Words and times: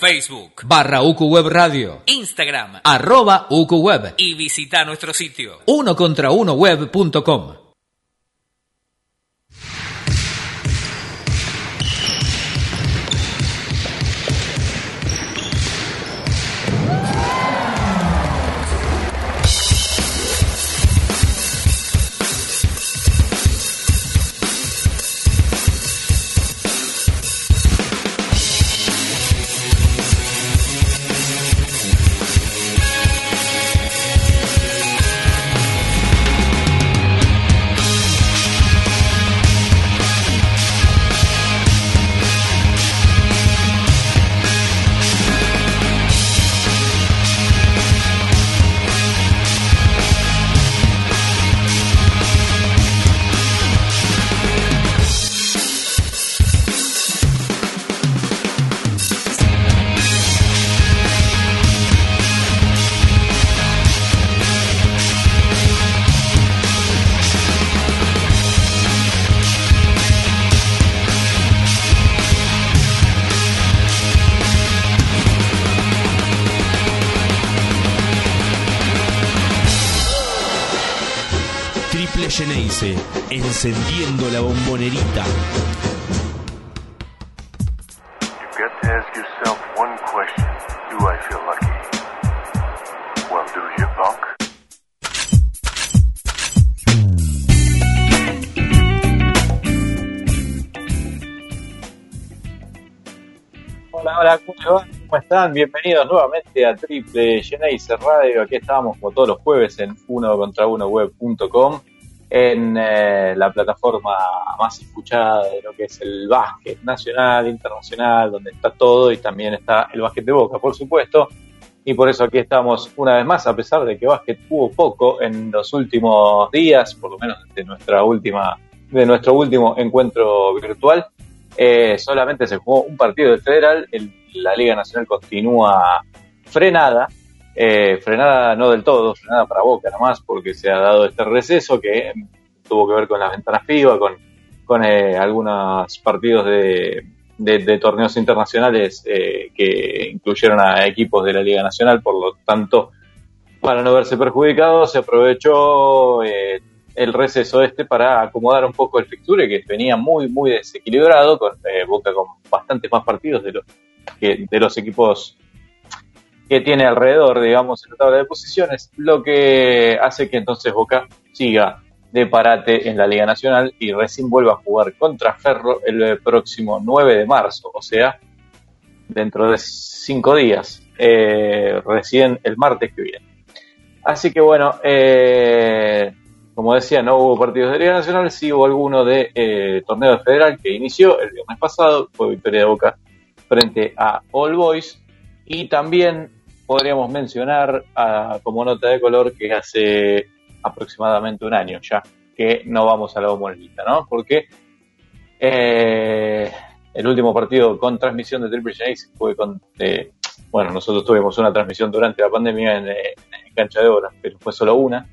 Facebook, 0.00 0.62
barra 0.64 1.02
UQ 1.02 1.20
Web 1.20 1.46
Radio, 1.48 2.02
Instagram 2.06 2.80
arroba 2.82 3.46
UQ 3.50 3.72
Web, 3.72 4.14
y 4.16 4.32
visita 4.32 4.82
nuestro 4.82 5.12
sitio. 5.12 5.58
uno 5.66 5.94
Bienvenidos 105.48 106.06
nuevamente 106.06 106.66
a 106.66 106.76
Triple 106.76 107.42
Geneise 107.42 107.96
Radio. 107.96 108.42
Aquí 108.42 108.56
estamos 108.56 108.98
como 108.98 109.10
todos 109.10 109.28
los 109.28 109.38
jueves 109.38 109.78
en 109.78 109.96
uno 110.08 110.36
contra 110.36 110.66
uno 110.66 110.86
web.com 110.88 111.80
en 112.28 112.76
eh, 112.76 113.34
la 113.34 113.50
plataforma 113.50 114.18
más 114.58 114.82
escuchada 114.82 115.44
de 115.44 115.62
lo 115.62 115.72
que 115.72 115.84
es 115.84 115.98
el 116.02 116.28
básquet 116.28 116.82
nacional, 116.82 117.48
internacional, 117.48 118.32
donde 118.32 118.50
está 118.50 118.70
todo 118.70 119.10
y 119.10 119.16
también 119.16 119.54
está 119.54 119.88
el 119.94 120.02
básquet 120.02 120.26
de 120.26 120.32
boca, 120.32 120.58
por 120.58 120.74
supuesto. 120.74 121.28
Y 121.86 121.94
por 121.94 122.10
eso 122.10 122.24
aquí 122.24 122.36
estamos 122.36 122.92
una 122.96 123.16
vez 123.16 123.24
más, 123.24 123.46
a 123.46 123.56
pesar 123.56 123.86
de 123.86 123.98
que 123.98 124.06
básquet 124.06 124.40
hubo 124.50 124.70
poco 124.70 125.22
en 125.22 125.50
los 125.50 125.72
últimos 125.72 126.50
días, 126.50 126.94
por 126.94 127.12
lo 127.12 127.18
menos 127.18 127.38
de 127.54 127.64
nuestra 127.64 128.04
última, 128.04 128.58
de 128.90 129.06
nuestro 129.06 129.32
último 129.32 129.74
encuentro 129.78 130.54
virtual. 130.54 131.06
Eh, 131.62 131.98
solamente 131.98 132.46
se 132.46 132.56
jugó 132.56 132.84
un 132.84 132.96
partido 132.96 133.32
del 133.32 133.42
Federal, 133.42 133.86
la 134.32 134.56
Liga 134.56 134.74
Nacional 134.74 135.06
continúa 135.06 136.00
frenada, 136.46 137.06
eh, 137.54 137.98
frenada 137.98 138.56
no 138.56 138.70
del 138.70 138.82
todo, 138.82 139.14
frenada 139.14 139.44
para 139.44 139.60
Boca 139.62 139.90
nomás, 139.90 140.22
porque 140.22 140.54
se 140.54 140.70
ha 140.70 140.78
dado 140.78 141.04
este 141.04 141.22
receso 141.22 141.78
que 141.78 142.14
tuvo 142.66 142.88
que 142.88 142.94
ver 142.94 143.06
con 143.08 143.20
las 143.20 143.32
ventanas 143.32 143.62
FIBA, 143.66 143.98
con, 143.98 144.14
con 144.64 144.82
eh, 144.84 145.18
algunos 145.18 145.98
partidos 145.98 146.46
de, 146.46 147.04
de- 147.36 147.58
de 147.58 147.78
torneos 147.78 148.16
internacionales 148.16 149.04
eh, 149.06 149.50
que 149.54 150.08
incluyeron 150.14 150.58
a 150.60 150.86
equipos 150.86 151.22
de 151.26 151.34
la 151.34 151.42
Liga 151.42 151.62
Nacional, 151.62 152.00
por 152.00 152.14
lo 152.14 152.38
tanto, 152.42 152.92
para 153.60 153.82
no 153.82 153.92
verse 153.92 154.16
perjudicados, 154.16 154.92
se 154.92 154.98
aprovechó 154.98 156.22
eh, 156.22 156.62
el 157.00 157.14
receso 157.14 157.62
este 157.62 157.86
para 157.86 158.20
acomodar 158.20 158.62
un 158.66 158.74
poco 158.74 158.98
el 158.98 159.06
fixture 159.06 159.48
que 159.48 159.64
venía 159.66 159.96
muy, 159.96 160.28
muy 160.28 160.50
desequilibrado, 160.50 161.38
con 161.38 161.52
eh, 161.64 161.86
Boca 161.86 162.12
con 162.12 162.26
bastantes 162.50 162.92
más 162.92 163.02
partidos 163.04 163.42
de 163.42 163.52
los, 164.60 164.76
equipos 164.76 165.38
que 166.46 166.60
tiene 166.60 166.84
alrededor, 166.84 167.40
digamos, 167.40 167.86
en 167.86 167.92
la 167.92 167.96
tabla 167.96 168.16
de 168.18 168.26
posiciones, 168.26 168.90
lo 168.98 169.22
que 169.22 169.98
hace 169.98 170.28
que 170.28 170.36
entonces 170.36 170.74
Boca 170.74 171.08
siga 171.32 171.82
de 172.12 172.26
parate 172.26 172.86
en 172.90 172.98
la 172.98 173.06
Liga 173.06 173.24
Nacional 173.24 173.72
y 173.78 173.92
recién 173.92 174.28
vuelva 174.28 174.52
a 174.52 174.56
jugar 174.56 174.92
contra 174.98 175.32
Ferro 175.32 175.80
el 175.86 176.20
próximo 176.20 176.82
9 176.84 177.16
de 177.16 177.24
marzo, 177.24 177.70
o 177.72 177.80
sea, 177.80 178.20
dentro 179.08 179.50
de 179.50 179.56
cinco 179.56 180.34
días, 180.36 180.86
eh, 180.98 181.80
recién 181.82 182.40
el 182.42 182.58
martes 182.58 182.92
que 182.94 183.00
viene. 183.00 183.26
Así 184.04 184.32
que 184.32 184.40
bueno, 184.42 184.74
eh, 184.82 186.12
como 186.60 186.74
decía, 186.74 187.02
no 187.02 187.16
hubo 187.16 187.38
partidos 187.38 187.72
de 187.72 187.78
Liga 187.78 187.94
Nacional, 187.94 188.30
sí 188.30 188.52
hubo 188.52 188.66
alguno 188.66 189.02
de 189.02 189.30
eh, 189.34 189.82
torneo 189.86 190.18
federal 190.18 190.58
que 190.62 190.74
inició 190.74 191.18
el 191.18 191.30
viernes 191.30 191.58
pasado, 191.58 192.10
fue 192.12 192.32
victoria 192.32 192.60
de 192.60 192.66
Boca 192.66 192.98
frente 193.48 193.94
a 193.96 194.20
All 194.30 194.54
Boys 194.54 195.02
y 195.46 195.70
también 195.70 196.28
podríamos 196.66 197.10
mencionar 197.10 197.82
como 198.42 198.62
nota 198.62 198.90
de 198.90 199.00
color 199.00 199.32
que 199.32 199.50
hace 199.54 200.26
aproximadamente 200.62 201.46
un 201.46 201.54
año 201.54 201.80
ya 201.80 202.02
que 202.36 202.60
no 202.66 202.84
vamos 202.84 203.16
a 203.16 203.22
la 203.22 203.28
bombonera, 203.28 203.82
¿no? 203.88 204.06
Porque 204.06 204.44
eh, 205.38 206.52
el 206.92 207.06
último 207.06 207.32
partido 207.32 207.78
con 207.78 207.98
transmisión 207.98 208.42
de 208.42 208.50
Triple 208.50 208.74
J 208.74 208.90
fue 209.16 209.34
con, 209.34 209.62
eh, 209.78 210.12
bueno, 210.50 210.72
nosotros 210.72 211.06
tuvimos 211.06 211.38
una 211.38 211.54
transmisión 211.54 211.90
durante 211.90 212.20
la 212.20 212.28
pandemia 212.28 212.76
en, 212.76 212.88
eh, 212.90 213.14
en 213.46 213.54
cancha 213.54 213.80
de 213.80 213.88
horas, 213.88 214.12
pero 214.20 214.38
fue 214.38 214.52
solo 214.52 214.74
una 214.74 215.06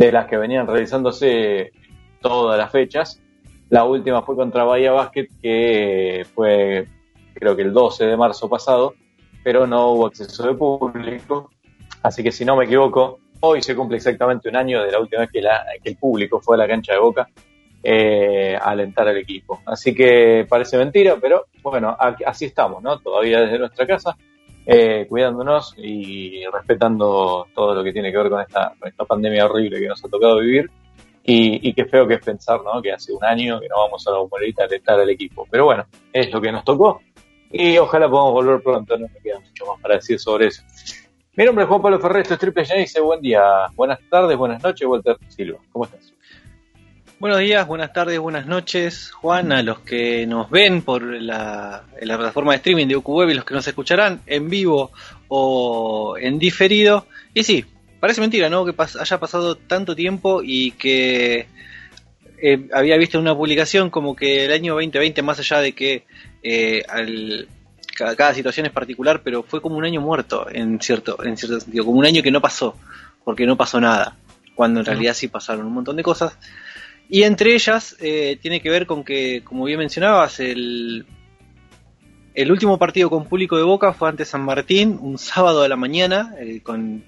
de 0.00 0.12
las 0.12 0.26
que 0.26 0.38
venían 0.38 0.66
realizándose 0.66 1.72
todas 2.22 2.56
las 2.56 2.72
fechas. 2.72 3.20
La 3.68 3.84
última 3.84 4.22
fue 4.22 4.34
contra 4.34 4.64
Bahía 4.64 4.92
Basket, 4.92 5.28
que 5.42 6.26
fue 6.34 6.88
creo 7.34 7.54
que 7.54 7.62
el 7.62 7.72
12 7.72 8.06
de 8.06 8.16
marzo 8.16 8.48
pasado, 8.48 8.94
pero 9.44 9.66
no 9.66 9.90
hubo 9.90 10.06
acceso 10.06 10.46
de 10.46 10.54
público. 10.54 11.50
Así 12.02 12.22
que 12.22 12.32
si 12.32 12.46
no 12.46 12.56
me 12.56 12.64
equivoco, 12.64 13.20
hoy 13.40 13.62
se 13.62 13.76
cumple 13.76 13.98
exactamente 13.98 14.48
un 14.48 14.56
año 14.56 14.82
de 14.82 14.90
la 14.90 15.00
última 15.00 15.20
vez 15.20 15.30
que, 15.30 15.42
el 15.84 15.96
público 15.96 16.40
fue 16.40 16.56
a 16.56 16.60
la 16.60 16.66
cancha 16.66 16.94
de 16.94 16.98
Boca 16.98 17.28
eh, 17.82 18.56
a 18.56 18.70
alentar 18.70 19.06
al 19.06 19.18
equipo. 19.18 19.60
Así 19.66 19.94
que 19.94 20.46
parece 20.48 20.78
mentira, 20.78 21.18
pero 21.20 21.44
bueno, 21.62 21.94
así 22.24 22.46
estamos, 22.46 22.82
¿no? 22.82 22.98
Todavía 23.00 23.42
desde 23.42 23.58
nuestra 23.58 23.86
casa, 23.86 24.16
eh, 24.72 25.06
cuidándonos 25.08 25.74
y 25.78 26.44
respetando 26.46 27.48
todo 27.52 27.74
lo 27.74 27.82
que 27.82 27.92
tiene 27.92 28.12
que 28.12 28.18
ver 28.18 28.30
con 28.30 28.40
esta, 28.40 28.72
con 28.78 28.88
esta 28.88 29.04
pandemia 29.04 29.46
horrible 29.46 29.80
que 29.80 29.88
nos 29.88 30.04
ha 30.04 30.08
tocado 30.08 30.38
vivir. 30.38 30.70
Y, 31.24 31.68
y 31.68 31.74
qué 31.74 31.86
feo 31.86 32.06
que 32.06 32.14
es 32.14 32.24
pensar, 32.24 32.60
¿no? 32.62 32.80
Que 32.80 32.92
hace 32.92 33.12
un 33.12 33.24
año 33.24 33.58
que 33.58 33.66
no 33.66 33.78
vamos 33.78 34.06
a 34.06 34.12
la 34.12 34.18
bombonera 34.18 34.62
a 34.62 34.66
alentar 34.66 35.00
al 35.00 35.10
equipo. 35.10 35.44
Pero 35.50 35.64
bueno, 35.64 35.86
es 36.12 36.32
lo 36.32 36.40
que 36.40 36.52
nos 36.52 36.62
tocó. 36.62 37.00
Y 37.50 37.78
ojalá 37.78 38.08
podamos 38.08 38.32
volver 38.32 38.62
pronto, 38.62 38.96
no 38.96 39.08
me 39.08 39.20
queda 39.20 39.40
mucho 39.40 39.66
más 39.66 39.80
para 39.80 39.96
decir 39.96 40.20
sobre 40.20 40.46
eso. 40.46 40.62
Mi 41.34 41.44
nombre 41.44 41.64
es 41.64 41.68
Juan 41.68 41.82
Pablo 41.82 41.98
Ferrer, 41.98 42.22
esto 42.22 42.34
es 42.34 42.40
Triple 42.40 42.64
J 42.64 42.78
dice 42.78 43.00
buen 43.00 43.20
día, 43.20 43.42
buenas 43.74 43.98
tardes, 44.08 44.38
buenas 44.38 44.62
noches, 44.62 44.86
Walter 44.86 45.16
Silva. 45.26 45.58
¿Cómo 45.72 45.84
estás? 45.84 46.14
Buenos 47.20 47.38
días, 47.40 47.66
buenas 47.66 47.92
tardes, 47.92 48.18
buenas 48.18 48.46
noches, 48.46 49.10
Juan, 49.10 49.52
a 49.52 49.62
los 49.62 49.80
que 49.80 50.26
nos 50.26 50.48
ven 50.48 50.80
por 50.80 51.02
la, 51.02 51.82
plataforma 52.00 52.52
de 52.52 52.56
streaming 52.56 52.86
de 52.86 52.96
UQWeb 52.96 53.28
y 53.30 53.34
los 53.34 53.44
que 53.44 53.52
nos 53.54 53.66
escucharán 53.68 54.22
en 54.26 54.48
vivo 54.48 54.90
o 55.28 56.16
en 56.18 56.38
diferido. 56.38 57.06
Y 57.34 57.42
sí, 57.44 57.64
parece 58.00 58.22
mentira, 58.22 58.48
¿no? 58.48 58.64
Que 58.64 58.74
pas- 58.74 58.98
haya 58.98 59.20
pasado 59.20 59.54
tanto 59.54 59.94
tiempo 59.94 60.40
y 60.42 60.70
que 60.72 61.46
eh, 62.42 62.68
había 62.72 62.96
visto 62.96 63.18
en 63.18 63.22
una 63.22 63.36
publicación 63.36 63.90
como 63.90 64.16
que 64.16 64.46
el 64.46 64.52
año 64.52 64.72
2020, 64.72 65.20
más 65.20 65.38
allá 65.40 65.60
de 65.60 65.72
que 65.74 66.06
eh, 66.42 66.82
al- 66.88 67.48
cada, 67.94 68.16
cada 68.16 68.32
situación 68.32 68.64
es 68.64 68.72
particular, 68.72 69.20
pero 69.22 69.42
fue 69.42 69.60
como 69.60 69.76
un 69.76 69.84
año 69.84 70.00
muerto 70.00 70.46
en 70.50 70.80
cierto, 70.80 71.22
en 71.22 71.36
cierto 71.36 71.60
sentido, 71.60 71.84
como 71.84 71.98
un 71.98 72.06
año 72.06 72.22
que 72.22 72.30
no 72.30 72.40
pasó, 72.40 72.76
porque 73.26 73.44
no 73.44 73.58
pasó 73.58 73.78
nada, 73.78 74.16
cuando 74.54 74.80
en 74.80 74.86
realidad 74.86 75.12
sí 75.12 75.28
pasaron 75.28 75.66
un 75.66 75.74
montón 75.74 75.96
de 75.96 76.02
cosas. 76.02 76.38
Y 77.10 77.24
entre 77.24 77.54
ellas 77.54 77.96
eh, 78.00 78.38
tiene 78.40 78.60
que 78.60 78.70
ver 78.70 78.86
con 78.86 79.02
que, 79.04 79.42
como 79.44 79.64
bien 79.64 79.78
mencionabas, 79.78 80.38
el, 80.40 81.04
El 82.34 82.50
último 82.52 82.78
partido 82.78 83.10
con 83.10 83.24
público 83.26 83.56
de 83.56 83.64
Boca 83.64 83.92
fue 83.92 84.08
ante 84.08 84.24
San 84.24 84.42
Martín, 84.42 84.96
un 85.00 85.18
sábado 85.18 85.62
a 85.62 85.68
la 85.68 85.76
mañana, 85.76 86.34
eh, 86.38 86.60
con 86.62 87.04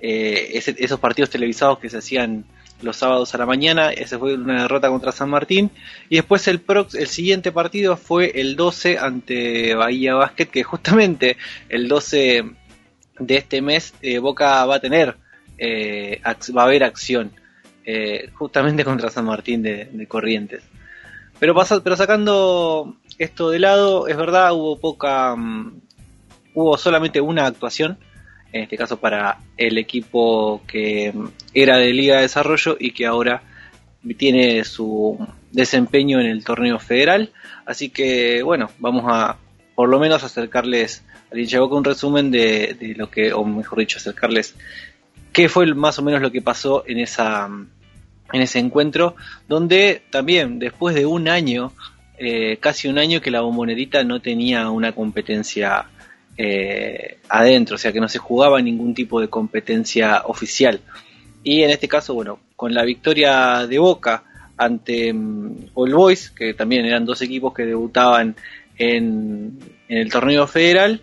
eh, 0.00 0.50
esos 0.54 0.98
partidos 0.98 1.28
televisados 1.30 1.78
que 1.78 1.90
se 1.90 1.98
hacían 1.98 2.46
los 2.80 2.96
sábados 2.96 3.34
a 3.34 3.38
la 3.38 3.46
mañana. 3.46 3.90
Ese 3.92 4.18
fue 4.18 4.34
una 4.34 4.62
derrota 4.62 4.88
contra 4.88 5.12
San 5.12 5.28
Martín. 5.28 5.70
Y 6.08 6.16
después 6.16 6.48
el, 6.48 6.64
prox- 6.64 6.98
el 6.98 7.06
siguiente 7.06 7.52
partido 7.52 7.96
fue 7.98 8.32
el 8.34 8.56
12 8.56 8.98
ante 8.98 9.74
Bahía 9.74 10.14
Basket, 10.14 10.46
que 10.46 10.62
justamente 10.64 11.36
el 11.68 11.86
12 11.86 12.42
de 13.18 13.36
este 13.36 13.60
mes 13.60 13.92
eh, 14.00 14.18
Boca 14.18 14.64
va 14.64 14.76
a 14.76 14.80
tener, 14.80 15.16
eh, 15.58 16.20
va 16.56 16.62
a 16.62 16.64
haber 16.64 16.82
acción, 16.82 17.30
eh, 17.84 18.30
justamente 18.34 18.84
contra 18.84 19.10
San 19.10 19.24
Martín 19.24 19.62
de, 19.62 20.06
Corrientes. 20.08 20.62
Pero, 21.38 21.54
pasa- 21.54 21.82
pero 21.82 21.96
sacando 21.96 22.96
esto 23.18 23.50
de 23.50 23.58
lado, 23.58 24.06
es 24.08 24.16
verdad, 24.16 24.52
hubo 24.52 24.78
poca, 24.78 25.34
mm, 25.36 25.80
hubo 26.54 26.76
solamente 26.78 27.20
una 27.20 27.46
actuación, 27.46 27.98
en 28.52 28.62
este 28.64 28.76
caso 28.76 28.98
para 28.98 29.38
el 29.56 29.78
equipo 29.78 30.62
que 30.66 31.12
mm, 31.12 31.26
era 31.54 31.78
de 31.78 31.92
Liga 31.92 32.16
de 32.16 32.22
Desarrollo 32.22 32.76
y 32.78 32.92
que 32.92 33.06
ahora 33.06 33.42
tiene 34.16 34.64
su 34.64 35.18
desempeño 35.52 36.20
en 36.20 36.26
el 36.26 36.44
torneo 36.44 36.78
federal. 36.78 37.32
Así 37.66 37.90
que, 37.90 38.42
bueno, 38.42 38.70
vamos 38.78 39.04
a 39.08 39.36
por 39.74 39.88
lo 39.88 39.98
menos 39.98 40.22
acercarles 40.22 41.02
al 41.30 41.38
hincha 41.40 41.62
un 41.62 41.84
resumen 41.84 42.30
de, 42.30 42.76
de 42.78 42.94
lo 42.94 43.10
que, 43.10 43.32
o 43.32 43.44
mejor 43.44 43.78
dicho, 43.78 43.98
acercarles 43.98 44.54
qué 45.32 45.48
fue 45.48 45.72
más 45.74 45.98
o 45.98 46.02
menos 46.02 46.20
lo 46.20 46.30
que 46.30 46.42
pasó 46.42 46.84
en 46.86 46.98
esa 46.98 47.48
en 48.32 48.40
ese 48.40 48.58
encuentro, 48.58 49.14
donde 49.46 50.02
también 50.10 50.58
después 50.58 50.94
de 50.94 51.04
un 51.06 51.28
año, 51.28 51.72
eh, 52.18 52.56
casi 52.58 52.88
un 52.88 52.98
año 52.98 53.20
que 53.20 53.30
la 53.30 53.42
bombonerita 53.42 54.04
no 54.04 54.20
tenía 54.20 54.70
una 54.70 54.92
competencia 54.92 55.84
eh, 56.38 57.18
adentro, 57.28 57.74
o 57.74 57.78
sea 57.78 57.92
que 57.92 58.00
no 58.00 58.08
se 58.08 58.18
jugaba 58.18 58.62
ningún 58.62 58.94
tipo 58.94 59.20
de 59.20 59.28
competencia 59.28 60.22
oficial. 60.24 60.80
Y 61.44 61.62
en 61.62 61.70
este 61.70 61.88
caso, 61.88 62.14
bueno, 62.14 62.38
con 62.56 62.72
la 62.72 62.84
victoria 62.84 63.66
de 63.66 63.78
Boca 63.78 64.24
ante 64.56 65.12
mm, 65.12 65.70
All 65.74 65.94
Boys, 65.94 66.30
que 66.30 66.54
también 66.54 66.86
eran 66.86 67.04
dos 67.04 67.20
equipos 67.20 67.52
que 67.52 67.66
debutaban 67.66 68.34
en, 68.78 69.58
en 69.88 69.98
el 69.98 70.10
torneo 70.10 70.46
federal, 70.46 71.02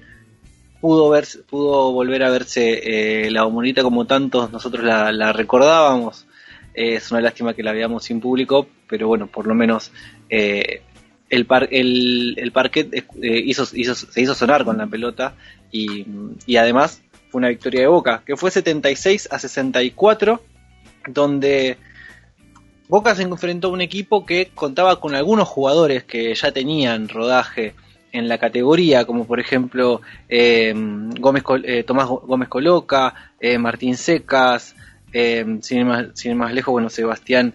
pudo, 0.81 1.10
verse, 1.10 1.40
pudo 1.40 1.92
volver 1.92 2.24
a 2.24 2.30
verse 2.30 3.26
eh, 3.26 3.31
la 3.31 3.44
bombonerita 3.44 3.84
como 3.84 4.06
tantos 4.06 4.52
nosotros 4.52 4.84
la, 4.84 5.34
recordábamos. 5.34 6.26
Eh, 6.74 6.96
es 6.96 7.12
una 7.12 7.22
lástima 7.22 7.54
que 7.54 7.64
la 7.64 7.74
veamos 7.74 8.04
sin 8.04 8.20
público, 8.20 8.68
pero 8.88 9.08
bueno, 9.08 9.28
por 9.28 9.48
lo 9.48 9.56
menos 9.56 9.92
eh, 10.30 10.81
el, 11.30 11.46
par, 11.46 11.68
el, 11.72 12.36
el 12.38 12.52
parquet 12.52 13.06
hizo, 13.22 13.68
hizo, 13.74 13.96
se 13.96 14.22
hizo 14.22 14.36
sonar 14.36 14.66
con 14.66 14.78
la 14.78 14.88
pelota 14.88 15.36
y, 15.72 16.06
y 16.46 16.56
además 16.58 17.02
fue 17.30 17.40
una 17.40 17.50
victoria 17.50 17.81
de 17.81 17.88
Boca, 17.88 18.24
que 18.26 18.36
fue 18.36 18.50
76 18.52 19.30
a 19.31 19.40
64, 19.40 20.42
donde 21.08 21.78
Boca 22.88 23.14
se 23.14 23.22
enfrentó 23.22 23.68
a 23.68 23.72
un 23.72 23.81
equipo 23.81 24.26
que 24.26 24.50
contaba 24.54 25.00
con 25.00 25.14
algunos 25.14 25.48
jugadores 25.48 26.04
que 26.04 26.34
ya 26.34 26.52
tenían 26.52 27.08
rodaje 27.08 27.76
en 28.11 28.27
la 28.27 28.38
categoría, 28.38 29.06
como 29.06 29.25
por 29.25 29.39
ejemplo 29.39 30.01
eh, 30.27 30.73
Gómez, 31.19 31.44
eh, 31.63 31.83
Tomás 31.83 32.07
Gómez 32.07 32.50
Coloca, 32.50 33.13
eh, 33.39 33.57
Martín 33.57 33.95
Secas, 33.97 34.75
sin, 35.11 35.77
ir 35.77 35.85
más, 35.85 36.07
sin 36.13 36.38
más 36.38 36.53
lejos, 36.53 36.71
bueno, 36.71 36.89
Sebastián 36.89 37.53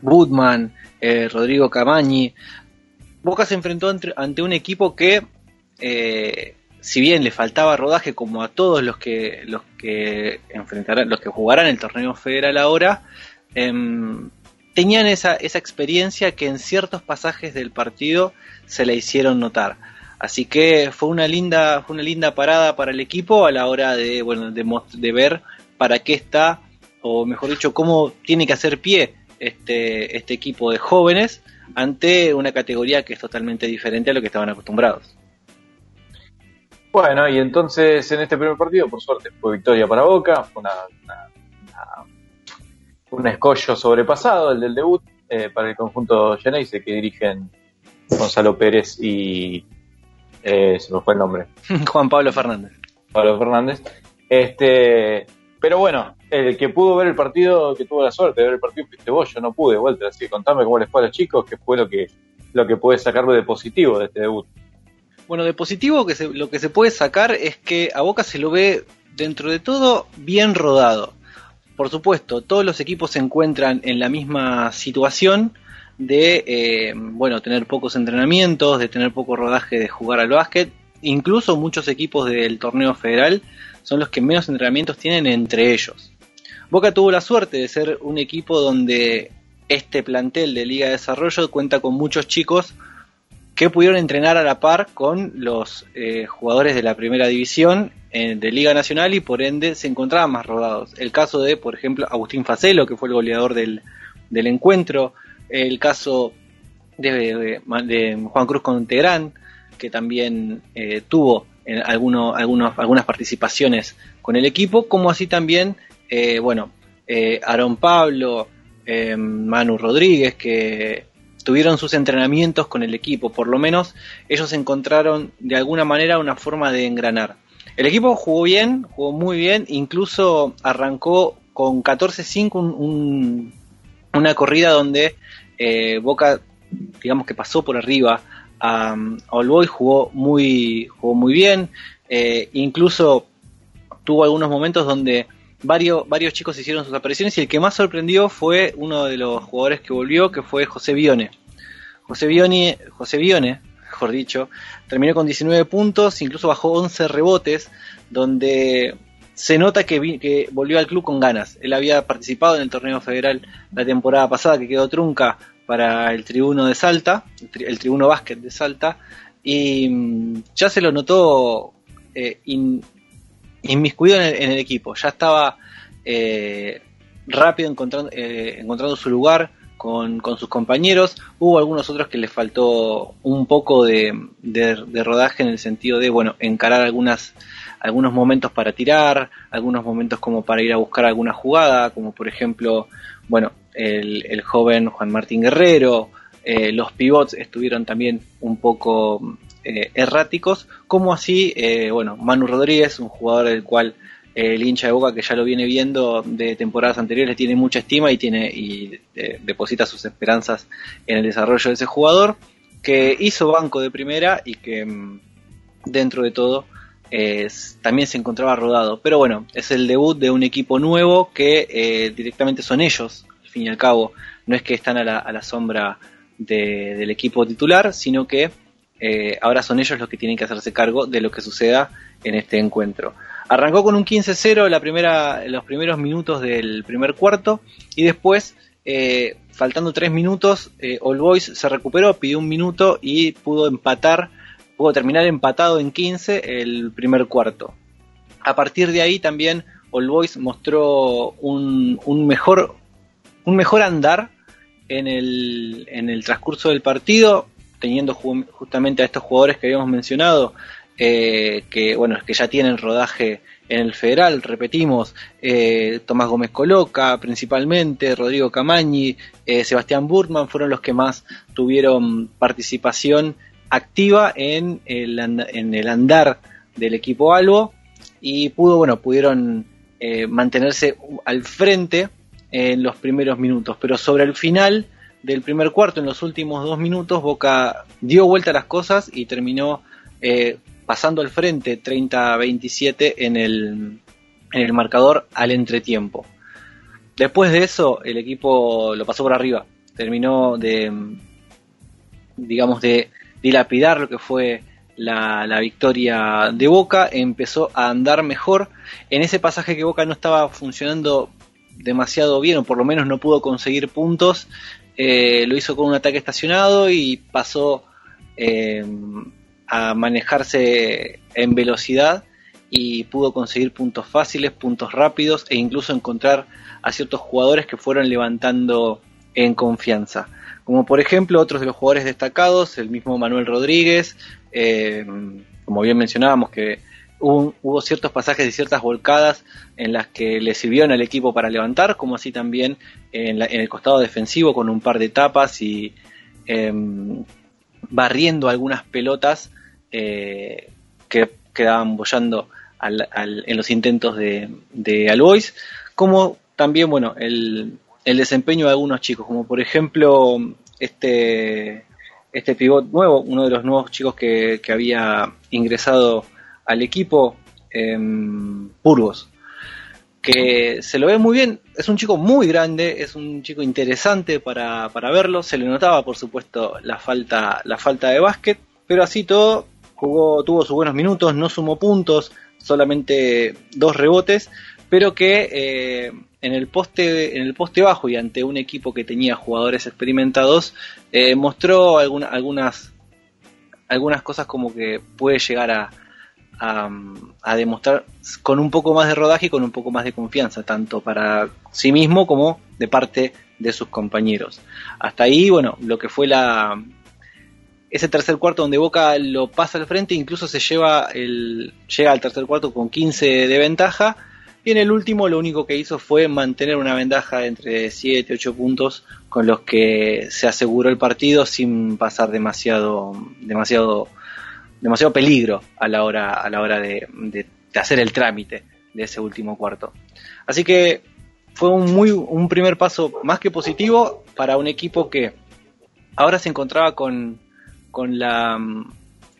Budman, 0.00 0.72
Rodrigo 1.30 1.68
Camañi. 1.68 2.34
Boca 3.22 3.44
se 3.44 3.54
enfrentó 3.54 3.94
ante, 4.16 4.42
un 4.42 4.52
equipo 4.52 4.96
que, 4.96 5.22
si 6.80 7.00
bien 7.00 7.24
le 7.24 7.30
faltaba 7.30 7.76
rodaje 7.76 8.14
como 8.14 8.42
a 8.42 8.48
todos 8.48 8.82
los 8.82 8.96
que 8.96 9.42
los 9.44 9.62
que 9.76 10.40
enfrentarán, 10.48 11.10
los 11.10 11.20
que 11.20 11.28
jugarán 11.28 11.66
el 11.66 11.78
torneo 11.78 12.14
federal 12.14 12.56
ahora, 12.56 13.02
em, 13.54 14.30
tenían 14.78 15.08
esa, 15.08 15.34
esa 15.34 15.58
experiencia 15.58 16.36
que 16.36 16.46
en 16.46 16.60
ciertos 16.60 17.02
pasajes 17.02 17.52
del 17.52 17.72
partido 17.72 18.32
se 18.66 18.86
la 18.86 18.92
hicieron 18.92 19.40
notar. 19.40 19.76
Así 20.20 20.44
que 20.44 20.90
fue 20.92 21.08
una 21.08 21.26
linda, 21.26 21.82
fue 21.82 21.94
una 21.94 22.04
linda 22.04 22.36
parada 22.36 22.76
para 22.76 22.92
el 22.92 23.00
equipo 23.00 23.44
a 23.46 23.50
la 23.50 23.66
hora 23.66 23.96
de, 23.96 24.22
bueno, 24.22 24.52
de, 24.52 25.12
ver 25.12 25.42
para 25.78 25.98
qué 25.98 26.14
está, 26.14 26.60
o 27.02 27.26
mejor 27.26 27.50
dicho, 27.50 27.74
cómo 27.74 28.12
tiene 28.24 28.46
que 28.46 28.52
hacer 28.52 28.80
pie 28.80 29.16
este, 29.40 30.16
este 30.16 30.34
equipo 30.34 30.70
de 30.70 30.78
jóvenes 30.78 31.42
ante 31.74 32.32
una 32.32 32.52
categoría 32.52 33.04
que 33.04 33.14
es 33.14 33.18
totalmente 33.18 33.66
diferente 33.66 34.12
a 34.12 34.14
lo 34.14 34.20
que 34.20 34.28
estaban 34.28 34.48
acostumbrados. 34.48 35.12
Bueno, 36.92 37.28
y 37.28 37.38
entonces 37.38 38.12
en 38.12 38.20
este 38.20 38.38
primer 38.38 38.56
partido, 38.56 38.88
por 38.88 39.00
suerte, 39.00 39.30
fue 39.40 39.56
victoria 39.56 39.88
para 39.88 40.02
Boca, 40.02 40.44
fue 40.44 40.60
una- 40.60 40.70
una- 41.02 41.26
un 43.10 43.26
escollo 43.26 43.74
sobrepasado, 43.76 44.52
el 44.52 44.60
del 44.60 44.74
debut, 44.74 45.02
eh, 45.28 45.50
para 45.50 45.70
el 45.70 45.76
conjunto 45.76 46.36
Geneise 46.38 46.82
que 46.82 46.92
dirigen 46.94 47.50
Gonzalo 48.08 48.56
Pérez 48.56 48.98
y 49.00 49.64
eh, 50.42 50.78
se 50.80 50.92
me 50.94 51.00
fue 51.00 51.14
el 51.14 51.18
nombre, 51.18 51.46
Juan 51.90 52.08
Pablo 52.08 52.32
Fernández. 52.32 52.72
Pablo 53.12 53.38
Fernández. 53.38 53.82
Este, 54.28 55.26
pero 55.60 55.78
bueno, 55.78 56.14
el 56.30 56.56
que 56.56 56.68
pudo 56.68 56.96
ver 56.96 57.08
el 57.08 57.14
partido, 57.14 57.74
que 57.74 57.84
tuvo 57.86 58.02
la 58.04 58.10
suerte 58.12 58.40
de 58.40 58.46
ver 58.46 58.54
el 58.54 58.60
partido, 58.60 58.86
fuiste 58.86 59.10
vos, 59.10 59.32
yo 59.34 59.40
no 59.40 59.52
pude, 59.52 59.78
Walter, 59.78 60.08
así 60.08 60.20
que 60.20 60.28
contame 60.30 60.64
cómo 60.64 60.78
les 60.78 60.88
fue 60.90 61.02
a 61.02 61.06
los 61.06 61.16
chicos, 61.16 61.44
qué 61.48 61.56
fue 61.56 61.76
lo 61.76 61.88
que, 61.88 62.06
lo 62.52 62.66
que 62.66 62.76
puedes 62.76 63.02
sacarlo 63.02 63.32
de 63.32 63.42
positivo 63.42 63.98
de 63.98 64.06
este 64.06 64.20
debut. 64.20 64.46
Bueno, 65.26 65.44
de 65.44 65.52
positivo 65.54 66.06
que 66.06 66.14
se- 66.14 66.28
lo 66.32 66.48
que 66.48 66.58
se 66.58 66.70
puede 66.70 66.90
sacar 66.90 67.32
es 67.32 67.56
que 67.58 67.90
a 67.94 68.00
Boca 68.02 68.22
se 68.22 68.38
lo 68.38 68.50
ve 68.50 68.84
dentro 69.16 69.50
de 69.50 69.58
todo 69.58 70.06
bien 70.16 70.54
rodado. 70.54 71.12
Por 71.78 71.90
supuesto, 71.90 72.40
todos 72.40 72.64
los 72.64 72.80
equipos 72.80 73.12
se 73.12 73.20
encuentran 73.20 73.80
en 73.84 74.00
la 74.00 74.08
misma 74.08 74.72
situación 74.72 75.52
de, 75.96 76.42
eh, 76.44 76.92
bueno, 76.96 77.40
tener 77.40 77.66
pocos 77.66 77.94
entrenamientos, 77.94 78.80
de 78.80 78.88
tener 78.88 79.12
poco 79.12 79.36
rodaje 79.36 79.78
de 79.78 79.86
jugar 79.86 80.18
al 80.18 80.28
básquet. 80.28 80.72
Incluso 81.02 81.56
muchos 81.56 81.86
equipos 81.86 82.28
del 82.28 82.58
torneo 82.58 82.96
federal 82.96 83.42
son 83.84 84.00
los 84.00 84.08
que 84.08 84.20
menos 84.20 84.48
entrenamientos 84.48 84.96
tienen 84.96 85.28
entre 85.28 85.72
ellos. 85.72 86.10
Boca 86.68 86.92
tuvo 86.92 87.12
la 87.12 87.20
suerte 87.20 87.58
de 87.58 87.68
ser 87.68 87.98
un 88.00 88.18
equipo 88.18 88.60
donde 88.60 89.30
este 89.68 90.02
plantel 90.02 90.54
de 90.54 90.66
Liga 90.66 90.86
de 90.86 90.92
Desarrollo 90.94 91.48
cuenta 91.48 91.78
con 91.78 91.94
muchos 91.94 92.26
chicos 92.26 92.74
que 93.54 93.70
pudieron 93.70 93.98
entrenar 93.98 94.36
a 94.36 94.42
la 94.42 94.58
par 94.58 94.88
con 94.94 95.30
los 95.36 95.86
eh, 95.94 96.26
jugadores 96.26 96.74
de 96.74 96.82
la 96.82 96.96
primera 96.96 97.28
división 97.28 97.92
de 98.12 98.50
Liga 98.50 98.72
Nacional 98.74 99.12
y 99.14 99.20
por 99.20 99.42
ende 99.42 99.74
se 99.74 99.86
encontraban 99.86 100.30
más 100.30 100.46
rodados. 100.46 100.92
El 100.98 101.12
caso 101.12 101.40
de, 101.42 101.56
por 101.56 101.74
ejemplo, 101.74 102.06
Agustín 102.10 102.44
Facelo, 102.44 102.86
que 102.86 102.96
fue 102.96 103.08
el 103.08 103.14
goleador 103.14 103.54
del, 103.54 103.82
del 104.30 104.46
encuentro, 104.46 105.12
el 105.48 105.78
caso 105.78 106.32
de, 106.96 107.60
Juan 107.66 108.46
Cruz 108.46 108.62
Contegrán, 108.62 109.32
que 109.76 109.90
también 109.90 110.62
eh, 110.74 111.02
tuvo 111.06 111.46
en 111.64 111.78
alguno- 111.82 112.34
algunos- 112.34 112.78
algunas 112.78 113.04
participaciones 113.04 113.94
con 114.22 114.36
el 114.36 114.44
equipo, 114.46 114.88
como 114.88 115.10
así 115.10 115.26
también, 115.26 115.76
eh, 116.08 116.38
bueno, 116.40 116.70
eh, 117.06 117.40
Aaron 117.44 117.76
Pablo, 117.76 118.48
eh, 118.86 119.16
Manu 119.16 119.76
Rodríguez, 119.78 120.34
que 120.34 121.04
tuvieron 121.44 121.78
sus 121.78 121.94
entrenamientos 121.94 122.66
con 122.66 122.82
el 122.82 122.94
equipo, 122.94 123.30
por 123.30 123.46
lo 123.48 123.58
menos 123.58 123.94
ellos 124.28 124.52
encontraron 124.52 125.30
de 125.38 125.56
alguna 125.56 125.84
manera 125.84 126.18
una 126.18 126.36
forma 126.36 126.72
de 126.72 126.86
engranar. 126.86 127.36
El 127.78 127.86
equipo 127.86 128.16
jugó 128.16 128.42
bien, 128.42 128.82
jugó 128.90 129.12
muy 129.12 129.38
bien, 129.38 129.64
incluso 129.68 130.52
arrancó 130.64 131.38
con 131.52 131.80
14-5 131.84 132.58
un- 132.58 132.74
un- 132.74 133.52
una 134.14 134.34
corrida 134.34 134.70
donde 134.70 135.14
eh, 135.60 135.98
Boca, 135.98 136.40
digamos 137.00 137.24
que 137.24 137.34
pasó 137.34 137.62
por 137.64 137.76
arriba 137.76 138.20
a, 138.58 138.96
All 139.30 139.48
Boys, 139.48 139.68
jugó 139.70 140.10
muy, 140.12 140.86
jugó 140.86 141.14
muy 141.14 141.32
bien, 141.32 141.68
eh, 142.08 142.48
incluso 142.52 143.26
tuvo 144.02 144.24
algunos 144.24 144.50
momentos 144.50 144.84
donde 144.84 145.28
varios, 145.62 146.08
varios 146.08 146.32
chicos 146.32 146.58
hicieron 146.58 146.84
sus 146.84 146.94
apariciones 146.94 147.38
y 147.38 147.42
el 147.42 147.48
que 147.48 147.60
más 147.60 147.74
sorprendió 147.74 148.28
fue 148.28 148.74
uno 148.76 149.04
de 149.04 149.16
los 149.18 149.42
jugadores 149.44 149.80
que 149.82 149.92
volvió, 149.92 150.32
que 150.32 150.42
fue 150.42 150.64
José 150.66 150.94
Bione. 150.94 151.30
José 152.02 152.26
Bione, 152.26 152.78
José 152.90 153.18
Bione, 153.18 153.60
mejor 153.98 154.12
dicho, 154.12 154.48
terminó 154.88 155.12
con 155.12 155.26
19 155.26 155.64
puntos, 155.64 156.22
incluso 156.22 156.46
bajó 156.46 156.70
11 156.72 157.08
rebotes, 157.08 157.68
donde 158.10 158.94
se 159.34 159.58
nota 159.58 159.84
que, 159.84 159.98
vi- 159.98 160.18
que 160.20 160.48
volvió 160.52 160.78
al 160.78 160.86
club 160.86 161.02
con 161.02 161.18
ganas. 161.18 161.58
Él 161.60 161.72
había 161.72 162.06
participado 162.06 162.54
en 162.56 162.62
el 162.62 162.70
torneo 162.70 163.00
federal 163.00 163.42
la 163.72 163.84
temporada 163.84 164.28
pasada, 164.28 164.56
que 164.58 164.68
quedó 164.68 164.88
trunca 164.88 165.36
para 165.66 166.14
el 166.14 166.24
tribuno 166.24 166.66
de 166.66 166.74
Salta, 166.76 167.24
el, 167.40 167.50
tri- 167.50 167.64
el 167.66 167.78
tribuno 167.80 168.06
básquet 168.06 168.38
de 168.38 168.50
Salta, 168.52 168.98
y 169.42 169.88
mm, 169.88 170.42
ya 170.54 170.68
se 170.68 170.80
lo 170.80 170.92
notó 170.92 171.72
eh, 172.14 172.38
in- 172.44 172.80
inmiscuido 173.62 174.16
en 174.16 174.22
el, 174.22 174.34
en 174.42 174.50
el 174.52 174.58
equipo. 174.58 174.94
Ya 174.94 175.08
estaba 175.08 175.56
eh, 176.04 176.80
rápido 177.26 177.68
encontrando, 177.68 178.10
eh, 178.12 178.58
encontrando 178.60 178.94
su 178.94 179.10
lugar, 179.10 179.50
con, 179.78 180.18
con 180.20 180.36
sus 180.36 180.48
compañeros. 180.50 181.16
Hubo 181.38 181.58
algunos 181.58 181.88
otros 181.88 182.08
que 182.08 182.18
les 182.18 182.30
faltó 182.30 183.14
un 183.22 183.46
poco 183.46 183.86
de, 183.86 184.12
de, 184.42 185.04
rodaje 185.04 185.42
en 185.42 185.48
el 185.48 185.58
sentido 185.58 185.98
de, 185.98 186.10
bueno, 186.10 186.34
encarar 186.38 186.82
algunas 186.82 187.34
algunos 187.80 188.12
momentos 188.12 188.50
para 188.50 188.72
tirar, 188.72 189.30
algunos 189.50 189.84
momentos 189.84 190.18
como 190.18 190.42
para 190.42 190.62
ir 190.62 190.72
a 190.72 190.78
buscar 190.78 191.04
alguna 191.04 191.32
jugada, 191.32 191.90
como 191.90 192.10
por 192.10 192.26
ejemplo, 192.26 192.88
bueno, 193.28 193.52
el, 193.72 194.26
el 194.26 194.42
joven 194.42 194.90
Juan 194.90 195.12
Martín 195.12 195.42
Guerrero, 195.42 196.10
eh, 196.42 196.72
los 196.72 196.90
pivots 196.92 197.34
estuvieron 197.34 197.84
también 197.84 198.20
un 198.40 198.56
poco 198.56 199.38
eh, 199.62 199.90
erráticos, 199.94 200.66
como 200.86 201.12
así, 201.12 201.52
eh, 201.54 201.90
bueno, 201.90 202.16
Manu 202.16 202.46
Rodríguez, 202.46 202.98
un 203.00 203.08
jugador 203.08 203.46
del 203.48 203.62
cual 203.62 203.94
el 204.40 204.62
hincha 204.62 204.86
de 204.86 204.92
Boca 204.92 205.14
que 205.14 205.22
ya 205.22 205.34
lo 205.34 205.44
viene 205.44 205.64
viendo 205.64 206.22
de 206.24 206.54
temporadas 206.56 206.98
anteriores 206.98 207.36
tiene 207.36 207.56
mucha 207.56 207.80
estima 207.80 208.10
y 208.12 208.18
tiene 208.18 208.48
y 208.48 209.00
eh, 209.14 209.40
deposita 209.42 209.84
sus 209.86 210.04
esperanzas 210.04 210.66
en 211.06 211.18
el 211.18 211.24
desarrollo 211.24 211.70
de 211.70 211.74
ese 211.74 211.86
jugador 211.86 212.36
que 212.82 213.16
hizo 213.18 213.50
banco 213.50 213.80
de 213.80 213.90
primera 213.90 214.40
y 214.44 214.54
que 214.54 214.84
mm, 214.86 215.20
dentro 215.86 216.22
de 216.22 216.30
todo 216.30 216.64
también 217.82 218.06
se 218.06 218.18
encontraba 218.18 218.54
rodado. 218.54 219.00
Pero 219.00 219.18
bueno, 219.18 219.46
es 219.54 219.70
el 219.70 219.86
debut 219.86 220.18
de 220.18 220.30
un 220.30 220.42
equipo 220.42 220.78
nuevo 220.78 221.30
que 221.32 221.66
eh, 221.70 222.10
directamente 222.14 222.62
son 222.62 222.80
ellos, 222.80 223.24
al 223.42 223.48
fin 223.48 223.62
y 223.64 223.68
al 223.68 223.76
cabo. 223.78 224.12
No 224.46 224.54
es 224.54 224.62
que 224.62 224.74
están 224.74 224.98
a 224.98 225.04
la, 225.04 225.18
a 225.18 225.32
la 225.32 225.42
sombra 225.42 225.98
de- 226.36 226.94
del 226.96 227.10
equipo 227.10 227.46
titular, 227.46 227.92
sino 227.94 228.26
que 228.26 228.50
eh, 229.00 229.38
ahora 229.40 229.62
son 229.62 229.80
ellos 229.80 229.98
los 229.98 230.08
que 230.08 230.16
tienen 230.18 230.36
que 230.36 230.44
hacerse 230.44 230.72
cargo 230.72 231.06
de 231.06 231.20
lo 231.20 231.30
que 231.30 231.40
suceda 231.40 231.90
en 232.24 232.34
este 232.34 232.58
encuentro. 232.58 233.14
Arrancó 233.48 233.82
con 233.82 233.94
un 233.94 234.04
15-0 234.04 234.68
la 234.68 234.80
primera, 234.80 235.42
los 235.46 235.64
primeros 235.64 235.98
minutos 235.98 236.42
del 236.42 236.84
primer 236.84 237.14
cuarto 237.14 237.60
y 237.96 238.04
después, 238.04 238.54
eh, 238.84 239.36
faltando 239.52 239.92
tres 239.92 240.10
minutos, 240.10 240.70
eh, 240.78 240.98
All 241.00 241.18
Boys 241.18 241.44
se 241.54 241.68
recuperó, 241.68 242.14
pidió 242.14 242.38
un 242.38 242.48
minuto 242.48 242.98
y 243.00 243.32
pudo 243.32 243.66
empatar, 243.66 244.28
pudo 244.76 244.92
terminar 244.92 245.24
empatado 245.26 245.80
en 245.80 245.90
15 245.92 246.60
el 246.60 246.92
primer 246.92 247.26
cuarto. 247.26 247.72
A 248.40 248.54
partir 248.54 248.92
de 248.92 249.00
ahí 249.02 249.18
también 249.18 249.64
All 249.90 250.08
Boys 250.08 250.36
mostró 250.36 251.30
un, 251.40 251.98
un 252.04 252.26
mejor, 252.26 252.74
un 253.44 253.56
mejor 253.56 253.80
andar 253.82 254.28
en 254.90 255.06
el, 255.06 255.86
en 255.90 256.10
el 256.10 256.22
transcurso 256.24 256.68
del 256.68 256.82
partido, 256.82 257.46
teniendo 257.78 258.14
ju- 258.14 258.46
justamente 258.50 259.02
a 259.02 259.06
estos 259.06 259.22
jugadores 259.22 259.56
que 259.56 259.68
habíamos 259.68 259.88
mencionado, 259.88 260.52
eh, 260.98 261.64
que 261.70 261.96
bueno, 261.96 262.18
que 262.26 262.34
ya 262.34 262.48
tienen 262.48 262.78
rodaje 262.78 263.40
en 263.68 263.80
el 263.80 263.94
federal, 263.94 264.42
repetimos, 264.42 265.14
eh, 265.42 266.00
Tomás 266.04 266.28
Gómez 266.28 266.50
Coloca 266.50 267.18
principalmente, 267.20 268.14
Rodrigo 268.14 268.50
Camañi, 268.50 269.16
eh, 269.46 269.64
Sebastián 269.64 270.08
Burtman 270.08 270.48
fueron 270.48 270.70
los 270.70 270.80
que 270.80 270.92
más 270.92 271.24
tuvieron 271.54 272.28
participación 272.38 273.36
activa 273.70 274.32
en 274.34 274.80
el, 274.86 275.18
en 275.18 275.74
el 275.74 275.88
andar 275.88 276.40
del 276.76 276.94
equipo 276.94 277.34
Albo 277.34 277.74
y 278.20 278.48
pudo, 278.50 278.78
bueno, 278.78 279.00
pudieron 279.00 279.66
eh, 280.00 280.26
mantenerse 280.26 280.96
al 281.24 281.42
frente 281.42 282.08
en 282.50 282.82
los 282.82 282.96
primeros 282.96 283.38
minutos, 283.38 283.76
pero 283.80 283.98
sobre 283.98 284.24
el 284.24 284.34
final 284.34 284.86
del 285.22 285.42
primer 285.42 285.72
cuarto, 285.72 286.00
en 286.00 286.06
los 286.06 286.22
últimos 286.22 286.64
dos 286.64 286.78
minutos, 286.78 287.20
Boca 287.22 287.84
dio 288.00 288.26
vuelta 288.26 288.50
a 288.50 288.54
las 288.54 288.64
cosas 288.64 289.10
y 289.12 289.26
terminó 289.26 289.82
eh, 290.20 290.58
pasando 290.88 291.20
al 291.20 291.28
frente 291.28 291.82
30-27 291.82 293.12
en 293.18 293.36
el, 293.36 294.00
en 294.52 294.62
el 294.62 294.72
marcador 294.72 295.28
al 295.34 295.50
entretiempo. 295.50 296.24
Después 297.14 297.52
de 297.52 297.62
eso, 297.62 298.02
el 298.02 298.16
equipo 298.16 298.96
lo 298.96 299.04
pasó 299.04 299.22
por 299.22 299.34
arriba, 299.34 299.66
terminó 299.94 300.56
de, 300.56 300.90
digamos, 302.38 302.80
de 302.80 303.10
dilapidar 303.42 304.00
lo 304.00 304.08
que 304.08 304.16
fue 304.16 304.62
la, 304.96 305.46
la 305.46 305.60
victoria 305.60 306.52
de 306.54 306.68
Boca, 306.68 307.06
empezó 307.12 307.70
a 307.74 307.90
andar 307.90 308.22
mejor. 308.22 308.70
En 309.10 309.20
ese 309.20 309.38
pasaje 309.38 309.76
que 309.76 309.84
Boca 309.84 310.06
no 310.06 310.14
estaba 310.14 310.48
funcionando 310.48 311.28
demasiado 311.76 312.40
bien, 312.40 312.56
o 312.56 312.64
por 312.64 312.78
lo 312.78 312.86
menos 312.86 313.06
no 313.06 313.18
pudo 313.18 313.42
conseguir 313.42 313.88
puntos, 313.88 314.48
eh, 314.96 315.44
lo 315.46 315.54
hizo 315.54 315.76
con 315.76 315.88
un 315.88 315.94
ataque 315.94 316.16
estacionado 316.16 316.88
y 316.88 317.18
pasó 317.18 317.84
eh, 318.38 318.86
a 319.68 319.94
manejarse 319.94 321.20
en 321.34 321.54
velocidad 321.54 322.24
y 322.70 323.04
pudo 323.04 323.32
conseguir 323.32 323.72
puntos 323.72 324.06
fáciles, 324.06 324.50
puntos 324.52 324.92
rápidos 324.92 325.46
e 325.48 325.56
incluso 325.56 325.92
encontrar 325.92 326.46
a 326.82 326.92
ciertos 326.92 327.20
jugadores 327.20 327.66
que 327.66 327.76
fueron 327.76 328.08
levantando 328.08 329.00
en 329.34 329.54
confianza. 329.54 330.28
Como 330.64 330.84
por 330.84 331.00
ejemplo 331.00 331.40
otros 331.40 331.60
de 331.60 331.66
los 331.66 331.76
jugadores 331.76 332.04
destacados, 332.04 332.76
el 332.78 332.90
mismo 332.90 333.16
Manuel 333.18 333.46
Rodríguez, 333.46 334.16
eh, 334.52 335.04
como 335.64 335.80
bien 335.82 335.96
mencionábamos 335.96 336.50
que 336.50 336.80
hubo, 337.20 337.80
ciertos 337.80 338.12
pasajes 338.12 338.46
y 338.46 338.52
ciertas 338.52 338.80
volcadas 338.82 339.44
en 339.76 339.92
las 339.92 340.06
que 340.08 340.40
le 340.40 340.54
sirvieron 340.54 340.92
al 340.92 341.00
equipo 341.02 341.32
para 341.34 341.50
levantar, 341.50 341.96
como 341.96 342.14
así 342.14 342.32
también 342.32 342.76
en, 343.12 343.38
la- 343.38 343.46
en 343.46 343.60
el 343.60 343.68
costado 343.68 343.98
defensivo 343.98 344.54
con 344.54 344.68
un 344.68 344.80
par 344.80 344.98
de 344.98 345.08
tapas 345.08 345.60
y 345.62 345.94
em, 346.46 347.24
barriendo 347.90 348.48
algunas 348.48 348.82
pelotas 348.84 349.50
eh, 349.92 350.70
que 351.08 351.30
quedaban 351.54 351.96
bollando 351.96 352.48
en 352.80 353.56
los 353.56 353.70
intentos 353.70 354.16
de, 354.16 354.48
de 354.72 355.10
Albois, 355.10 355.54
como 355.94 356.36
también 356.54 356.88
bueno 356.88 357.14
el, 357.18 357.78
el 358.04 358.16
desempeño 358.16 358.66
de 358.66 358.72
algunos 358.72 359.00
chicos, 359.00 359.26
como 359.26 359.46
por 359.46 359.60
ejemplo 359.60 360.38
este 360.78 361.84
este 362.32 362.54
pivot 362.54 362.86
nuevo, 362.90 363.20
uno 363.20 363.44
de 363.44 363.50
los 363.50 363.64
nuevos 363.64 363.90
chicos 363.90 364.14
que, 364.14 364.60
que 364.62 364.72
había 364.72 365.32
ingresado 365.50 366.24
al 366.66 366.82
equipo, 366.82 367.36
em, 367.70 368.68
Burgos, 368.82 369.28
que 370.20 370.82
se 370.82 370.98
lo 370.98 371.06
ve 371.06 371.18
muy 371.18 371.38
bien, 371.38 371.60
es 371.74 371.88
un 371.88 371.96
chico 371.96 372.16
muy 372.16 372.46
grande, 372.46 372.96
es 372.98 373.14
un 373.16 373.42
chico 373.42 373.62
interesante 373.62 374.40
para, 374.40 374.88
para 374.90 375.10
verlo, 375.10 375.42
se 375.42 375.56
le 375.56 375.64
notaba 375.64 376.04
por 376.04 376.16
supuesto 376.16 376.74
la 376.82 376.98
falta, 376.98 377.62
la 377.64 377.78
falta 377.78 378.10
de 378.10 378.20
básquet, 378.20 378.58
pero 378.86 379.02
así 379.02 379.24
todo 379.24 379.66
jugó, 379.98 380.42
tuvo 380.44 380.62
sus 380.64 380.74
buenos 380.74 380.94
minutos, 380.94 381.34
no 381.34 381.48
sumó 381.48 381.76
puntos, 381.76 382.30
solamente 382.58 383.54
dos 383.74 383.96
rebotes, 383.96 384.48
pero 384.88 385.12
que 385.12 385.48
eh, 385.52 386.12
en 386.40 386.52
el 386.54 386.68
poste 386.68 387.36
en 387.36 387.42
el 387.42 387.54
poste 387.54 387.82
bajo 387.82 388.08
y 388.08 388.14
ante 388.16 388.44
un 388.44 388.56
equipo 388.56 388.94
que 388.94 389.04
tenía 389.04 389.34
jugadores 389.34 389.86
experimentados 389.86 390.72
eh, 391.12 391.34
mostró 391.34 391.98
alguna- 391.98 392.28
algunas 392.28 392.92
algunas 393.88 394.22
cosas 394.22 394.46
como 394.46 394.72
que 394.72 395.00
puede 395.16 395.38
llegar 395.38 395.70
a, 395.70 395.90
a, 396.60 396.90
a 397.42 397.56
demostrar 397.56 398.04
con 398.42 398.58
un 398.60 398.70
poco 398.70 398.94
más 398.94 399.08
de 399.08 399.14
rodaje 399.14 399.46
y 399.46 399.50
con 399.50 399.62
un 399.64 399.70
poco 399.72 399.90
más 399.90 400.04
de 400.04 400.12
confianza, 400.12 400.62
tanto 400.62 401.00
para 401.00 401.48
sí 401.72 401.90
mismo 401.90 402.26
como 402.26 402.60
de 402.78 402.86
parte 402.86 403.32
de 403.58 403.72
sus 403.72 403.88
compañeros. 403.88 404.60
Hasta 405.00 405.24
ahí, 405.24 405.50
bueno, 405.50 405.76
lo 405.80 405.98
que 405.98 406.08
fue 406.08 406.26
la 406.26 406.80
ese 407.90 408.08
tercer 408.08 408.36
cuarto 408.36 408.62
donde 408.62 408.78
Boca 408.78 409.16
lo 409.18 409.48
pasa 409.48 409.78
al 409.78 409.86
frente, 409.86 410.14
incluso 410.14 410.46
se 410.46 410.60
lleva 410.60 411.08
el 411.14 411.72
llega 411.96 412.12
al 412.12 412.20
tercer 412.20 412.44
cuarto 412.46 412.72
con 412.74 412.88
15 412.90 413.48
de 413.48 413.58
ventaja 413.58 414.16
y 414.64 414.72
en 414.72 414.76
el 414.76 414.90
último 414.90 415.28
lo 415.28 415.38
único 415.38 415.64
que 415.66 415.76
hizo 415.76 415.98
fue 415.98 416.28
mantener 416.28 416.76
una 416.76 416.94
ventaja 416.94 417.46
entre 417.46 417.90
7 417.90 418.32
y 418.32 418.36
8 418.36 418.54
puntos 418.54 419.04
con 419.30 419.46
los 419.46 419.60
que 419.60 420.26
se 420.30 420.46
aseguró 420.46 420.90
el 420.90 420.98
partido 420.98 421.46
sin 421.46 421.96
pasar 421.96 422.30
demasiado 422.30 423.12
demasiado 423.40 424.08
demasiado 424.80 425.12
peligro 425.12 425.62
a 425.78 425.88
la 425.88 426.04
hora 426.04 426.34
a 426.34 426.50
la 426.50 426.60
hora 426.60 426.80
de, 426.80 427.06
de- 427.12 427.46
de 427.72 427.80
hacer 427.80 427.98
el 428.00 428.12
trámite 428.12 428.64
de 428.94 429.02
ese 429.02 429.20
último 429.20 429.56
cuarto. 429.58 429.92
Así 430.46 430.64
que 430.64 431.02
fue 431.54 431.68
un 431.70 431.92
muy 431.94 432.10
un 432.10 432.48
primer 432.48 432.76
paso 432.78 433.12
más 433.22 433.38
que 433.38 433.50
positivo 433.50 434.24
para 434.36 434.56
un 434.56 434.66
equipo 434.66 435.08
que 435.10 435.32
ahora 436.16 436.38
se 436.38 436.48
encontraba 436.48 436.94
con 436.94 437.38
con 437.90 438.18
la 438.18 438.58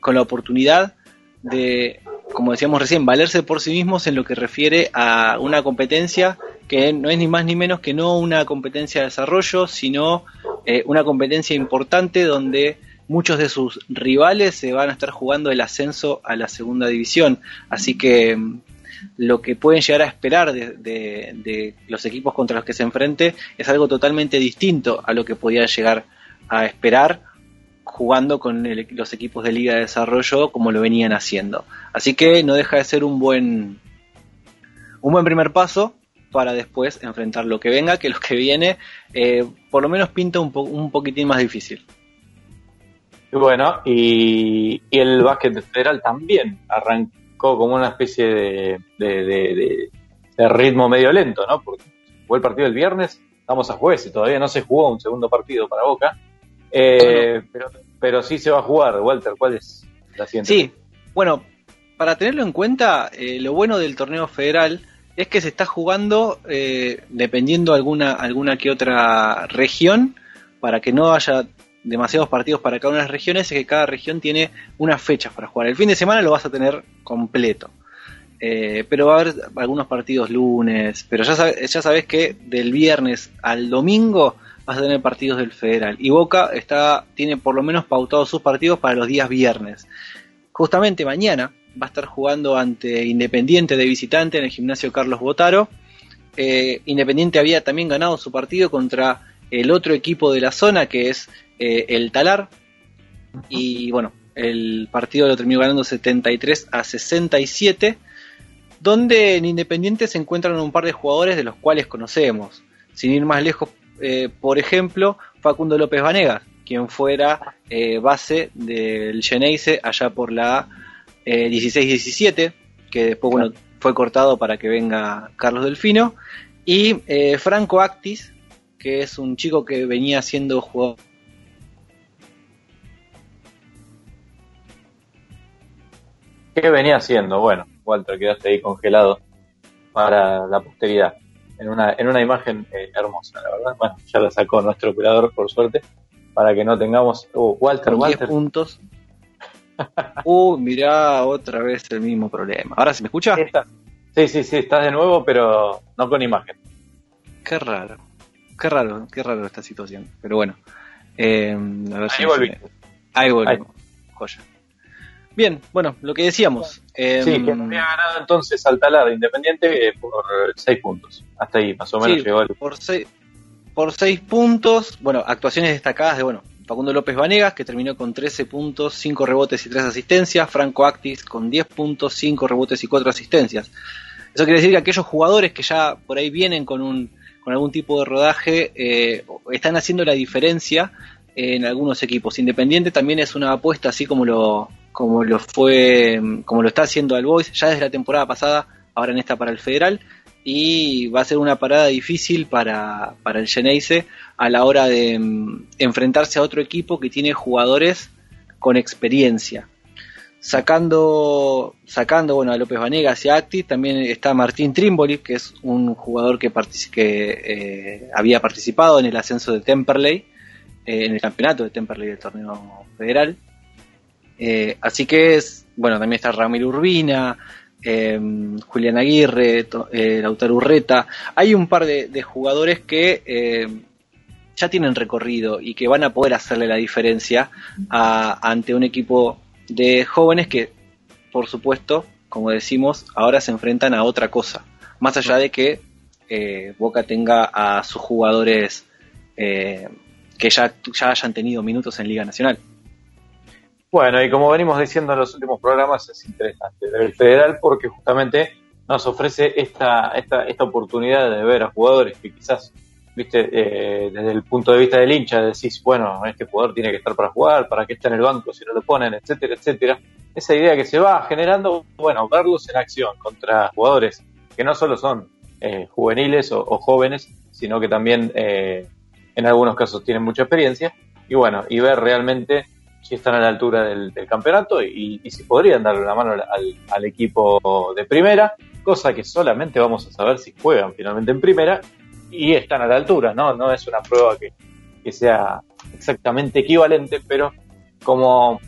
con 0.00 0.14
la 0.14 0.22
oportunidad 0.22 0.94
de 1.42 2.00
como 2.32 2.52
decíamos 2.52 2.80
recién 2.80 3.06
valerse 3.06 3.42
por 3.42 3.60
sí 3.60 3.70
mismos 3.72 4.06
en 4.06 4.14
lo 4.14 4.24
que 4.24 4.34
refiere 4.34 4.90
a 4.92 5.38
una 5.40 5.62
competencia 5.62 6.38
que 6.66 6.92
no 6.92 7.08
es 7.10 7.18
ni 7.18 7.26
más 7.28 7.44
ni 7.44 7.56
menos 7.56 7.80
que 7.80 7.94
no 7.94 8.18
una 8.18 8.44
competencia 8.44 9.00
de 9.00 9.06
desarrollo 9.06 9.66
sino 9.66 10.24
eh, 10.66 10.82
una 10.86 11.04
competencia 11.04 11.56
importante 11.56 12.24
donde 12.24 12.76
muchos 13.08 13.38
de 13.38 13.48
sus 13.48 13.80
rivales 13.88 14.54
se 14.54 14.72
van 14.74 14.90
a 14.90 14.92
estar 14.92 15.10
jugando 15.10 15.50
el 15.50 15.62
ascenso 15.62 16.20
a 16.24 16.36
la 16.36 16.46
segunda 16.46 16.88
división. 16.88 17.40
Así 17.70 17.96
que 17.96 18.36
mm, 18.36 18.60
lo 19.16 19.40
que 19.40 19.56
pueden 19.56 19.80
llegar 19.80 20.02
a 20.02 20.06
esperar 20.06 20.52
de, 20.52 20.72
de- 20.72 21.32
de 21.42 21.74
los 21.88 22.04
equipos 22.04 22.34
contra 22.34 22.56
los 22.56 22.66
que 22.66 22.74
se 22.74 22.82
enfrente 22.82 23.34
es 23.56 23.66
algo 23.70 23.88
totalmente 23.88 24.38
distinto 24.38 25.00
a 25.06 25.14
lo 25.14 25.24
que 25.24 25.36
podía 25.36 25.64
llegar 25.64 26.04
a 26.50 26.66
esperar 26.66 27.22
jugando 27.88 28.38
con 28.38 28.64
el- 28.66 28.86
los 28.90 29.12
equipos 29.12 29.42
de 29.44 29.52
Liga 29.52 29.74
de 29.74 29.80
Desarrollo 29.80 30.50
como 30.52 30.70
lo 30.72 30.80
venían 30.80 31.12
haciendo. 31.12 31.64
Así 31.92 32.14
que 32.14 32.42
no 32.44 32.54
deja 32.54 32.76
de 32.76 32.84
ser 32.84 33.02
un 33.04 33.18
buen 33.18 33.78
un 35.00 35.12
buen 35.12 35.24
primer 35.24 35.52
paso 35.52 35.94
para 36.32 36.52
después 36.52 37.02
enfrentar 37.02 37.44
lo 37.46 37.58
que 37.60 37.70
venga, 37.70 37.96
que 37.98 38.08
lo 38.10 38.18
que 38.20 38.34
viene 38.36 38.76
eh, 39.14 39.44
por 39.70 39.82
lo 39.82 39.88
menos 39.88 40.08
pinta 40.10 40.40
un, 40.40 40.52
po- 40.52 40.62
un 40.62 40.90
poquitín 40.90 41.26
más 41.28 41.38
difícil. 41.38 41.84
Bueno, 43.30 43.80
y, 43.84 44.80
y 44.90 44.98
el 44.98 45.22
básquet 45.22 45.60
federal 45.62 46.00
también 46.02 46.58
arrancó 46.68 47.56
como 47.58 47.74
una 47.74 47.88
especie 47.88 48.26
de- 48.26 48.78
de 48.98 50.48
ritmo 50.48 50.88
medio 50.88 51.12
lento, 51.12 51.44
¿no? 51.48 51.60
Porque 51.62 51.84
fue 52.26 52.38
el 52.38 52.42
partido 52.42 52.66
el 52.66 52.74
viernes, 52.74 53.20
estamos 53.40 53.70
a 53.70 53.74
jueves 53.74 54.06
y 54.06 54.12
todavía 54.12 54.38
no 54.38 54.48
se 54.48 54.62
jugó 54.62 54.92
un 54.92 55.00
segundo 55.00 55.28
partido 55.28 55.68
para 55.68 55.82
Boca. 55.84 56.16
Eh, 56.70 57.42
pero, 57.52 57.70
pero 58.00 58.22
sí 58.22 58.38
se 58.38 58.50
va 58.50 58.58
a 58.58 58.62
jugar, 58.62 59.00
Walter, 59.00 59.34
¿cuál 59.38 59.54
es 59.54 59.86
la 60.16 60.26
siguiente? 60.26 60.52
Sí, 60.52 60.70
bueno, 61.14 61.42
para 61.96 62.16
tenerlo 62.16 62.42
en 62.42 62.52
cuenta, 62.52 63.10
eh, 63.12 63.40
lo 63.40 63.52
bueno 63.52 63.78
del 63.78 63.96
torneo 63.96 64.28
federal 64.28 64.80
es 65.16 65.26
que 65.26 65.40
se 65.40 65.48
está 65.48 65.66
jugando 65.66 66.38
eh, 66.48 67.02
dependiendo 67.08 67.74
alguna 67.74 68.12
alguna 68.12 68.56
que 68.56 68.70
otra 68.70 69.48
región 69.48 70.14
para 70.60 70.80
que 70.80 70.92
no 70.92 71.12
haya 71.12 71.44
demasiados 71.82 72.28
partidos 72.28 72.60
para 72.60 72.78
cada 72.78 72.90
una 72.90 72.98
de 72.98 73.04
las 73.04 73.10
regiones, 73.10 73.50
es 73.50 73.58
que 73.58 73.66
cada 73.66 73.86
región 73.86 74.20
tiene 74.20 74.50
unas 74.78 75.02
fechas 75.02 75.32
para 75.32 75.48
jugar. 75.48 75.68
El 75.68 75.76
fin 75.76 75.88
de 75.88 75.96
semana 75.96 76.22
lo 76.22 76.30
vas 76.30 76.46
a 76.46 76.50
tener 76.50 76.84
completo. 77.02 77.70
Eh, 78.40 78.84
pero 78.88 79.06
va 79.06 79.16
a 79.16 79.20
haber 79.20 79.34
algunos 79.56 79.88
partidos 79.88 80.30
lunes, 80.30 81.04
pero 81.08 81.24
ya 81.24 81.52
ya 81.60 81.82
sabes 81.82 82.06
que 82.06 82.36
del 82.46 82.70
viernes 82.70 83.32
al 83.42 83.68
domingo 83.68 84.36
vas 84.68 84.76
a 84.76 84.82
tener 84.82 85.00
partidos 85.00 85.38
del 85.38 85.50
federal. 85.50 85.96
Y 85.98 86.10
Boca 86.10 86.50
está, 86.52 87.06
tiene 87.14 87.38
por 87.38 87.54
lo 87.54 87.62
menos 87.62 87.86
pautados 87.86 88.28
sus 88.28 88.42
partidos 88.42 88.78
para 88.78 88.96
los 88.96 89.08
días 89.08 89.26
viernes. 89.26 89.88
Justamente 90.52 91.06
mañana 91.06 91.54
va 91.80 91.86
a 91.86 91.88
estar 91.88 92.04
jugando 92.04 92.54
ante 92.58 93.06
Independiente 93.06 93.78
de 93.78 93.86
visitante 93.86 94.36
en 94.36 94.44
el 94.44 94.50
gimnasio 94.50 94.92
Carlos 94.92 95.20
Botaro. 95.20 95.70
Eh, 96.36 96.82
Independiente 96.84 97.38
había 97.38 97.64
también 97.64 97.88
ganado 97.88 98.18
su 98.18 98.30
partido 98.30 98.70
contra 98.70 99.22
el 99.50 99.70
otro 99.70 99.94
equipo 99.94 100.34
de 100.34 100.42
la 100.42 100.52
zona 100.52 100.84
que 100.84 101.08
es 101.08 101.30
eh, 101.58 101.86
el 101.88 102.12
Talar. 102.12 102.50
Y 103.48 103.90
bueno, 103.90 104.12
el 104.34 104.90
partido 104.92 105.28
lo 105.28 105.36
terminó 105.38 105.60
ganando 105.60 105.82
73 105.82 106.68
a 106.72 106.84
67. 106.84 107.96
Donde 108.80 109.36
en 109.36 109.46
Independiente 109.46 110.06
se 110.08 110.18
encuentran 110.18 110.60
un 110.60 110.72
par 110.72 110.84
de 110.84 110.92
jugadores 110.92 111.36
de 111.36 111.44
los 111.44 111.54
cuales 111.54 111.86
conocemos. 111.86 112.62
Sin 112.92 113.12
ir 113.12 113.24
más 113.24 113.42
lejos, 113.42 113.70
eh, 114.00 114.28
por 114.28 114.58
ejemplo, 114.58 115.18
Facundo 115.40 115.78
López 115.78 116.02
Vanegas, 116.02 116.42
quien 116.64 116.88
fuera 116.88 117.56
eh, 117.70 117.98
base 117.98 118.50
del 118.54 119.22
Geneise 119.22 119.80
allá 119.82 120.10
por 120.10 120.32
la 120.32 120.68
eh, 121.24 121.48
16-17, 121.48 122.52
que 122.90 123.04
después 123.06 123.30
bueno, 123.30 123.52
fue 123.80 123.94
cortado 123.94 124.36
para 124.36 124.56
que 124.58 124.68
venga 124.68 125.30
Carlos 125.36 125.64
Delfino. 125.64 126.14
Y 126.64 127.02
eh, 127.06 127.38
Franco 127.38 127.80
Actis, 127.80 128.34
que 128.78 129.00
es 129.00 129.18
un 129.18 129.36
chico 129.36 129.64
que 129.64 129.86
venía 129.86 130.20
siendo 130.20 130.60
jugador. 130.60 130.96
¿Qué 136.54 136.70
venía 136.70 136.96
haciendo? 136.96 137.40
Bueno, 137.40 137.66
Walter, 137.84 138.18
quedaste 138.18 138.50
ahí 138.50 138.60
congelado 138.60 139.20
para 139.92 140.46
la 140.46 140.60
posteridad. 140.60 141.14
En 141.58 141.68
una, 141.68 141.92
en 141.98 142.06
una 142.08 142.20
imagen 142.20 142.66
eh, 142.72 142.90
hermosa, 142.94 143.40
la 143.42 143.50
verdad. 143.56 143.76
Bueno, 143.78 143.96
ya 144.06 144.20
la 144.20 144.30
sacó 144.30 144.60
nuestro 144.62 144.90
operador, 144.90 145.32
por 145.34 145.50
suerte, 145.50 145.80
para 146.34 146.54
que 146.54 146.64
no 146.64 146.78
tengamos. 146.78 147.28
Uh, 147.34 147.56
Walter, 147.60 147.92
con 147.94 147.94
10 147.94 148.00
Walter. 148.10 148.28
puntos. 148.28 148.80
Uh, 150.24 150.56
mirá, 150.58 151.24
otra 151.24 151.60
vez 151.62 151.88
el 151.92 152.00
mismo 152.00 152.28
problema. 152.28 152.74
¿Ahora 152.76 152.92
se 152.92 153.02
me 153.02 153.06
escucha? 153.06 153.34
Estás- 153.34 153.68
Sí, 154.12 154.26
sí, 154.26 154.42
sí, 154.42 154.56
estás 154.56 154.84
de 154.84 154.90
nuevo, 154.90 155.24
pero 155.24 155.80
no 155.96 156.08
con 156.08 156.20
imagen. 156.20 156.56
Qué 157.44 157.58
raro. 157.60 157.96
Qué 158.58 158.68
raro, 158.68 159.06
qué 159.12 159.22
raro 159.22 159.46
esta 159.46 159.62
situación. 159.62 160.08
Pero 160.20 160.34
bueno. 160.34 160.56
Eh, 161.16 161.52
a 161.94 161.98
ver 162.00 162.10
si 162.10 162.22
Ahí 162.22 162.28
me- 162.28 162.34
volví. 162.34 162.52
Ahí 163.14 163.30
volvimos. 163.30 163.68
Joya. 164.14 164.38
Bien, 165.38 165.60
bueno, 165.72 165.94
lo 166.02 166.14
que 166.14 166.24
decíamos. 166.24 166.82
eh, 166.96 167.22
Sí, 167.22 167.30
que 167.44 167.52
había 167.52 167.84
ganado 167.84 168.18
entonces 168.18 168.66
al 168.66 168.80
Talar 168.80 169.12
Independiente 169.12 169.86
eh, 169.86 169.92
por 170.00 170.12
6 170.56 170.80
puntos. 170.82 171.24
Hasta 171.38 171.60
ahí, 171.60 171.74
más 171.76 171.94
o 171.94 172.00
menos 172.00 172.16
Sí. 172.18 172.24
llegó 172.24 172.42
el. 172.42 172.48
por 172.48 172.76
seis, 172.76 173.06
por 173.72 173.92
seis 173.92 174.18
puntos, 174.18 174.98
bueno, 175.00 175.22
actuaciones 175.24 175.70
destacadas 175.70 176.16
de, 176.16 176.24
bueno, 176.24 176.42
Facundo 176.66 176.92
López 176.92 177.14
Vanegas, 177.14 177.54
que 177.54 177.64
terminó 177.64 177.96
con 177.96 178.12
13 178.12 178.46
puntos, 178.46 178.94
5 178.94 179.24
rebotes 179.26 179.64
y 179.64 179.70
3 179.70 179.84
asistencias, 179.84 180.50
Franco 180.50 180.84
Actis 180.84 181.24
con 181.24 181.48
10 181.50 181.66
puntos, 181.68 182.14
5 182.14 182.48
rebotes 182.48 182.82
y 182.82 182.88
4 182.88 183.08
asistencias. 183.08 183.70
Eso 184.34 184.44
quiere 184.44 184.54
decir 184.58 184.72
que 184.72 184.76
aquellos 184.78 185.06
jugadores 185.06 185.52
que 185.52 185.62
ya 185.62 185.94
por 186.04 186.18
ahí 186.18 186.30
vienen 186.30 186.64
con 186.64 186.82
un 186.82 187.10
con 187.44 187.52
algún 187.52 187.70
tipo 187.70 188.00
de 188.00 188.04
rodaje 188.06 188.72
eh, 188.74 189.24
están 189.52 189.76
haciendo 189.76 190.04
la 190.04 190.14
diferencia 190.14 190.90
en 191.36 191.64
algunos 191.64 192.02
equipos. 192.02 192.40
Independiente 192.40 192.90
también 192.90 193.20
es 193.20 193.36
una 193.36 193.52
apuesta 193.52 193.90
así 193.90 194.04
como 194.04 194.24
lo 194.24 194.68
como 194.98 195.22
lo 195.22 195.38
fue 195.38 196.20
como 196.44 196.60
lo 196.60 196.66
está 196.66 196.82
haciendo 196.82 197.14
Al 197.14 197.24
Boys 197.24 197.52
ya 197.52 197.68
desde 197.68 197.82
la 197.82 197.88
temporada 197.88 198.26
pasada, 198.26 198.66
ahora 198.96 199.12
en 199.12 199.18
esta 199.18 199.36
para 199.36 199.52
el 199.52 199.60
Federal 199.60 200.00
y 200.42 201.06
va 201.06 201.20
a 201.20 201.24
ser 201.24 201.38
una 201.38 201.54
parada 201.54 201.86
difícil 201.86 202.46
para, 202.46 203.14
para 203.22 203.38
el 203.38 203.46
Geneise 203.46 204.06
a 204.36 204.50
la 204.50 204.64
hora 204.64 204.86
de 204.86 205.16
mm, 205.16 205.66
enfrentarse 205.78 206.40
a 206.40 206.42
otro 206.42 206.60
equipo 206.60 206.98
que 206.98 207.10
tiene 207.10 207.32
jugadores 207.32 208.10
con 208.58 208.76
experiencia. 208.76 209.68
Sacando, 210.40 211.76
sacando 211.86 212.34
bueno, 212.34 212.50
a 212.50 212.56
López 212.56 212.80
Vanegas 212.80 213.24
y 213.24 213.28
a 213.28 213.36
Acti, 213.36 213.62
también 213.62 213.98
está 213.98 214.34
Martín 214.34 214.72
Trimboli, 214.72 215.18
que 215.18 215.34
es 215.34 215.54
un 215.62 215.94
jugador 215.94 216.40
que, 216.40 216.50
que 216.90 217.30
eh, 217.44 218.10
había 218.16 218.40
participado 218.40 218.98
en 218.98 219.06
el 219.06 219.16
ascenso 219.16 219.52
de 219.52 219.60
Temperley, 219.60 220.24
eh, 220.86 221.04
en 221.06 221.12
el 221.14 221.20
campeonato 221.20 221.62
de 221.62 221.70
Temperley 221.70 222.08
del 222.08 222.18
torneo 222.18 222.84
federal. 222.96 223.36
Eh, 224.38 224.76
así 224.80 225.06
que 225.06 225.36
es, 225.36 225.66
bueno, 225.76 225.98
también 225.98 226.16
está 226.16 226.32
Ramiro 226.32 226.68
Urbina, 226.68 227.36
eh, 227.82 228.20
Julián 228.66 228.98
Aguirre, 228.98 229.66
eh, 229.92 230.20
Lautaro 230.22 230.54
Urreta. 230.54 231.06
Hay 231.34 231.54
un 231.54 231.66
par 231.66 231.84
de, 231.86 232.22
jugadores 232.22 232.80
que 232.80 233.22
eh, 233.26 233.68
ya 234.56 234.68
tienen 234.68 234.94
recorrido 234.94 235.60
y 235.60 235.74
que 235.74 235.88
van 235.88 236.04
a 236.04 236.12
poder 236.12 236.34
hacerle 236.34 236.66
la 236.66 236.76
diferencia 236.76 237.50
a- 237.90 238.38
ante 238.48 238.74
un 238.74 238.82
equipo 238.82 239.38
de 239.68 240.04
jóvenes 240.04 240.48
que, 240.48 240.70
por 241.30 241.46
supuesto, 241.46 242.04
como 242.28 242.50
decimos, 242.50 243.06
ahora 243.14 243.40
se 243.40 243.50
enfrentan 243.52 243.94
a 243.94 244.02
otra 244.04 244.30
cosa. 244.30 244.64
Más 245.00 245.16
allá 245.16 245.36
de 245.36 245.50
que 245.50 245.80
eh, 246.28 246.74
Boca 246.78 247.02
tenga 247.04 247.44
a 247.44 247.82
sus 247.84 248.02
jugadores 248.02 248.84
eh, 249.36 249.88
que 250.36 250.50
ya, 250.50 250.74
ya 250.98 251.10
hayan 251.10 251.32
tenido 251.32 251.62
minutos 251.62 251.98
en 252.00 252.08
Liga 252.08 252.24
Nacional. 252.24 252.58
Bueno, 253.90 254.22
y 254.22 254.28
como 254.30 254.50
venimos 254.50 254.78
diciendo 254.78 255.14
en 255.14 255.20
los 255.20 255.32
últimos 255.32 255.58
programas, 255.62 256.06
es 256.10 256.22
interesante 256.26 256.86
el 257.00 257.14
federal 257.14 257.58
porque 257.58 257.88
justamente 257.88 258.52
nos 258.86 259.06
ofrece 259.06 259.54
esta, 259.56 260.08
esta, 260.10 260.44
esta 260.44 260.64
oportunidad 260.64 261.30
de 261.30 261.42
ver 261.42 261.62
a 261.62 261.70
jugadores 261.70 262.18
que 262.18 262.30
quizás, 262.34 262.70
viste, 263.16 263.48
eh, 263.50 264.10
desde 264.10 264.32
el 264.32 264.42
punto 264.42 264.72
de 264.72 264.78
vista 264.80 264.98
del 264.98 265.12
hincha, 265.12 265.40
decís, 265.40 265.82
bueno, 265.82 266.20
este 266.26 266.44
jugador 266.44 266.74
tiene 266.74 266.90
que 266.90 266.96
estar 266.96 267.14
para 267.14 267.30
jugar, 267.30 267.66
para 267.66 267.86
que 267.86 267.94
esté 267.94 268.08
en 268.08 268.14
el 268.14 268.20
banco 268.20 268.52
si 268.52 268.62
no 268.66 268.74
lo 268.74 268.82
ponen, 268.82 269.14
etcétera, 269.14 269.54
etcétera. 269.54 269.98
Esa 270.34 270.54
idea 270.54 270.76
que 270.76 270.84
se 270.84 270.98
va 270.98 271.22
generando, 271.22 271.86
bueno, 271.96 272.28
verlos 272.28 272.68
en 272.68 272.76
acción 272.76 273.16
contra 273.16 273.70
jugadores 273.74 274.22
que 274.54 274.64
no 274.64 274.74
solo 274.74 274.98
son 274.98 275.28
eh, 275.62 275.86
juveniles 275.90 276.52
o, 276.52 276.60
o 276.60 276.76
jóvenes, 276.76 277.26
sino 277.52 277.80
que 277.80 277.88
también 277.88 278.32
eh, 278.34 278.86
en 279.34 279.46
algunos 279.46 279.74
casos 279.74 280.04
tienen 280.04 280.22
mucha 280.22 280.42
experiencia, 280.42 280.92
y 281.26 281.34
bueno, 281.34 281.64
y 281.70 281.80
ver 281.80 281.98
realmente 281.98 282.66
si 283.00 283.14
están 283.14 283.34
a 283.34 283.40
la 283.40 283.48
altura 283.48 283.84
del, 283.84 284.12
campeonato 284.28 284.82
y, 284.82 285.20
y 285.22 285.30
si 285.30 285.44
podrían 285.44 285.82
darle 285.82 286.04
la 286.04 286.14
mano 286.14 286.32
al, 286.32 287.04
equipo 287.04 287.92
de 287.94 288.04
primera, 288.04 288.54
cosa 288.82 289.14
que 289.14 289.24
solamente 289.24 289.80
vamos 289.80 290.06
a 290.06 290.12
saber 290.12 290.38
si 290.38 290.54
juegan 290.60 290.92
finalmente 290.94 291.30
en 291.30 291.40
primera 291.40 291.80
y 292.30 292.52
están 292.54 292.82
a 292.82 292.86
la 292.86 292.96
altura, 292.96 293.34
¿no? 293.34 293.54
No 293.54 293.72
es 293.72 293.86
una 293.86 294.00
prueba 294.00 294.36
que, 294.38 294.52
que 295.02 295.12
sea 295.12 295.60
exactamente 295.94 296.60
equivalente, 296.60 297.20
pero 297.26 297.52
como 298.04 298.60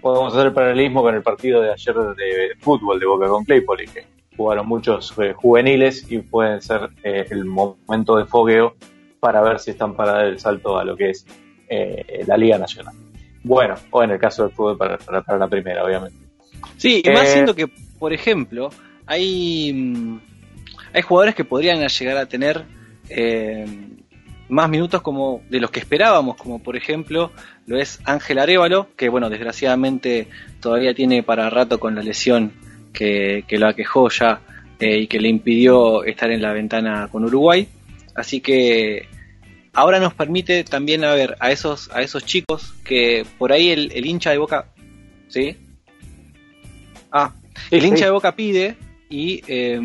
podemos 0.00 0.32
hacer 0.32 0.46
el 0.46 0.52
paralelismo 0.52 1.02
con 1.02 1.14
el 1.14 1.22
partido 1.22 1.60
de 1.60 1.72
ayer 1.72 1.94
de 1.94 2.52
fútbol 2.60 3.00
de 3.00 3.06
Boca 3.06 3.28
con 3.28 3.44
Claypole, 3.44 3.86
que 3.86 4.06
jugaron 4.36 4.68
muchos 4.68 5.12
eh, 5.18 5.32
juveniles 5.32 6.10
y 6.10 6.18
pueden 6.18 6.62
ser 6.62 6.90
eh, 7.02 7.26
el 7.30 7.44
momento 7.44 8.16
de 8.16 8.24
fogueo 8.24 8.76
para 9.20 9.40
ver 9.42 9.58
si 9.58 9.72
están 9.72 9.94
para 9.94 10.12
dar 10.12 10.26
el 10.26 10.38
salto 10.38 10.78
a 10.78 10.84
lo 10.84 10.96
que 10.96 11.10
es 11.10 11.26
eh, 11.68 12.24
la 12.26 12.36
Liga 12.36 12.56
Nacional. 12.56 12.94
Bueno, 13.42 13.74
o 13.90 14.02
en 14.02 14.10
el 14.10 14.18
caso 14.18 14.44
del 14.44 14.52
fútbol 14.52 14.76
para, 14.76 14.98
para, 14.98 15.22
para 15.22 15.38
la 15.38 15.48
primera, 15.48 15.84
obviamente. 15.84 16.18
Sí, 16.76 17.02
y 17.04 17.10
más 17.10 17.28
Eh, 17.28 17.32
siendo 17.32 17.54
que, 17.54 17.68
por 17.98 18.12
ejemplo, 18.12 18.70
hay, 19.06 19.72
mm, 19.72 20.20
hay 20.92 21.02
jugadores 21.02 21.34
que 21.34 21.44
podrían 21.44 21.86
llegar 21.86 22.16
a 22.16 22.26
tener 22.26 22.64
eh, 23.08 23.66
más 24.48 24.68
minutos 24.68 25.02
como 25.02 25.42
de 25.48 25.60
los 25.60 25.70
que 25.70 25.80
esperábamos, 25.80 26.36
como 26.36 26.62
por 26.62 26.76
ejemplo 26.76 27.32
lo 27.66 27.78
es 27.78 28.00
Ángel 28.04 28.38
Arevalo, 28.38 28.88
que 28.96 29.08
bueno, 29.08 29.28
desgraciadamente 29.28 30.28
todavía 30.60 30.94
tiene 30.94 31.22
para 31.22 31.50
rato 31.50 31.78
con 31.78 31.94
la 31.94 32.02
lesión 32.02 32.52
que, 32.92 33.44
que 33.46 33.58
lo 33.58 33.68
aquejó 33.68 34.08
ya 34.08 34.40
eh, 34.80 35.00
y 35.00 35.06
que 35.06 35.20
le 35.20 35.28
impidió 35.28 36.04
estar 36.04 36.30
en 36.30 36.40
la 36.40 36.52
ventana 36.52 37.08
con 37.10 37.24
Uruguay. 37.24 37.68
Así 38.14 38.40
que 38.40 39.06
ahora 39.78 40.00
nos 40.00 40.12
permite 40.12 40.64
también 40.64 41.04
a 41.04 41.14
ver 41.14 41.36
a 41.38 41.52
esos, 41.52 41.88
a 41.92 42.02
esos 42.02 42.24
chicos 42.24 42.74
que 42.84 43.24
por 43.38 43.52
ahí 43.52 43.70
el, 43.70 43.92
el 43.94 44.06
hincha 44.06 44.32
de 44.32 44.38
Boca, 44.38 44.66
¿sí? 45.28 45.56
Ah, 47.12 47.32
el 47.70 47.84
hincha 47.84 48.06
de 48.06 48.10
Boca 48.10 48.34
pide 48.34 48.76
y, 49.08 49.40
eh, 49.46 49.80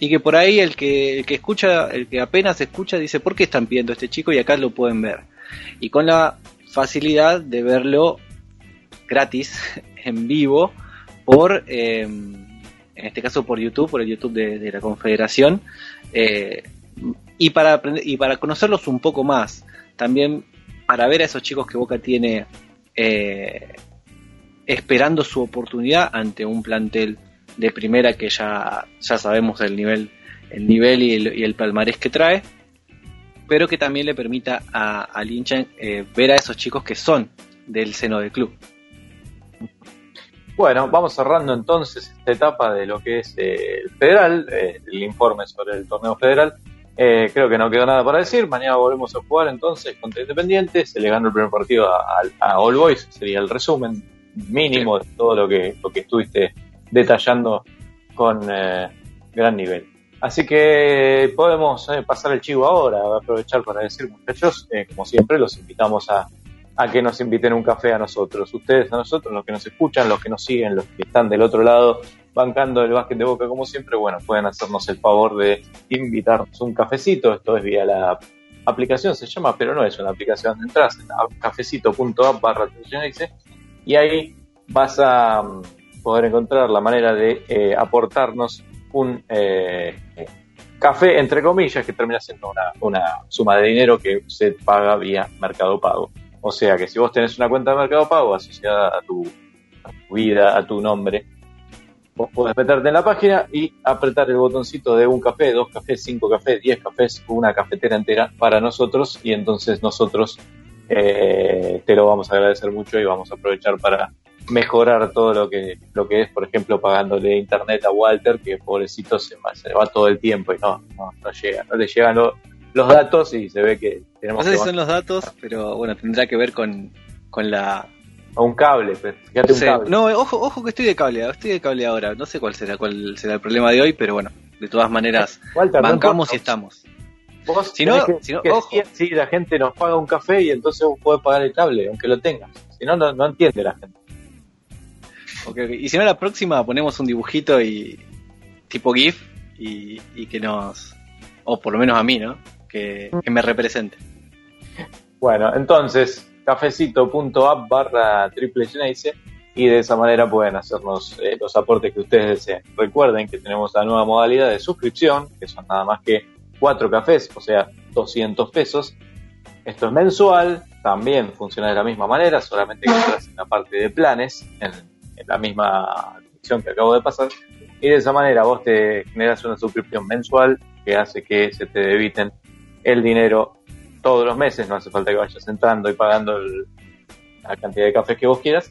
y 0.00 0.08
que 0.08 0.18
por 0.18 0.34
ahí 0.34 0.58
el 0.58 0.74
que, 0.74 1.20
el 1.20 1.24
que 1.24 1.36
escucha, 1.36 1.88
el 1.88 2.08
que 2.08 2.20
apenas 2.20 2.60
escucha 2.60 2.98
dice, 2.98 3.20
¿por 3.20 3.36
qué 3.36 3.44
están 3.44 3.66
pidiendo 3.66 3.92
a 3.92 3.94
este 3.94 4.08
chico? 4.08 4.32
Y 4.32 4.38
acá 4.38 4.56
lo 4.56 4.70
pueden 4.70 5.00
ver. 5.02 5.20
Y 5.78 5.88
con 5.88 6.06
la 6.06 6.38
facilidad 6.72 7.40
de 7.40 7.62
verlo 7.62 8.16
gratis, 9.06 9.60
en 10.04 10.26
vivo, 10.26 10.72
por, 11.24 11.62
eh, 11.68 12.00
en 12.02 13.06
este 13.06 13.22
caso 13.22 13.44
por 13.44 13.60
YouTube, 13.60 13.88
por 13.88 14.02
el 14.02 14.08
YouTube 14.08 14.32
de, 14.32 14.58
de 14.58 14.72
la 14.72 14.80
Confederación, 14.80 15.60
eh, 16.12 16.64
y, 17.38 17.50
para 17.50 17.72
aprender, 17.72 18.06
y 18.06 18.16
para 18.16 18.36
conocerlos 18.36 18.86
un 18.88 19.00
poco 19.00 19.24
más, 19.24 19.64
también 19.96 20.44
para 20.86 21.06
ver 21.06 21.22
a 21.22 21.24
esos 21.24 21.42
chicos 21.42 21.66
que 21.66 21.78
Boca 21.78 21.98
tiene 21.98 22.46
eh, 22.94 23.74
esperando 24.66 25.24
su 25.24 25.42
oportunidad 25.42 26.10
ante 26.12 26.44
un 26.44 26.62
plantel 26.62 27.18
de 27.56 27.70
primera 27.70 28.12
que 28.14 28.28
ya, 28.28 28.86
ya 29.00 29.18
sabemos 29.18 29.60
el 29.60 29.76
nivel, 29.76 30.10
el 30.50 30.66
nivel 30.66 31.02
y 31.02 31.14
el, 31.14 31.38
y 31.38 31.44
el 31.44 31.54
palmarés 31.54 31.96
que 31.96 32.10
trae, 32.10 32.42
pero 33.48 33.66
que 33.66 33.78
también 33.78 34.06
le 34.06 34.14
permita 34.14 34.62
a, 34.72 35.04
al 35.04 35.30
hincha 35.30 35.64
eh, 35.78 36.04
ver 36.14 36.32
a 36.32 36.36
esos 36.36 36.56
chicos 36.56 36.84
que 36.84 36.94
son 36.94 37.30
del 37.66 37.94
seno 37.94 38.20
del 38.20 38.30
club. 38.30 38.56
Bueno, 40.56 40.88
vamos 40.88 41.14
cerrando 41.14 41.54
entonces 41.54 42.12
esta 42.18 42.32
etapa 42.32 42.74
de 42.74 42.84
lo 42.84 42.98
que 42.98 43.20
es 43.20 43.32
eh, 43.38 43.82
el 43.84 43.90
federal, 43.90 44.46
eh, 44.50 44.82
el 44.86 45.02
informe 45.04 45.46
sobre 45.46 45.76
el 45.76 45.88
torneo 45.88 46.16
federal. 46.16 46.54
Eh, 47.00 47.30
creo 47.32 47.48
que 47.48 47.56
no 47.56 47.70
quedó 47.70 47.86
nada 47.86 48.04
para 48.04 48.18
decir. 48.18 48.48
Mañana 48.48 48.74
volvemos 48.74 49.14
a 49.14 49.20
jugar 49.20 49.46
entonces 49.46 49.96
contra 50.00 50.20
Independiente. 50.20 50.84
Se 50.84 50.98
le 50.98 51.08
ganó 51.08 51.28
el 51.28 51.32
primer 51.32 51.48
partido 51.48 51.88
a, 51.88 52.20
a, 52.40 52.50
a 52.50 52.58
All 52.58 52.74
Boys. 52.74 53.06
Sería 53.08 53.38
el 53.38 53.48
resumen 53.48 54.02
mínimo 54.48 54.98
de 54.98 55.06
todo 55.16 55.36
lo 55.36 55.48
que, 55.48 55.76
lo 55.80 55.90
que 55.90 56.00
estuviste 56.00 56.52
detallando 56.90 57.62
con 58.16 58.40
eh, 58.50 58.88
gran 59.32 59.56
nivel. 59.56 59.86
Así 60.20 60.44
que 60.44 61.32
podemos 61.36 61.88
eh, 61.90 62.02
pasar 62.02 62.32
el 62.32 62.40
chivo 62.40 62.66
ahora, 62.66 62.98
aprovechar 63.16 63.62
para 63.62 63.82
decir, 63.82 64.10
muchachos, 64.10 64.66
eh, 64.72 64.84
como 64.86 65.04
siempre, 65.04 65.38
los 65.38 65.56
invitamos 65.56 66.10
a, 66.10 66.26
a 66.74 66.90
que 66.90 67.00
nos 67.00 67.20
inviten 67.20 67.52
un 67.52 67.62
café 67.62 67.92
a 67.92 67.98
nosotros. 67.98 68.52
Ustedes 68.52 68.92
a 68.92 68.96
nosotros, 68.96 69.32
los 69.32 69.44
que 69.44 69.52
nos 69.52 69.64
escuchan, 69.64 70.08
los 70.08 70.20
que 70.20 70.28
nos 70.28 70.44
siguen, 70.44 70.74
los 70.74 70.84
que 70.86 71.04
están 71.04 71.28
del 71.28 71.42
otro 71.42 71.62
lado 71.62 72.00
bancando 72.38 72.82
el 72.84 72.92
básquet 72.92 73.18
de 73.18 73.24
boca 73.24 73.48
como 73.48 73.66
siempre, 73.66 73.96
bueno, 73.96 74.18
pueden 74.24 74.46
hacernos 74.46 74.88
el 74.88 74.98
favor 74.98 75.36
de 75.36 75.60
invitarnos 75.88 76.60
un 76.60 76.72
cafecito. 76.72 77.34
Esto 77.34 77.56
es 77.56 77.64
vía 77.64 77.84
la 77.84 78.16
aplicación, 78.64 79.16
se 79.16 79.26
llama, 79.26 79.56
pero 79.58 79.74
no 79.74 79.84
es 79.84 79.98
una 79.98 80.10
aplicación. 80.10 80.56
Entras 80.62 80.98
cafecito.app 81.40 82.40
barra 82.40 82.68
y 83.84 83.96
ahí 83.96 84.36
vas 84.68 85.00
a 85.00 85.40
um, 85.40 85.62
poder 86.00 86.26
encontrar 86.26 86.70
la 86.70 86.80
manera 86.80 87.12
de 87.12 87.42
eh, 87.48 87.74
aportarnos 87.76 88.62
un 88.92 89.24
eh, 89.28 89.96
café, 90.78 91.18
entre 91.18 91.42
comillas, 91.42 91.84
que 91.84 91.92
termina 91.92 92.20
siendo 92.20 92.52
una, 92.80 93.02
suma 93.26 93.56
de 93.56 93.66
dinero 93.66 93.98
que 93.98 94.22
se 94.28 94.52
paga 94.52 94.94
vía 94.94 95.28
Mercado 95.40 95.80
Pago. 95.80 96.12
O 96.40 96.52
sea 96.52 96.76
que 96.76 96.86
si 96.86 97.00
vos 97.00 97.10
tenés 97.10 97.36
una 97.36 97.48
cuenta 97.48 97.72
de 97.72 97.78
Mercado 97.78 98.08
Pago 98.08 98.32
asociada 98.36 98.96
a 98.96 99.02
tu 99.02 99.24
vida, 100.10 100.56
a 100.56 100.64
tu 100.64 100.80
nombre, 100.80 101.26
vos 102.18 102.28
podés 102.34 102.54
meterte 102.56 102.88
en 102.88 102.94
la 102.94 103.02
página 103.04 103.46
y 103.50 103.72
apretar 103.84 104.28
el 104.28 104.36
botoncito 104.36 104.94
de 104.96 105.06
un 105.06 105.20
café, 105.20 105.52
dos 105.52 105.68
cafés, 105.72 106.02
cinco 106.02 106.28
cafés, 106.28 106.60
diez 106.60 106.78
cafés, 106.82 107.22
una 107.28 107.54
cafetera 107.54 107.96
entera 107.96 108.30
para 108.38 108.60
nosotros. 108.60 109.18
Y 109.22 109.32
entonces 109.32 109.82
nosotros 109.82 110.38
eh, 110.88 111.82
te 111.86 111.94
lo 111.94 112.06
vamos 112.06 112.30
a 112.30 112.36
agradecer 112.36 112.70
mucho 112.72 112.98
y 112.98 113.04
vamos 113.04 113.30
a 113.30 113.34
aprovechar 113.34 113.78
para 113.78 114.12
mejorar 114.50 115.12
todo 115.12 115.34
lo 115.34 115.50
que 115.50 115.78
lo 115.92 116.08
que 116.08 116.22
es, 116.22 116.30
por 116.30 116.44
ejemplo, 116.44 116.80
pagándole 116.80 117.36
internet 117.36 117.84
a 117.84 117.90
Walter, 117.90 118.38
que 118.40 118.56
pobrecito 118.58 119.18
se 119.18 119.36
va, 119.36 119.54
se 119.54 119.72
va 119.74 119.86
todo 119.86 120.08
el 120.08 120.18
tiempo 120.18 120.52
y 120.54 120.58
no, 120.58 120.82
no, 120.96 121.10
no 121.22 121.30
llega, 121.30 121.64
no 121.64 121.76
le 121.76 121.86
llegan 121.86 122.16
lo- 122.16 122.34
los 122.72 122.88
datos 122.88 123.34
y 123.34 123.48
se 123.50 123.60
ve 123.62 123.78
que 123.78 124.02
tenemos 124.20 124.44
No 124.44 124.50
sé 124.50 124.56
que 124.56 124.58
si 124.62 124.64
son 124.68 124.76
los 124.76 124.86
datos, 124.86 125.24
pero 125.40 125.76
bueno, 125.76 125.96
tendrá 125.96 126.26
que 126.26 126.36
ver 126.36 126.52
con, 126.52 126.90
con 127.30 127.50
la... 127.50 127.86
a 128.38 128.42
un 128.42 128.54
cable, 128.54 128.94
pues, 128.96 129.14
fíjate 129.32 129.52
un 129.52 129.58
Sí, 129.58 129.64
cable. 129.64 129.90
no, 129.90 130.04
ojo, 130.06 130.40
ojo 130.40 130.62
que 130.62 130.68
estoy 130.70 130.84
de 130.86 130.94
cable, 130.96 131.28
estoy 131.28 131.50
de 131.50 131.60
cable 131.60 131.84
ahora. 131.86 132.14
No 132.14 132.24
sé 132.24 132.38
cuál 132.40 132.54
será 132.54 132.76
cuál 132.76 133.18
será 133.18 133.34
el 133.34 133.40
problema 133.40 133.70
de 133.72 133.80
hoy, 133.82 133.92
pero 133.92 134.14
bueno, 134.14 134.30
de 134.60 134.68
todas 134.68 134.90
maneras, 134.90 135.40
Walter, 135.54 135.82
bancamos 135.82 136.32
y 136.32 136.36
estamos. 136.36 136.84
Vos 137.44 137.72
Si 137.74 137.84
no- 137.86 138.04
que, 138.04 138.16
si 138.20 138.32
no, 138.34 138.42
ojo. 138.50 138.76
la 139.10 139.26
gente 139.26 139.58
nos 139.58 139.72
paga 139.74 139.96
un 139.96 140.06
café 140.06 140.42
y 140.42 140.50
entonces 140.50 140.86
vos 140.86 140.98
podés 141.02 141.22
pagar 141.22 141.42
el 141.42 141.52
cable, 141.52 141.88
aunque 141.88 142.06
lo 142.06 142.18
tengas. 142.20 142.50
Si 142.78 142.84
no, 142.84 142.96
no, 142.96 143.12
no 143.12 143.26
entiende 143.26 143.62
la 143.62 143.74
gente. 143.74 143.98
Y 145.80 145.88
si 145.88 145.96
no, 145.96 146.04
la 146.04 146.18
próxima 146.18 146.64
ponemos 146.64 147.00
un 147.00 147.06
dibujito 147.06 147.60
y 147.60 147.98
tipo 148.68 148.92
GIF 148.92 149.20
y, 149.58 149.98
y 150.14 150.26
que 150.26 150.38
nos. 150.40 150.94
O 151.44 151.58
por 151.58 151.72
lo 151.72 151.78
menos 151.78 151.96
a 151.96 152.02
mí, 152.02 152.18
¿no? 152.18 152.36
Que, 152.68 153.10
que 153.24 153.30
me 153.30 153.40
represente. 153.40 153.96
Bueno, 155.18 155.54
entonces, 155.56 156.30
cafecito.app 156.48 157.68
barra 157.68 158.30
triple 158.30 158.66
y 159.54 159.66
de 159.66 159.80
esa 159.80 159.96
manera 159.96 160.30
pueden 160.30 160.56
hacernos 160.56 161.18
eh, 161.22 161.36
los 161.38 161.54
aportes 161.56 161.92
que 161.92 162.00
ustedes 162.00 162.26
deseen. 162.26 162.62
Recuerden 162.74 163.28
que 163.28 163.36
tenemos 163.36 163.72
la 163.74 163.84
nueva 163.84 164.06
modalidad 164.06 164.48
de 164.48 164.58
suscripción, 164.58 165.28
que 165.38 165.46
son 165.46 165.66
nada 165.68 165.84
más 165.84 166.00
que 166.00 166.26
cuatro 166.58 166.90
cafés, 166.90 167.28
o 167.34 167.40
sea, 167.42 167.68
200 167.92 168.50
pesos. 168.50 168.96
Esto 169.62 169.88
es 169.88 169.92
mensual, 169.92 170.64
también 170.82 171.32
funciona 171.34 171.68
de 171.68 171.74
la 171.74 171.84
misma 171.84 172.06
manera, 172.06 172.40
solamente 172.40 172.86
que 172.86 172.96
entras 172.96 173.28
en 173.28 173.36
la 173.36 173.44
parte 173.44 173.76
de 173.76 173.90
planes, 173.90 174.48
en, 174.60 174.70
en 175.16 175.26
la 175.26 175.36
misma 175.36 176.16
dirección 176.32 176.62
que 176.62 176.70
acabo 176.70 176.94
de 176.94 177.02
pasar, 177.02 177.28
y 177.78 177.90
de 177.90 177.96
esa 177.96 178.12
manera 178.14 178.44
vos 178.44 178.62
te 178.62 179.04
generas 179.12 179.44
una 179.44 179.58
suscripción 179.58 180.06
mensual 180.06 180.58
que 180.86 180.96
hace 180.96 181.22
que 181.22 181.52
se 181.52 181.66
te 181.66 181.80
debiten 181.80 182.32
el 182.84 183.02
dinero 183.02 183.58
todos 184.02 184.24
los 184.24 184.36
meses, 184.36 184.68
no 184.68 184.76
hace 184.76 184.90
falta 184.90 185.10
que 185.10 185.16
vayas 185.16 185.46
entrando 185.48 185.88
y 185.90 185.94
pagando 185.94 186.38
la 187.42 187.56
cantidad 187.56 187.86
de 187.86 187.92
cafés 187.92 188.18
que 188.18 188.26
vos 188.26 188.40
quieras. 188.40 188.70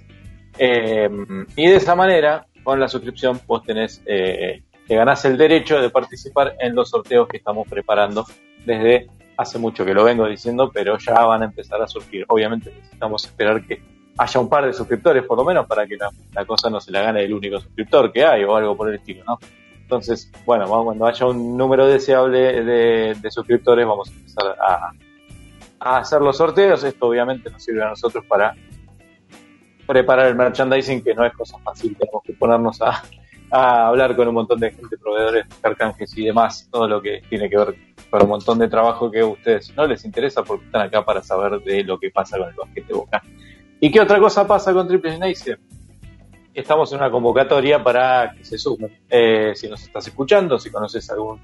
Eh, 0.58 1.10
y 1.56 1.68
de 1.68 1.76
esa 1.76 1.96
manera, 1.96 2.48
con 2.64 2.80
la 2.80 2.88
suscripción, 2.88 3.40
vos 3.48 3.64
tenés, 3.64 4.02
eh, 4.06 4.64
te 4.88 4.96
ganás 4.96 5.24
el 5.26 5.38
derecho 5.38 5.82
de 5.82 5.90
participar 5.90 6.56
en 6.60 6.76
los 6.76 6.90
sorteos 6.90 7.28
que 7.28 7.38
estamos 7.38 7.68
preparando 7.68 8.26
desde 8.66 9.08
hace 9.38 9.60
mucho 9.60 9.86
que 9.86 9.94
lo 9.94 10.04
vengo 10.04 10.28
diciendo, 10.28 10.72
pero 10.74 10.98
ya 10.98 11.14
van 11.14 11.44
a 11.44 11.46
empezar 11.46 11.82
a 11.82 11.88
surgir. 11.88 12.26
Obviamente 12.28 12.72
necesitamos 12.76 13.26
esperar 13.26 13.66
que 13.66 13.82
haya 14.18 14.40
un 14.40 14.50
par 14.50 14.66
de 14.66 14.74
suscriptores 14.74 15.24
por 15.26 15.38
lo 15.38 15.46
menos 15.46 15.68
para 15.68 15.86
que 15.86 15.96
la, 15.96 16.10
la 16.34 16.46
cosa 16.46 16.70
no 16.70 16.80
se 16.82 16.92
la 16.92 17.04
gane 17.04 17.24
el 17.24 17.34
único 17.34 17.60
suscriptor 17.60 18.12
que 18.12 18.26
hay 18.26 18.44
o 18.44 18.56
algo 18.56 18.76
por 18.76 18.90
el 18.90 18.96
estilo, 18.96 19.24
¿no? 19.26 19.38
Entonces, 19.82 20.30
bueno, 20.46 20.68
cuando 20.68 21.06
haya 21.06 21.26
un 21.28 21.56
número 21.56 21.88
deseable 21.88 22.62
de, 22.62 23.16
de 23.16 23.32
suscriptores 23.32 23.88
vamos 23.88 24.10
a 24.10 24.14
empezar 24.14 24.58
a, 24.60 24.92
a 25.80 25.98
hacer 25.98 26.22
los 26.22 26.38
sorteos. 26.38 26.84
Esto 26.84 27.08
obviamente 27.08 27.50
nos 27.50 27.64
sirve 27.64 27.84
a 27.84 27.90
nosotros 27.90 28.26
para 28.26 28.56
preparar 29.88 30.28
el 30.28 30.36
merchandising, 30.36 31.02
que 31.02 31.16
no 31.16 31.26
es 31.26 31.34
cosa 31.34 31.58
fácil. 31.60 31.96
Tenemos 31.98 32.22
que 32.24 32.34
ponernos 32.34 32.80
a, 32.82 33.02
hablar 33.50 34.16
con 34.16 34.28
un 34.28 34.34
montón 34.34 34.60
de 34.60 34.72
gente, 34.72 34.98
proveedores, 34.98 35.46
arcanjes 35.64 36.18
y 36.18 36.26
demás, 36.26 36.68
todo 36.70 36.88
lo 36.88 37.02
que 37.02 37.22
tiene 37.30 37.50
que 37.50 37.58
ver 37.58 37.76
con 38.10 38.24
un 38.24 38.30
montón 38.30 38.60
de 38.60 38.68
trabajo 38.68 39.10
que 39.10 39.22
a 39.22 39.26
ustedes 39.26 39.74
no 39.76 39.86
les 39.86 40.04
interesa 40.04 40.44
porque 40.44 40.66
están 40.66 40.82
acá 40.82 41.06
para 41.06 41.24
saber 41.24 41.62
de 41.62 41.84
lo 41.84 41.98
que 41.98 42.12
pasa 42.12 42.38
con 42.38 42.50
el 42.50 42.56
basquete 42.56 42.94
Boca. 42.94 43.24
¿Y 43.80 43.90
qué 43.90 44.02
otra 44.02 44.20
cosa 44.20 44.46
pasa 44.46 44.74
con 44.74 44.88
Triple 44.88 45.12
Gymnasium? 45.12 45.58
Estamos 46.54 46.92
en 46.92 46.98
una 46.98 47.12
convocatoria 47.12 47.82
para 47.82 48.34
que 48.36 48.44
se 48.44 48.58
sumen. 48.58 49.00
Eh, 49.10 49.54
si 49.56 49.70
nos 49.70 49.82
estás 49.84 50.08
escuchando, 50.08 50.60
si 50.60 50.72
conoces 50.72 51.10
algún 51.12 51.40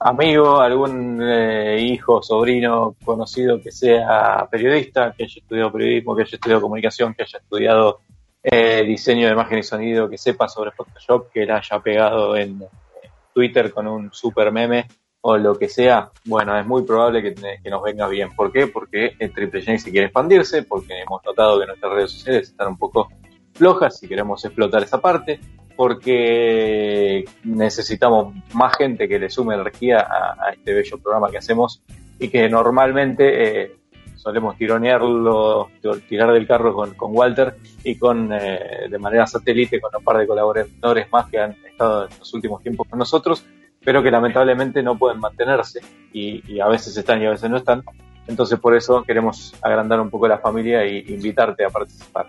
amigo, 0.00 0.60
algún 0.60 1.20
eh, 1.22 1.78
hijo, 1.80 2.22
sobrino, 2.22 2.96
conocido 3.04 3.60
que 3.62 3.70
sea 3.70 4.48
periodista, 4.50 5.12
que 5.12 5.24
haya 5.24 5.40
estudiado 5.40 5.72
periodismo, 5.72 6.16
que 6.16 6.22
haya 6.22 6.36
estudiado 6.36 6.62
comunicación, 6.62 7.14
que 7.14 7.22
haya 7.22 7.38
estudiado 7.38 8.00
eh, 8.42 8.82
diseño 8.84 9.26
de 9.26 9.34
imagen 9.34 9.58
y 9.58 9.62
sonido, 9.62 10.08
que 10.08 10.16
sepa 10.16 10.48
sobre 10.48 10.72
Photoshop, 10.72 11.30
que 11.30 11.44
la 11.44 11.58
haya 11.58 11.78
pegado 11.80 12.34
en 12.36 12.62
eh, 12.62 13.10
Twitter 13.34 13.72
con 13.72 13.86
un 13.86 14.10
super 14.12 14.50
meme 14.50 14.86
o 15.22 15.36
lo 15.36 15.58
que 15.58 15.68
sea, 15.68 16.10
bueno, 16.24 16.58
es 16.58 16.66
muy 16.66 16.82
probable 16.82 17.22
que, 17.22 17.34
que 17.34 17.68
nos 17.70 17.82
venga 17.82 18.08
bien. 18.08 18.34
¿Por 18.34 18.50
qué? 18.50 18.68
Porque 18.68 19.16
el 19.18 19.34
Triple 19.34 19.60
J 19.60 19.76
se 19.76 19.90
quiere 19.90 20.06
expandirse, 20.06 20.62
porque 20.62 20.98
hemos 20.98 21.22
notado 21.22 21.60
que 21.60 21.66
nuestras 21.66 21.92
redes 21.92 22.12
sociales 22.12 22.48
están 22.48 22.68
un 22.68 22.78
poco 22.78 23.08
flojas 23.52 24.02
y 24.02 24.08
queremos 24.08 24.42
explotar 24.42 24.82
esa 24.82 24.98
parte, 24.98 25.38
porque 25.80 27.24
necesitamos 27.42 28.34
más 28.52 28.76
gente 28.76 29.08
que 29.08 29.18
le 29.18 29.30
sume 29.30 29.54
energía 29.54 30.00
a, 30.00 30.50
este 30.52 30.74
bello 30.74 30.98
programa 30.98 31.30
que 31.30 31.38
hacemos 31.38 31.80
y 32.18 32.28
que 32.28 32.50
normalmente 32.50 33.62
eh, 33.62 33.76
solemos 34.14 34.58
tironearlo, 34.58 35.70
tirar 36.06 36.34
del 36.34 36.46
carro 36.46 36.74
con, 36.74 36.92
con 36.92 37.16
Walter 37.16 37.56
y 37.82 37.96
con 37.96 38.30
eh, 38.30 38.88
de 38.90 38.98
manera 38.98 39.26
satélite 39.26 39.80
con 39.80 39.90
un 39.96 40.04
par 40.04 40.18
de 40.18 40.26
colaboradores 40.26 41.10
más 41.10 41.30
que 41.30 41.38
han 41.38 41.52
estado 41.64 42.08
en 42.08 42.18
los 42.18 42.34
últimos 42.34 42.62
tiempos 42.62 42.86
con 42.86 42.98
nosotros 42.98 43.46
pero 43.82 44.02
que 44.02 44.10
lamentablemente 44.10 44.82
no 44.82 44.98
pueden 44.98 45.18
mantenerse 45.18 45.80
y, 46.12 46.42
y 46.46 46.60
a 46.60 46.68
veces 46.68 46.94
están 46.94 47.22
y 47.22 47.26
a 47.26 47.30
veces 47.30 47.48
no 47.48 47.56
están. 47.56 47.82
Entonces 48.26 48.60
por 48.60 48.76
eso 48.76 49.02
queremos 49.02 49.54
agrandar 49.62 49.98
un 49.98 50.10
poco 50.10 50.28
la 50.28 50.36
familia 50.36 50.82
e 50.82 50.98
invitarte 51.08 51.64
a 51.64 51.70
participar. 51.70 52.26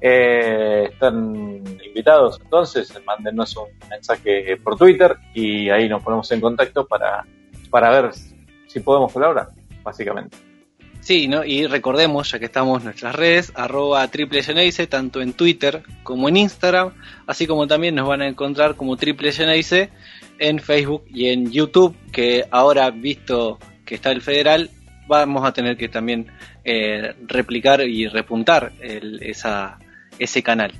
Eh, 0.00 0.90
están 0.92 1.64
invitados 1.84 2.38
entonces, 2.42 2.92
mándenos 3.04 3.56
un 3.56 3.68
mensaje 3.90 4.56
por 4.62 4.76
Twitter 4.76 5.16
y 5.34 5.68
ahí 5.70 5.88
nos 5.88 6.02
ponemos 6.02 6.30
en 6.30 6.40
contacto 6.40 6.86
para, 6.86 7.24
para 7.70 7.90
ver 7.90 8.12
si 8.66 8.80
podemos 8.80 9.12
colaborar, 9.12 9.48
básicamente. 9.82 10.36
Sí, 11.00 11.26
¿no? 11.26 11.44
y 11.44 11.66
recordemos, 11.66 12.30
ya 12.30 12.38
que 12.38 12.44
estamos 12.44 12.80
en 12.80 12.84
nuestras 12.86 13.14
redes, 13.14 13.52
arroba 13.54 14.06
triple 14.08 14.42
tanto 14.88 15.22
en 15.22 15.32
Twitter 15.32 15.82
como 16.02 16.28
en 16.28 16.36
Instagram, 16.36 16.92
así 17.26 17.46
como 17.46 17.66
también 17.66 17.94
nos 17.94 18.06
van 18.06 18.20
a 18.20 18.28
encontrar 18.28 18.74
como 18.74 18.96
triple 18.96 19.30
en 20.38 20.58
Facebook 20.58 21.04
y 21.08 21.28
en 21.28 21.50
YouTube, 21.50 21.96
que 22.12 22.44
ahora, 22.50 22.90
visto 22.90 23.58
que 23.84 23.94
está 23.94 24.10
el 24.10 24.20
federal, 24.20 24.70
vamos 25.06 25.46
a 25.46 25.52
tener 25.52 25.76
que 25.76 25.88
también 25.88 26.26
eh, 26.64 27.14
replicar 27.26 27.80
y 27.80 28.06
repuntar 28.08 28.72
el, 28.80 29.22
esa, 29.22 29.78
ese 30.18 30.42
canal. 30.42 30.72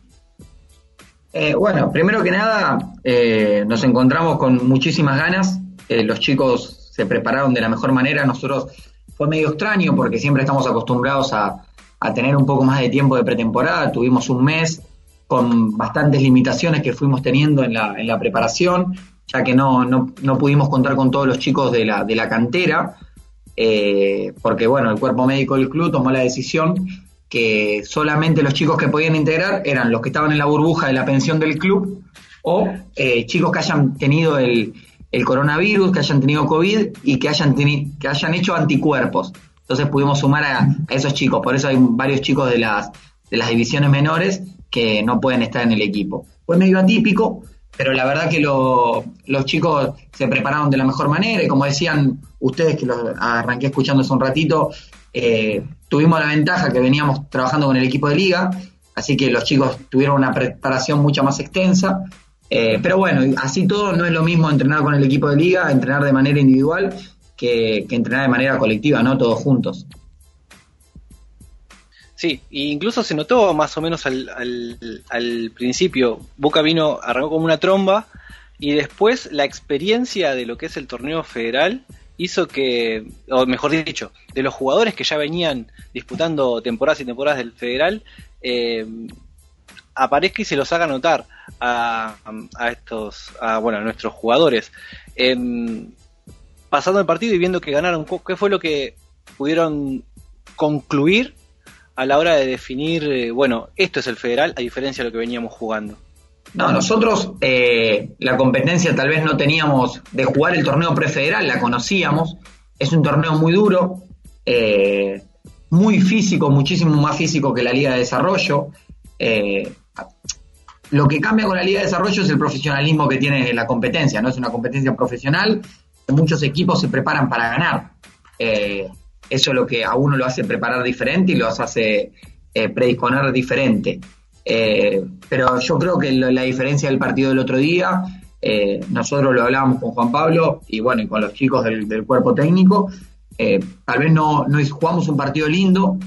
Eh, 1.31 1.53
bueno, 1.53 1.91
primero 1.91 2.23
que 2.23 2.31
nada, 2.31 2.79
eh, 3.03 3.63
nos 3.67 3.84
encontramos 3.84 4.39
con 4.39 4.67
muchísimas 4.67 5.19
ganas. 5.19 5.60
Eh, 5.88 6.01
los 6.01 6.19
chicos 6.19 6.89
se 6.91 7.05
prepararon 7.05 7.53
de 7.53 7.62
la 7.62 7.69
mejor 7.69 7.91
manera. 7.91 8.25
Nosotros 8.25 8.69
fue 9.15 9.27
medio 9.27 9.49
extraño 9.49 9.95
porque 9.95 10.17
siempre 10.17 10.41
estamos 10.41 10.65
acostumbrados 10.65 11.31
a, 11.31 11.63
a 11.99 12.13
tener 12.15 12.36
un 12.36 12.47
poco 12.47 12.63
más 12.63 12.79
de 12.79 12.89
tiempo 12.89 13.15
de 13.15 13.23
pretemporada. 13.23 13.91
Tuvimos 13.91 14.27
un 14.31 14.43
mes 14.43 14.81
con 15.27 15.77
bastantes 15.77 16.23
limitaciones 16.23 16.81
que 16.81 16.93
fuimos 16.93 17.21
teniendo 17.21 17.63
en 17.63 17.75
la, 17.75 17.93
en 17.95 18.08
la 18.08 18.17
preparación, 18.17 18.95
ya 19.27 19.43
que 19.43 19.53
no, 19.53 19.86
no, 19.86 20.12
no 20.23 20.39
pudimos 20.39 20.69
contar 20.69 20.95
con 20.95 21.12
todos 21.12 21.27
los 21.27 21.38
chicos 21.38 21.71
de 21.71 21.86
la, 21.86 22.03
de 22.03 22.15
la 22.15 22.27
cantera, 22.27 22.97
eh, 23.56 24.34
porque 24.41 24.68
bueno, 24.68 24.91
el 24.91 25.00
cuerpo 25.00 25.26
médico 25.26 25.56
del 25.56 25.70
club 25.70 25.91
tomó 25.91 26.12
la 26.12 26.20
decisión 26.20 26.88
que 27.30 27.84
solamente 27.86 28.44
los 28.44 28.54
chicos 28.54 28.78
que 28.78 28.88
podían 28.88 29.15
integrar 29.15 29.62
eran 29.65 29.91
los 29.91 30.02
que 30.02 30.10
estaban 30.10 30.32
en 30.32 30.38
la 30.38 30.46
burbuja 30.46 30.88
de 30.88 30.94
la 30.94 31.06
pensión 31.06 31.39
del 31.39 31.58
club 31.58 32.04
o 32.44 32.70
eh, 32.96 33.26
chicos 33.26 33.52
que 33.52 33.60
hayan 33.60 33.98
tenido 33.98 34.38
el, 34.38 34.74
el, 35.12 35.26
coronavirus, 35.26 35.91
que 35.91 36.00
hayan 36.00 36.22
tenido 36.22 36.46
COVID 36.46 36.88
y 37.04 37.18
que 37.18 37.30
hayan, 37.30 37.56
que 37.56 38.08
hayan 38.08 38.34
hecho 38.36 38.56
anticuerpos. 38.56 39.34
Entonces 39.62 39.88
pudimos 39.88 40.20
sumar 40.20 40.44
a, 40.44 40.76
esos 40.89 41.13
chicos, 41.15 41.41
por 41.44 41.56
eso 41.56 41.68
hay 41.68 41.78
varios 41.80 42.22
chicos 42.22 42.50
de 42.52 42.60
las, 42.60 42.91
de 43.32 43.38
las 43.38 43.50
divisiones 43.50 43.89
menores 43.89 44.44
que 44.70 45.02
no 45.02 45.20
pueden 45.20 45.41
estar 45.41 45.63
en 45.63 45.72
el 45.72 45.82
equipo. 45.82 46.28
Fue 46.46 46.58
medio 46.58 46.78
atípico, 46.78 47.41
pero 47.76 47.94
la 47.94 48.06
verdad 48.06 48.30
que 48.30 48.39
lo, 48.39 49.04
los 49.26 49.46
chicos 49.46 49.89
se 50.13 50.28
prepararon 50.28 50.70
de 50.70 50.78
la 50.78 50.86
mejor 50.86 51.10
manera 51.10 51.41
y 51.41 51.48
como 51.48 51.65
decían 51.65 52.20
ustedes 52.45 52.77
que 52.77 52.86
los 52.86 52.97
arranqué 53.19 53.67
escuchando 53.67 54.01
hace 54.01 54.13
un 54.13 54.19
ratito, 54.19 54.69
eh, 55.12 55.63
tuvimos 55.89 56.19
la 56.19 56.27
ventaja 56.27 56.71
que 56.71 56.79
veníamos 56.79 57.29
trabajando 57.29 57.67
con 57.67 57.77
el 57.77 57.84
equipo 57.84 58.08
de 58.10 58.15
liga, 58.15 58.51
así 58.93 59.17
que 59.17 59.31
los 59.31 59.43
chicos 59.43 59.77
tuvieron 59.89 60.15
una 60.15 60.31
preparación 60.31 60.99
mucho 60.99 61.23
más 61.23 61.39
extensa, 61.39 62.03
eh, 62.49 62.79
pero 62.81 62.97
bueno, 62.97 63.34
así 63.41 63.67
todo 63.67 63.93
no 63.93 64.05
es 64.05 64.12
lo 64.12 64.21
mismo 64.23 64.49
entrenar 64.49 64.81
con 64.84 64.93
el 64.93 65.03
equipo 65.03 65.29
de 65.29 65.38
liga, 65.38 65.71
entrenar 65.71 66.03
de 66.03 66.13
manera 66.13 66.39
individual 66.39 66.93
que, 67.36 67.88
entrenar 67.89 68.23
de 68.23 68.27
manera 68.27 68.58
colectiva, 68.60 69.01
¿no? 69.01 69.17
Todos 69.17 69.39
juntos. 69.39 69.88
Sí, 72.15 72.41
incluso 72.51 73.03
se 73.03 73.15
notó 73.15 73.53
más 73.53 73.75
o 73.77 73.81
menos 73.81 74.05
al, 74.05 74.29
al, 75.10 75.51
principio. 75.53 76.19
Boca 76.38 76.62
vino, 76.62 76.99
arrancó 77.01 77.31
como 77.31 77.45
una 77.45 77.58
tromba 77.58 78.08
y 78.60 78.71
después 78.71 79.29
la 79.31 79.43
experiencia 79.43 80.34
de 80.36 80.45
lo 80.45 80.58
que 80.58 80.67
es 80.67 80.77
el 80.77 80.88
torneo 80.88 81.23
federal 81.23 81.84
hizo 82.17 82.47
que, 82.47 83.06
o 83.30 83.45
mejor 83.45 83.71
dicho, 83.71 84.12
de 84.34 84.43
los 84.43 84.54
jugadores 84.54 84.93
que 84.93 85.04
ya 85.04 85.17
venían 85.17 85.71
disputando 85.93 86.62
temporadas 86.62 87.01
y 87.01 87.06
temporadas 87.06 87.38
del 87.38 87.51
federal, 87.51 88.04
eh, 88.41 88.86
aparezca 89.93 90.41
y 90.41 90.45
se 90.45 90.56
los 90.56 90.71
haga 90.73 90.88
notar 90.88 91.25
a, 91.60 92.15
a 92.56 92.71
estos, 92.71 93.32
a, 93.39 93.58
bueno, 93.60 93.80
a 93.80 93.82
nuestros 93.82 94.13
jugadores. 94.13 94.71
Eh, 95.15 95.36
pasando 96.69 96.99
el 96.99 97.06
partido 97.06 97.34
y 97.34 97.38
viendo 97.38 97.62
que 97.62 97.71
ganaron, 97.71 98.06
¿qué 98.06 98.36
fue 98.36 98.49
lo 98.49 98.60
que 98.60 98.95
pudieron 99.38 100.04
concluir 100.56 101.34
a 101.95 102.06
la 102.06 102.17
hora 102.17 102.36
de 102.36 102.45
definir, 102.45 103.04
eh, 103.06 103.32
bueno, 103.32 103.69
esto 103.78 104.01
es 104.01 104.08
el 104.08 104.17
federal 104.17 104.54
a 104.58 104.62
diferencia 104.62 105.04
de 105.04 105.10
lo 105.10 105.13
que 105.13 105.19
veníamos 105.19 105.54
jugando? 105.54 105.97
No, 106.56 106.72
nosotros 106.72 107.34
eh, 107.41 108.15
la 108.20 108.38
competencia 108.38 108.96
tal 108.96 109.10
vez 109.10 109.24
no 109.24 109.36
teníamos 109.36 110.02
de 110.12 110.24
jugar 110.26 110.56
el 110.56 110.63
torneo 110.63 110.96
prefederal, 110.96 111.48
la 111.48 111.60
conocíamos. 111.60 112.38
Es 112.80 112.91
un 112.94 113.04
torneo 113.04 113.34
muy 113.34 113.54
duro, 113.54 114.04
eh, 114.46 115.22
muy 115.70 116.00
físico, 116.00 116.50
muchísimo 116.50 116.96
más 117.02 117.18
físico 117.18 117.54
que 117.54 117.63
la 117.63 117.72
Liga 117.72 117.91
de 117.91 118.00
Desarrollo. 118.00 118.68
Eh, 119.20 119.70
lo 120.91 121.08
que 121.08 121.20
cambia 121.20 121.46
con 121.46 121.58
la 121.58 121.63
Liga 121.63 121.80
de 121.80 121.86
Desarrollo 121.86 122.24
es 122.24 122.30
el 122.30 122.38
profesionalismo 122.38 123.08
que 123.08 123.18
tiene 123.18 123.54
la 123.54 123.65
competencia, 123.65 124.22
¿no? 124.22 124.30
Es 124.30 124.38
una 124.38 124.50
competencia 124.50 124.96
profesional, 124.96 125.62
muchos 126.08 126.44
equipos 126.44 126.80
se 126.80 126.88
preparan 126.88 127.28
para 127.28 127.50
ganar. 127.50 127.91
Eh, 128.38 128.88
eso 129.30 129.52
es 129.52 129.56
lo 129.56 129.65
que 129.65 129.84
a 129.84 129.96
uno 129.96 130.18
lo 130.18 130.26
hace 130.26 130.44
preparar 130.44 130.84
diferente 130.84 131.32
y 131.32 131.36
los 131.36 131.60
hace 131.60 132.12
eh, 132.54 132.70
predisponer 132.70 133.32
diferente. 133.32 134.00
Eh, 134.47 135.03
pero 135.27 135.60
yo 135.60 135.79
creo 135.79 135.97
que 135.97 136.12
la 136.12 136.43
diferencia 136.43 136.88
del 136.88 136.99
partido 136.99 137.29
del 137.29 137.39
otro 137.39 137.58
día, 137.58 138.03
eh, 138.39 138.79
nosotros 138.91 139.34
lo 139.34 139.41
hablábamos 139.41 139.79
con 139.81 139.91
Juan 139.91 140.12
Pablo 140.12 140.62
y 140.67 140.79
bueno, 140.79 141.01
y 141.01 141.08
con 141.08 141.21
los 141.21 141.34
chicos 141.34 141.63
del, 141.63 142.05
cuerpo 142.05 142.36
técnico, 142.36 142.91
eh, 143.39 143.60
tal 143.84 143.99
vez 143.99 144.13
no, 144.13 144.45
no 144.47 144.60
jugamos 144.69 145.08
un 145.08 145.17
partido 145.17 145.47
lindo, 145.47 145.97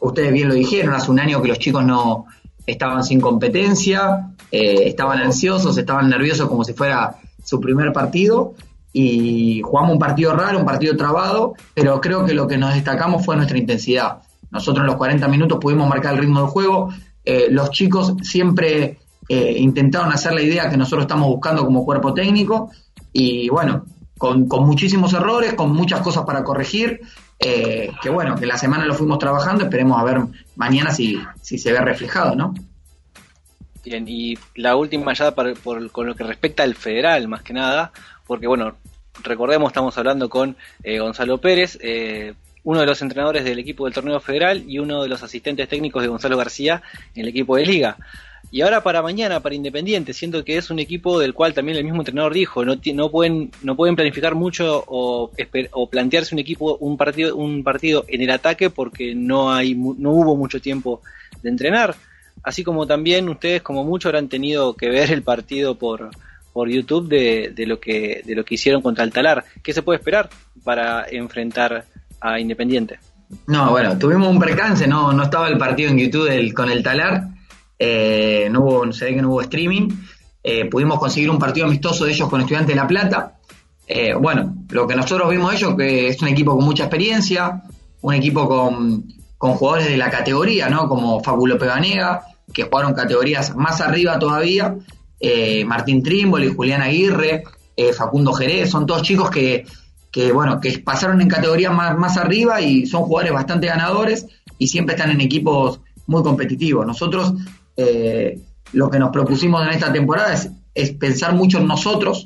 ustedes 0.00 0.32
bien 0.32 0.48
lo 0.48 0.54
dijeron, 0.54 0.94
hace 0.94 1.10
un 1.10 1.18
año 1.18 1.40
que 1.40 1.48
los 1.48 1.58
chicos 1.58 1.82
no 1.82 2.26
estaban 2.66 3.02
sin 3.02 3.20
competencia, 3.20 4.34
estaban 4.50 5.20
ansiosos, 5.20 5.78
estaban 5.78 6.10
nerviosos 6.10 6.48
como 6.48 6.64
si 6.64 6.74
fuera 6.74 7.16
su 7.42 7.60
primer 7.60 7.92
partido 7.92 8.54
y 8.92 9.62
jugamos 9.62 9.92
un 9.92 9.98
partido 9.98 10.34
raro, 10.34 10.58
un 10.58 10.64
partido 10.64 10.96
trabado, 10.96 11.54
pero 11.72 12.00
creo 12.00 12.24
que 12.24 12.34
lo 12.34 12.46
que 12.46 12.58
nos 12.58 12.74
destacamos 12.74 13.24
fue 13.24 13.36
nuestra 13.36 13.58
intensidad. 13.58 14.18
Nosotros 14.54 14.82
en 14.82 14.86
los 14.86 14.96
40 14.96 15.28
minutos 15.28 15.58
pudimos 15.60 15.88
marcar 15.88 16.14
el 16.14 16.20
ritmo 16.20 16.40
del 16.40 16.48
juego, 16.48 16.88
eh, 17.24 17.48
los 17.50 17.70
chicos 17.70 18.14
siempre 18.22 18.98
eh, 19.28 19.56
intentaron 19.58 20.12
hacer 20.12 20.32
la 20.32 20.42
idea 20.42 20.68
que 20.68 20.76
nosotros 20.76 21.02
estamos 21.02 21.28
buscando 21.28 21.64
como 21.64 21.84
cuerpo 21.84 22.14
técnico. 22.14 22.70
Y 23.12 23.48
bueno, 23.48 23.84
con, 24.18 24.48
con 24.48 24.66
muchísimos 24.66 25.12
errores, 25.12 25.54
con 25.54 25.72
muchas 25.72 26.00
cosas 26.00 26.24
para 26.24 26.44
corregir, 26.44 27.00
eh, 27.38 27.90
que 28.02 28.10
bueno, 28.10 28.36
que 28.36 28.46
la 28.46 28.58
semana 28.58 28.84
lo 28.86 28.94
fuimos 28.94 29.18
trabajando, 29.18 29.64
esperemos 29.64 30.00
a 30.00 30.04
ver 30.04 30.18
mañana 30.56 30.90
si, 30.90 31.18
si 31.42 31.58
se 31.58 31.72
ve 31.72 31.80
reflejado, 31.80 32.34
¿no? 32.34 32.54
Bien, 33.84 34.04
y 34.08 34.34
la 34.54 34.76
última 34.76 35.12
ya 35.12 35.34
por, 35.34 35.54
por, 35.58 35.90
con 35.90 36.06
lo 36.06 36.14
que 36.14 36.24
respecta 36.24 36.62
al 36.62 36.74
federal, 36.74 37.28
más 37.28 37.42
que 37.42 37.52
nada, 37.52 37.92
porque 38.26 38.46
bueno, 38.46 38.76
recordemos, 39.22 39.68
estamos 39.68 39.96
hablando 39.98 40.28
con 40.28 40.56
eh, 40.82 40.98
Gonzalo 40.98 41.38
Pérez, 41.38 41.78
uno 42.64 42.80
de 42.80 42.86
los 42.86 43.00
entrenadores 43.02 43.44
del 43.44 43.58
equipo 43.58 43.84
del 43.84 43.94
torneo 43.94 44.18
federal 44.20 44.64
y 44.66 44.78
uno 44.78 45.02
de 45.02 45.08
los 45.08 45.22
asistentes 45.22 45.68
técnicos 45.68 46.02
de 46.02 46.08
Gonzalo 46.08 46.36
García 46.36 46.82
en 47.14 47.22
el 47.22 47.28
equipo 47.28 47.56
de 47.56 47.66
liga. 47.66 47.96
Y 48.50 48.60
ahora 48.62 48.82
para 48.82 49.02
mañana, 49.02 49.40
para 49.40 49.54
Independiente, 49.54 50.12
siento 50.12 50.44
que 50.44 50.56
es 50.56 50.70
un 50.70 50.78
equipo 50.78 51.18
del 51.18 51.34
cual 51.34 51.54
también 51.54 51.76
el 51.76 51.84
mismo 51.84 52.00
entrenador 52.00 52.32
dijo, 52.32 52.64
no, 52.64 52.76
no 52.94 53.10
pueden, 53.10 53.50
no 53.62 53.74
pueden 53.74 53.96
planificar 53.96 54.34
mucho 54.34 54.84
o, 54.86 55.30
o, 55.72 55.90
plantearse 55.90 56.34
un 56.34 56.38
equipo, 56.38 56.76
un 56.76 56.96
partido, 56.96 57.36
un 57.36 57.64
partido 57.64 58.04
en 58.06 58.22
el 58.22 58.30
ataque 58.30 58.70
porque 58.70 59.14
no 59.14 59.52
hay, 59.52 59.74
no 59.74 60.12
hubo 60.12 60.36
mucho 60.36 60.60
tiempo 60.60 61.02
de 61.42 61.50
entrenar. 61.50 61.96
Así 62.42 62.62
como 62.62 62.86
también 62.86 63.28
ustedes, 63.28 63.62
como 63.62 63.84
mucho, 63.84 64.08
habrán 64.08 64.28
tenido 64.28 64.74
que 64.74 64.88
ver 64.88 65.10
el 65.10 65.22
partido 65.22 65.74
por, 65.76 66.10
por 66.52 66.68
YouTube 66.68 67.08
de, 67.08 67.52
de, 67.54 67.66
lo 67.66 67.80
que, 67.80 68.22
de 68.24 68.34
lo 68.36 68.44
que 68.44 68.54
hicieron 68.54 68.82
contra 68.82 69.02
el 69.02 69.12
Talar. 69.12 69.44
¿Qué 69.62 69.72
se 69.72 69.82
puede 69.82 69.98
esperar 69.98 70.30
para 70.62 71.06
enfrentar 71.10 71.86
Independiente? 72.38 72.98
No, 73.46 73.70
bueno, 73.70 73.98
tuvimos 73.98 74.28
un 74.28 74.38
percance, 74.38 74.86
no, 74.86 75.12
no 75.12 75.22
estaba 75.24 75.48
el 75.48 75.58
partido 75.58 75.90
en 75.90 75.98
YouTube 75.98 76.52
con 76.54 76.70
el 76.70 76.82
Talar, 76.82 77.28
eh, 77.78 78.48
no 78.50 78.60
hubo, 78.60 78.92
se 78.92 79.06
ve 79.06 79.14
que 79.14 79.22
no 79.22 79.30
hubo 79.30 79.40
streaming, 79.42 79.88
eh, 80.42 80.66
pudimos 80.66 80.98
conseguir 80.98 81.30
un 81.30 81.38
partido 81.38 81.66
amistoso 81.66 82.04
de 82.04 82.12
ellos 82.12 82.28
con 82.28 82.40
Estudiantes 82.40 82.74
de 82.74 82.80
La 82.80 82.86
Plata. 82.86 83.36
Eh, 83.86 84.14
bueno, 84.14 84.54
lo 84.70 84.86
que 84.86 84.94
nosotros 84.94 85.30
vimos 85.30 85.54
ellos, 85.54 85.74
que 85.76 86.08
es 86.08 86.20
un 86.22 86.28
equipo 86.28 86.56
con 86.56 86.64
mucha 86.64 86.84
experiencia, 86.84 87.62
un 88.00 88.14
equipo 88.14 88.48
con, 88.48 89.04
con 89.36 89.54
jugadores 89.54 89.88
de 89.88 89.96
la 89.96 90.10
categoría, 90.10 90.68
¿no? 90.68 90.88
Como 90.88 91.22
Faculo 91.22 91.58
Peganega, 91.58 92.24
que 92.52 92.64
jugaron 92.64 92.94
categorías 92.94 93.54
más 93.56 93.80
arriba 93.80 94.18
todavía, 94.18 94.76
Martín 95.66 96.02
Trímboli, 96.02 96.48
Julián 96.48 96.82
Aguirre, 96.82 97.44
Facundo 97.96 98.34
Jerez, 98.34 98.70
son 98.70 98.84
todos 98.86 99.02
chicos 99.02 99.30
que, 99.30 99.64
que, 100.14 100.30
bueno, 100.30 100.60
que 100.60 100.78
pasaron 100.78 101.20
en 101.20 101.26
categorías 101.26 101.74
más, 101.74 101.98
más 101.98 102.16
arriba 102.16 102.60
y 102.60 102.86
son 102.86 103.02
jugadores 103.02 103.32
bastante 103.32 103.66
ganadores 103.66 104.24
y 104.58 104.68
siempre 104.68 104.94
están 104.94 105.10
en 105.10 105.20
equipos 105.20 105.80
muy 106.06 106.22
competitivos. 106.22 106.86
Nosotros 106.86 107.34
eh, 107.76 108.38
lo 108.72 108.88
que 108.88 109.00
nos 109.00 109.10
propusimos 109.10 109.66
en 109.66 109.72
esta 109.72 109.92
temporada 109.92 110.32
es, 110.72 110.92
pensar 110.92 111.34
mucho 111.34 111.58
en 111.58 111.66
nosotros 111.66 112.24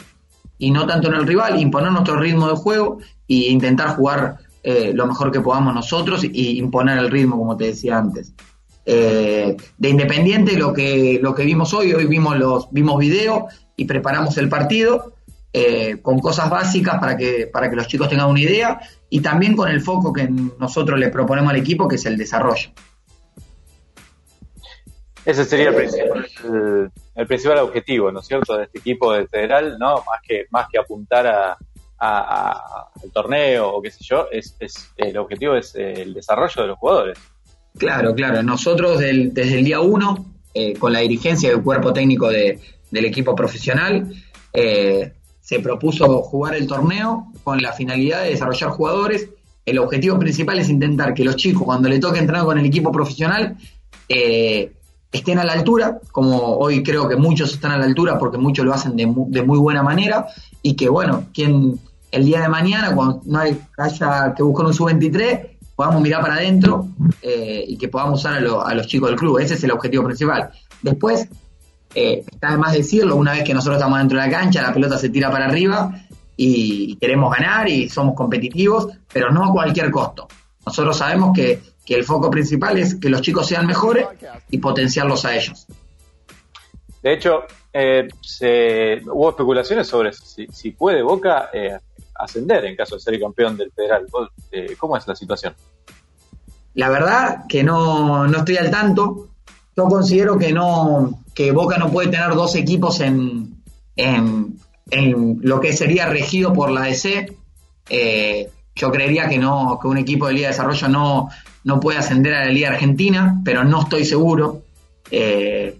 y 0.58 0.70
no 0.70 0.86
tanto 0.86 1.08
en 1.08 1.14
el 1.14 1.26
rival, 1.26 1.58
imponer 1.58 1.90
nuestro 1.90 2.18
ritmo 2.18 2.48
de 2.48 2.56
juego 2.56 2.98
e 3.26 3.48
intentar 3.48 3.96
jugar 3.96 4.36
eh, 4.62 4.92
lo 4.94 5.06
mejor 5.06 5.32
que 5.32 5.40
podamos 5.40 5.74
nosotros 5.74 6.24
y 6.24 6.58
imponer 6.58 6.98
el 6.98 7.10
ritmo, 7.10 7.38
como 7.38 7.56
te 7.56 7.68
decía 7.68 7.96
antes. 7.96 8.34
Eh, 8.84 9.56
de 9.78 9.88
Independiente 9.88 10.58
lo 10.58 10.74
que, 10.74 11.20
lo 11.22 11.34
que 11.34 11.44
vimos 11.44 11.72
hoy, 11.72 11.94
hoy 11.94 12.04
vimos 12.04 12.36
los 12.36 12.70
vimos 12.70 12.98
video 12.98 13.46
y 13.76 13.86
preparamos 13.86 14.36
el 14.36 14.50
partido 14.50 15.14
eh, 15.52 16.00
con 16.02 16.18
cosas 16.20 16.50
básicas 16.50 16.98
para 16.98 17.16
que, 17.16 17.48
para 17.52 17.68
que 17.68 17.76
los 17.76 17.86
chicos 17.86 18.08
tengan 18.08 18.28
una 18.28 18.40
idea 18.40 18.80
y 19.08 19.20
también 19.20 19.56
con 19.56 19.68
el 19.68 19.80
foco 19.80 20.12
que 20.12 20.28
nosotros 20.28 20.98
le 20.98 21.08
proponemos 21.08 21.50
al 21.50 21.58
equipo, 21.58 21.88
que 21.88 21.96
es 21.96 22.06
el 22.06 22.16
desarrollo. 22.16 22.70
Ese 25.24 25.44
sería 25.44 25.68
el 25.68 25.74
principal, 25.74 26.26
el, 26.44 26.90
el 27.14 27.26
principal 27.26 27.58
objetivo, 27.58 28.10
¿no 28.10 28.20
es 28.20 28.26
cierto?, 28.26 28.56
de 28.56 28.64
este 28.64 28.78
equipo 28.78 29.12
del 29.12 29.28
federal, 29.28 29.76
¿no? 29.78 29.96
Más 29.96 30.20
que, 30.26 30.46
más 30.50 30.66
que 30.72 30.78
apuntar 30.78 31.26
a, 31.26 31.50
a, 31.50 31.56
a, 31.98 32.90
al 33.02 33.12
torneo 33.12 33.68
o 33.68 33.82
qué 33.82 33.90
sé 33.90 33.98
yo, 34.04 34.28
es, 34.32 34.56
es, 34.58 34.90
el 34.96 35.18
objetivo 35.18 35.54
es 35.54 35.74
el 35.74 36.14
desarrollo 36.14 36.62
de 36.62 36.68
los 36.68 36.78
jugadores. 36.78 37.18
Claro, 37.76 38.14
claro. 38.14 38.42
Nosotros 38.42 38.98
del, 38.98 39.34
desde 39.34 39.58
el 39.58 39.64
día 39.64 39.80
uno, 39.80 40.34
eh, 40.54 40.72
con 40.78 40.94
la 40.94 41.00
dirigencia 41.00 41.50
del 41.50 41.62
cuerpo 41.62 41.92
técnico 41.92 42.30
de, 42.30 42.58
del 42.90 43.04
equipo 43.04 43.34
profesional, 43.34 44.10
eh, 44.52 45.12
se 45.48 45.60
propuso 45.60 46.20
jugar 46.24 46.54
el 46.56 46.66
torneo 46.66 47.32
con 47.42 47.62
la 47.62 47.72
finalidad 47.72 48.22
de 48.22 48.30
desarrollar 48.32 48.68
jugadores. 48.68 49.30
El 49.64 49.78
objetivo 49.78 50.18
principal 50.18 50.58
es 50.58 50.68
intentar 50.68 51.14
que 51.14 51.24
los 51.24 51.36
chicos, 51.36 51.62
cuando 51.62 51.88
le 51.88 51.98
toque 51.98 52.18
entrenar 52.18 52.44
con 52.44 52.58
el 52.58 52.66
equipo 52.66 52.92
profesional, 52.92 53.56
eh, 54.10 54.74
estén 55.10 55.38
a 55.38 55.44
la 55.44 55.54
altura, 55.54 56.00
como 56.12 56.58
hoy 56.58 56.82
creo 56.82 57.08
que 57.08 57.16
muchos 57.16 57.54
están 57.54 57.70
a 57.70 57.78
la 57.78 57.86
altura 57.86 58.18
porque 58.18 58.36
muchos 58.36 58.66
lo 58.66 58.74
hacen 58.74 58.94
de, 58.94 59.06
muy 59.06 59.58
buena 59.58 59.82
manera, 59.82 60.26
y 60.60 60.74
que 60.74 60.90
bueno, 60.90 61.28
quien 61.32 61.80
el 62.10 62.26
día 62.26 62.42
de 62.42 62.48
mañana, 62.50 62.94
cuando 62.94 63.22
no 63.24 63.38
hay, 63.38 63.58
haya 63.78 64.34
que 64.36 64.42
buscar 64.42 64.66
un 64.66 64.74
sub-23, 64.74 65.48
podamos 65.74 66.02
mirar 66.02 66.20
para 66.20 66.34
adentro 66.34 66.88
eh, 67.22 67.64
y 67.66 67.78
que 67.78 67.88
podamos 67.88 68.20
usar 68.20 68.34
a, 68.34 68.74
los 68.74 68.86
chicos 68.86 69.08
del 69.08 69.18
club. 69.18 69.38
Ese 69.38 69.54
es 69.54 69.64
el 69.64 69.70
objetivo 69.70 70.04
principal. 70.04 70.50
Después, 70.82 71.26
eh, 71.94 72.24
está 72.30 72.52
de 72.52 72.58
más 72.58 72.72
decirlo, 72.72 73.16
una 73.16 73.32
vez 73.32 73.44
que 73.44 73.54
nosotros 73.54 73.76
estamos 73.78 73.98
dentro 73.98 74.18
de 74.18 74.26
la 74.26 74.30
cancha, 74.30 74.62
la 74.62 74.72
pelota 74.72 74.98
se 74.98 75.08
tira 75.08 75.30
para 75.30 75.46
arriba 75.46 75.92
y 76.36 76.96
queremos 76.96 77.34
ganar 77.34 77.68
y 77.68 77.88
somos 77.88 78.14
competitivos, 78.14 78.88
pero 79.12 79.30
no 79.30 79.44
a 79.44 79.52
cualquier 79.52 79.90
costo. 79.90 80.28
Nosotros 80.64 80.96
sabemos 80.96 81.34
que, 81.34 81.60
que 81.84 81.94
el 81.94 82.04
foco 82.04 82.30
principal 82.30 82.78
es 82.78 82.94
que 82.94 83.08
los 83.08 83.22
chicos 83.22 83.46
sean 83.46 83.66
mejores 83.66 84.06
y 84.50 84.58
potenciarlos 84.58 85.24
a 85.24 85.34
ellos. 85.34 85.66
De 87.02 87.14
hecho, 87.14 87.44
eh, 87.72 88.08
se, 88.20 89.00
hubo 89.06 89.30
especulaciones 89.30 89.86
sobre 89.86 90.12
si, 90.12 90.46
si 90.48 90.72
puede 90.72 91.02
Boca 91.02 91.50
eh, 91.52 91.78
ascender 92.14 92.64
en 92.64 92.76
caso 92.76 92.96
de 92.96 93.00
ser 93.00 93.20
campeón 93.20 93.56
del 93.56 93.70
federal. 93.72 94.06
Eh, 94.50 94.76
¿Cómo 94.78 94.96
es 94.96 95.06
la 95.06 95.14
situación? 95.14 95.54
La 96.74 96.90
verdad 96.90 97.44
que 97.48 97.62
no, 97.62 98.26
no 98.26 98.38
estoy 98.38 98.56
al 98.56 98.70
tanto. 98.70 99.28
Yo 99.78 99.84
considero 99.84 100.36
que 100.36 100.52
no 100.52 101.20
que 101.32 101.52
Boca 101.52 101.78
no 101.78 101.92
puede 101.92 102.08
tener 102.08 102.30
dos 102.30 102.56
equipos 102.56 102.98
en, 102.98 103.62
en, 103.94 104.58
en 104.90 105.38
lo 105.40 105.60
que 105.60 105.72
sería 105.72 106.06
regido 106.06 106.52
por 106.52 106.72
la 106.72 106.82
DC. 106.82 107.32
Eh, 107.88 108.48
yo 108.74 108.90
creería 108.90 109.28
que 109.28 109.38
no 109.38 109.78
que 109.80 109.86
un 109.86 109.98
equipo 109.98 110.26
de 110.26 110.32
Liga 110.32 110.48
de 110.48 110.54
Desarrollo 110.54 110.88
no, 110.88 111.28
no 111.62 111.78
puede 111.78 111.96
ascender 111.96 112.34
a 112.34 112.46
la 112.46 112.50
Liga 112.50 112.70
Argentina, 112.70 113.40
pero 113.44 113.62
no 113.62 113.82
estoy 113.82 114.04
seguro. 114.04 114.62
Eh, 115.12 115.78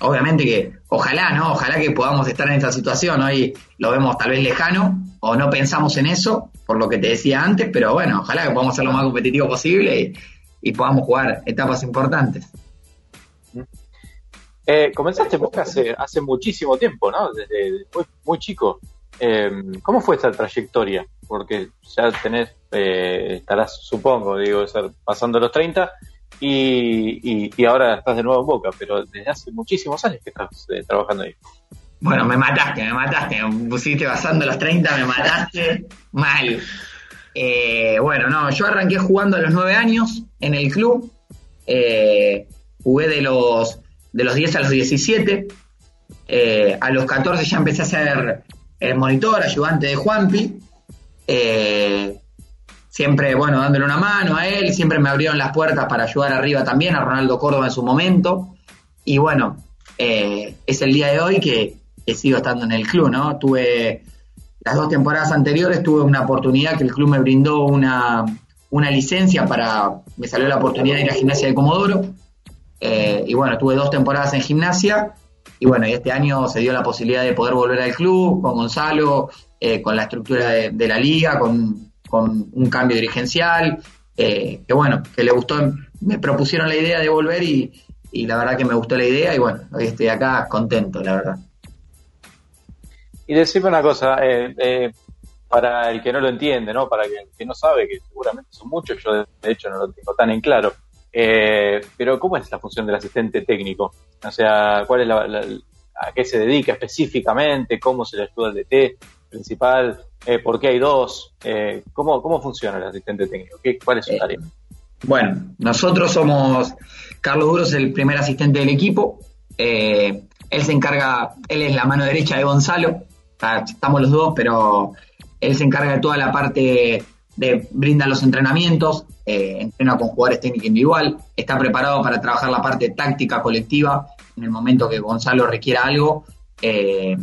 obviamente 0.00 0.44
que 0.44 0.72
ojalá, 0.88 1.32
¿no? 1.32 1.52
Ojalá 1.52 1.80
que 1.80 1.92
podamos 1.92 2.28
estar 2.28 2.46
en 2.48 2.56
esta 2.56 2.70
situación. 2.70 3.22
Hoy 3.22 3.54
lo 3.78 3.92
vemos 3.92 4.18
tal 4.18 4.32
vez 4.32 4.42
lejano 4.42 5.02
o 5.20 5.36
no 5.36 5.48
pensamos 5.48 5.96
en 5.96 6.04
eso, 6.04 6.50
por 6.66 6.76
lo 6.76 6.86
que 6.86 6.98
te 6.98 7.08
decía 7.08 7.42
antes, 7.42 7.70
pero 7.72 7.94
bueno, 7.94 8.20
ojalá 8.20 8.42
que 8.42 8.50
podamos 8.50 8.76
ser 8.76 8.84
lo 8.84 8.92
más 8.92 9.04
competitivo 9.04 9.48
posible 9.48 10.12
y, 10.60 10.72
podamos 10.72 11.06
jugar 11.06 11.40
etapas 11.46 11.82
importantes. 11.82 12.46
Eh, 14.70 14.92
comenzaste 14.94 15.38
hace, 15.56 15.94
hace 15.96 16.20
muchísimo 16.20 16.76
tiempo, 16.76 17.10
¿no? 17.10 17.32
Desde 17.32 17.86
muy, 18.24 18.38
chico. 18.38 18.80
Eh, 19.18 19.50
¿Cómo 19.82 20.02
fue 20.02 20.16
esta 20.16 20.30
trayectoria? 20.30 21.06
Porque 21.26 21.70
ya 21.96 22.12
tenés, 22.12 22.54
eh, 22.72 23.36
estarás, 23.36 23.78
supongo, 23.82 24.36
digo, 24.36 24.64
pasando 25.04 25.40
los 25.40 25.50
30 25.52 25.90
y, 26.40 27.64
ahora 27.64 27.96
estás 27.96 28.16
de 28.16 28.22
nuevo 28.22 28.42
en 28.42 28.46
Boca, 28.46 28.70
pero 28.78 29.04
desde 29.06 29.28
hace 29.28 29.50
muchísimos 29.52 30.04
años 30.04 30.20
que 30.22 30.30
estás 30.30 30.66
eh, 30.68 30.84
trabajando 30.86 31.22
ahí. 31.22 31.34
Bueno, 32.00 32.26
me 32.26 32.36
mataste, 32.36 32.84
me 32.84 32.92
mataste, 32.92 33.42
me 33.42 33.70
pusiste 33.70 34.04
pasando 34.04 34.44
los 34.44 34.58
30, 34.58 34.96
me 34.98 35.04
mataste 35.06 35.86
mal. 36.12 36.60
Bueno, 38.02 38.28
no, 38.28 38.50
yo 38.50 38.66
arranqué 38.66 38.98
jugando 38.98 39.38
a 39.38 39.40
los 39.40 39.52
9 39.52 39.74
años 39.74 40.24
en 40.40 40.54
el 40.54 40.70
club, 40.70 41.10
eh, 41.70 42.46
jugué 42.88 43.08
de 43.08 43.20
los, 43.20 43.80
de 44.12 44.24
los 44.24 44.34
10 44.34 44.56
a 44.56 44.60
los 44.60 44.70
17, 44.70 45.48
a 46.80 46.90
los 46.90 47.04
14 47.04 47.44
ya 47.44 47.58
empecé 47.58 47.82
a 47.82 47.84
ser 47.84 48.44
monitor, 48.96 49.42
ayudante 49.42 49.88
de 49.88 49.94
Juanpi, 49.94 50.58
siempre, 52.88 53.34
bueno, 53.34 53.60
dándole 53.60 53.84
una 53.84 53.98
mano 53.98 54.36
a 54.36 54.48
él, 54.48 54.72
siempre 54.74 54.98
me 54.98 55.08
abrieron 55.08 55.38
las 55.38 55.52
puertas 55.52 55.86
para 55.86 56.04
ayudar 56.04 56.32
arriba 56.32 56.64
también, 56.64 56.96
a 56.96 57.04
Ronaldo 57.04 57.38
Córdoba 57.38 57.66
en 57.66 57.70
su 57.70 57.82
momento. 57.82 58.54
Y 59.04 59.18
bueno, 59.18 59.56
eh, 59.98 60.56
es 60.66 60.82
el 60.82 60.92
día 60.92 61.08
de 61.12 61.20
hoy 61.20 61.40
que, 61.40 61.76
sigo 62.14 62.38
estando 62.38 62.64
en 62.64 62.72
el 62.72 62.86
club, 62.86 63.10
¿no? 63.10 63.36
Tuve 63.36 64.02
las 64.60 64.74
dos 64.74 64.88
temporadas 64.88 65.30
anteriores, 65.30 65.82
tuve 65.82 66.00
una 66.00 66.22
oportunidad 66.22 66.78
que 66.78 66.84
el 66.84 66.92
club 66.92 67.10
me 67.10 67.18
brindó 67.18 67.66
una, 67.66 68.24
licencia 68.90 69.44
para, 69.44 70.00
me 70.16 70.26
salió 70.26 70.48
la 70.48 70.56
oportunidad 70.56 70.96
de 70.96 71.02
ir 71.02 71.10
a 71.10 71.14
gimnasia 71.14 71.48
de 71.48 71.54
Comodoro. 71.54 72.04
Eh, 72.80 73.24
y 73.26 73.34
bueno, 73.34 73.58
tuve 73.58 73.74
dos 73.74 73.90
temporadas 73.90 74.34
en 74.34 74.40
gimnasia. 74.40 75.14
Y 75.60 75.66
bueno, 75.66 75.86
y 75.86 75.92
este 75.92 76.12
año 76.12 76.48
se 76.48 76.60
dio 76.60 76.72
la 76.72 76.82
posibilidad 76.82 77.24
de 77.24 77.32
poder 77.32 77.54
volver 77.54 77.80
al 77.80 77.94
club 77.94 78.42
con 78.42 78.54
Gonzalo, 78.54 79.30
eh, 79.58 79.82
con 79.82 79.96
la 79.96 80.02
estructura 80.04 80.50
de 80.50 80.88
la 80.88 80.98
liga, 80.98 81.38
con, 81.38 81.88
con 82.08 82.50
un 82.52 82.70
cambio 82.70 82.96
dirigencial, 82.96 83.78
eh, 84.16 84.64
que 84.66 84.74
bueno, 84.74 85.02
que 85.14 85.22
le 85.22 85.30
gustó, 85.30 85.72
me 86.00 86.18
propusieron 86.18 86.68
la 86.68 86.76
idea 86.76 86.98
de 87.00 87.08
volver 87.08 87.42
y, 87.42 87.72
la 88.26 88.36
verdad 88.36 88.56
que 88.56 88.64
me 88.64 88.74
gustó 88.74 88.96
la 88.96 89.04
idea 89.04 89.34
y 89.34 89.38
bueno, 89.38 89.60
hoy 89.72 89.84
estoy 89.84 90.08
acá 90.08 90.48
contento, 90.48 91.00
la 91.02 91.14
verdad. 91.14 91.36
Y 93.26 93.34
decirme 93.34 93.68
una 93.68 93.82
cosa, 93.82 94.16
eh, 94.22 94.54
eh, 94.58 94.92
para 95.46 95.90
el 95.90 96.02
que 96.02 96.12
no 96.12 96.20
lo 96.20 96.28
entiende, 96.28 96.72
¿no? 96.72 96.88
Para 96.88 97.04
el 97.04 97.12
que 97.36 97.46
no 97.46 97.54
sabe, 97.54 97.86
que 97.86 98.00
seguramente 98.00 98.50
son 98.50 98.68
muchos, 98.70 99.02
yo 99.04 99.12
de 99.12 99.50
hecho 99.52 99.68
no 99.68 99.78
lo 99.78 99.92
tengo 99.92 100.14
tan 100.14 100.30
en 100.30 100.40
claro, 100.40 100.72
pero 101.96 102.18
¿cómo 102.20 102.36
es 102.36 102.50
la 102.50 102.58
función 102.58 102.86
del 102.86 102.94
asistente 102.94 103.42
técnico? 103.42 103.92
O 104.24 104.30
sea, 104.30 104.84
¿cuál 104.86 105.00
es 105.00 105.06
la, 105.08 105.40
a 106.00 106.12
qué 106.12 106.24
se 106.24 106.38
dedica 106.38 106.72
específicamente? 106.72 107.78
¿Cómo 107.78 108.04
se 108.04 108.16
le 108.16 108.22
ayuda 108.24 108.48
al 108.48 108.54
DT 108.54 108.98
principal? 109.28 110.00
Eh, 110.24 110.38
¿Por 110.38 110.60
qué 110.60 110.68
hay 110.68 110.78
dos? 110.78 111.34
Eh, 111.42 111.82
¿cómo, 111.92 112.22
¿Cómo 112.22 112.40
funciona 112.40 112.78
el 112.78 112.84
asistente 112.84 113.26
técnico? 113.26 113.58
¿Qué, 113.62 113.78
¿Cuál 113.78 113.98
es 113.98 114.06
su 114.06 114.12
eh, 114.12 114.18
tarea? 114.18 114.38
bueno, 115.04 115.54
nosotros 115.58 116.12
somos, 116.12 116.74
Carlos 117.20 117.48
Duro 117.48 117.62
es 117.62 117.72
el 117.72 117.92
primer 117.92 118.18
asistente 118.18 118.60
del 118.60 118.68
equipo. 118.68 119.18
él 119.56 120.24
se 120.62 120.72
encarga, 120.72 121.34
él 121.48 121.62
es 121.62 121.74
la 121.74 121.84
mano 121.84 122.04
derecha 122.04 122.36
de 122.36 122.44
Gonzalo. 122.44 123.04
Estamos 123.64 124.00
los 124.02 124.10
dos, 124.10 124.32
pero 124.34 124.92
él 125.40 125.56
se 125.56 125.64
encarga 125.64 125.94
de 125.94 126.00
toda 126.00 126.16
la 126.16 126.32
parte 126.32 127.04
de 127.36 127.68
brindar 127.70 128.08
los 128.08 128.24
entrenamientos, 128.24 129.04
entrena 129.30 129.98
con 129.98 130.08
jugadores 130.08 130.40
técnicos 130.40 130.66
individual, 130.66 131.18
está 131.36 131.58
preparado 131.58 132.02
para 132.02 132.20
trabajar 132.20 132.50
la 132.50 132.62
parte 132.62 132.90
táctica 132.90 133.42
colectiva 133.42 134.06
en 134.36 134.44
el 134.44 134.50
momento 134.50 134.88
que 134.88 134.98
Gonzalo 134.98 135.46
requiera 135.46 135.82
algo. 135.82 136.24
él 136.62 137.18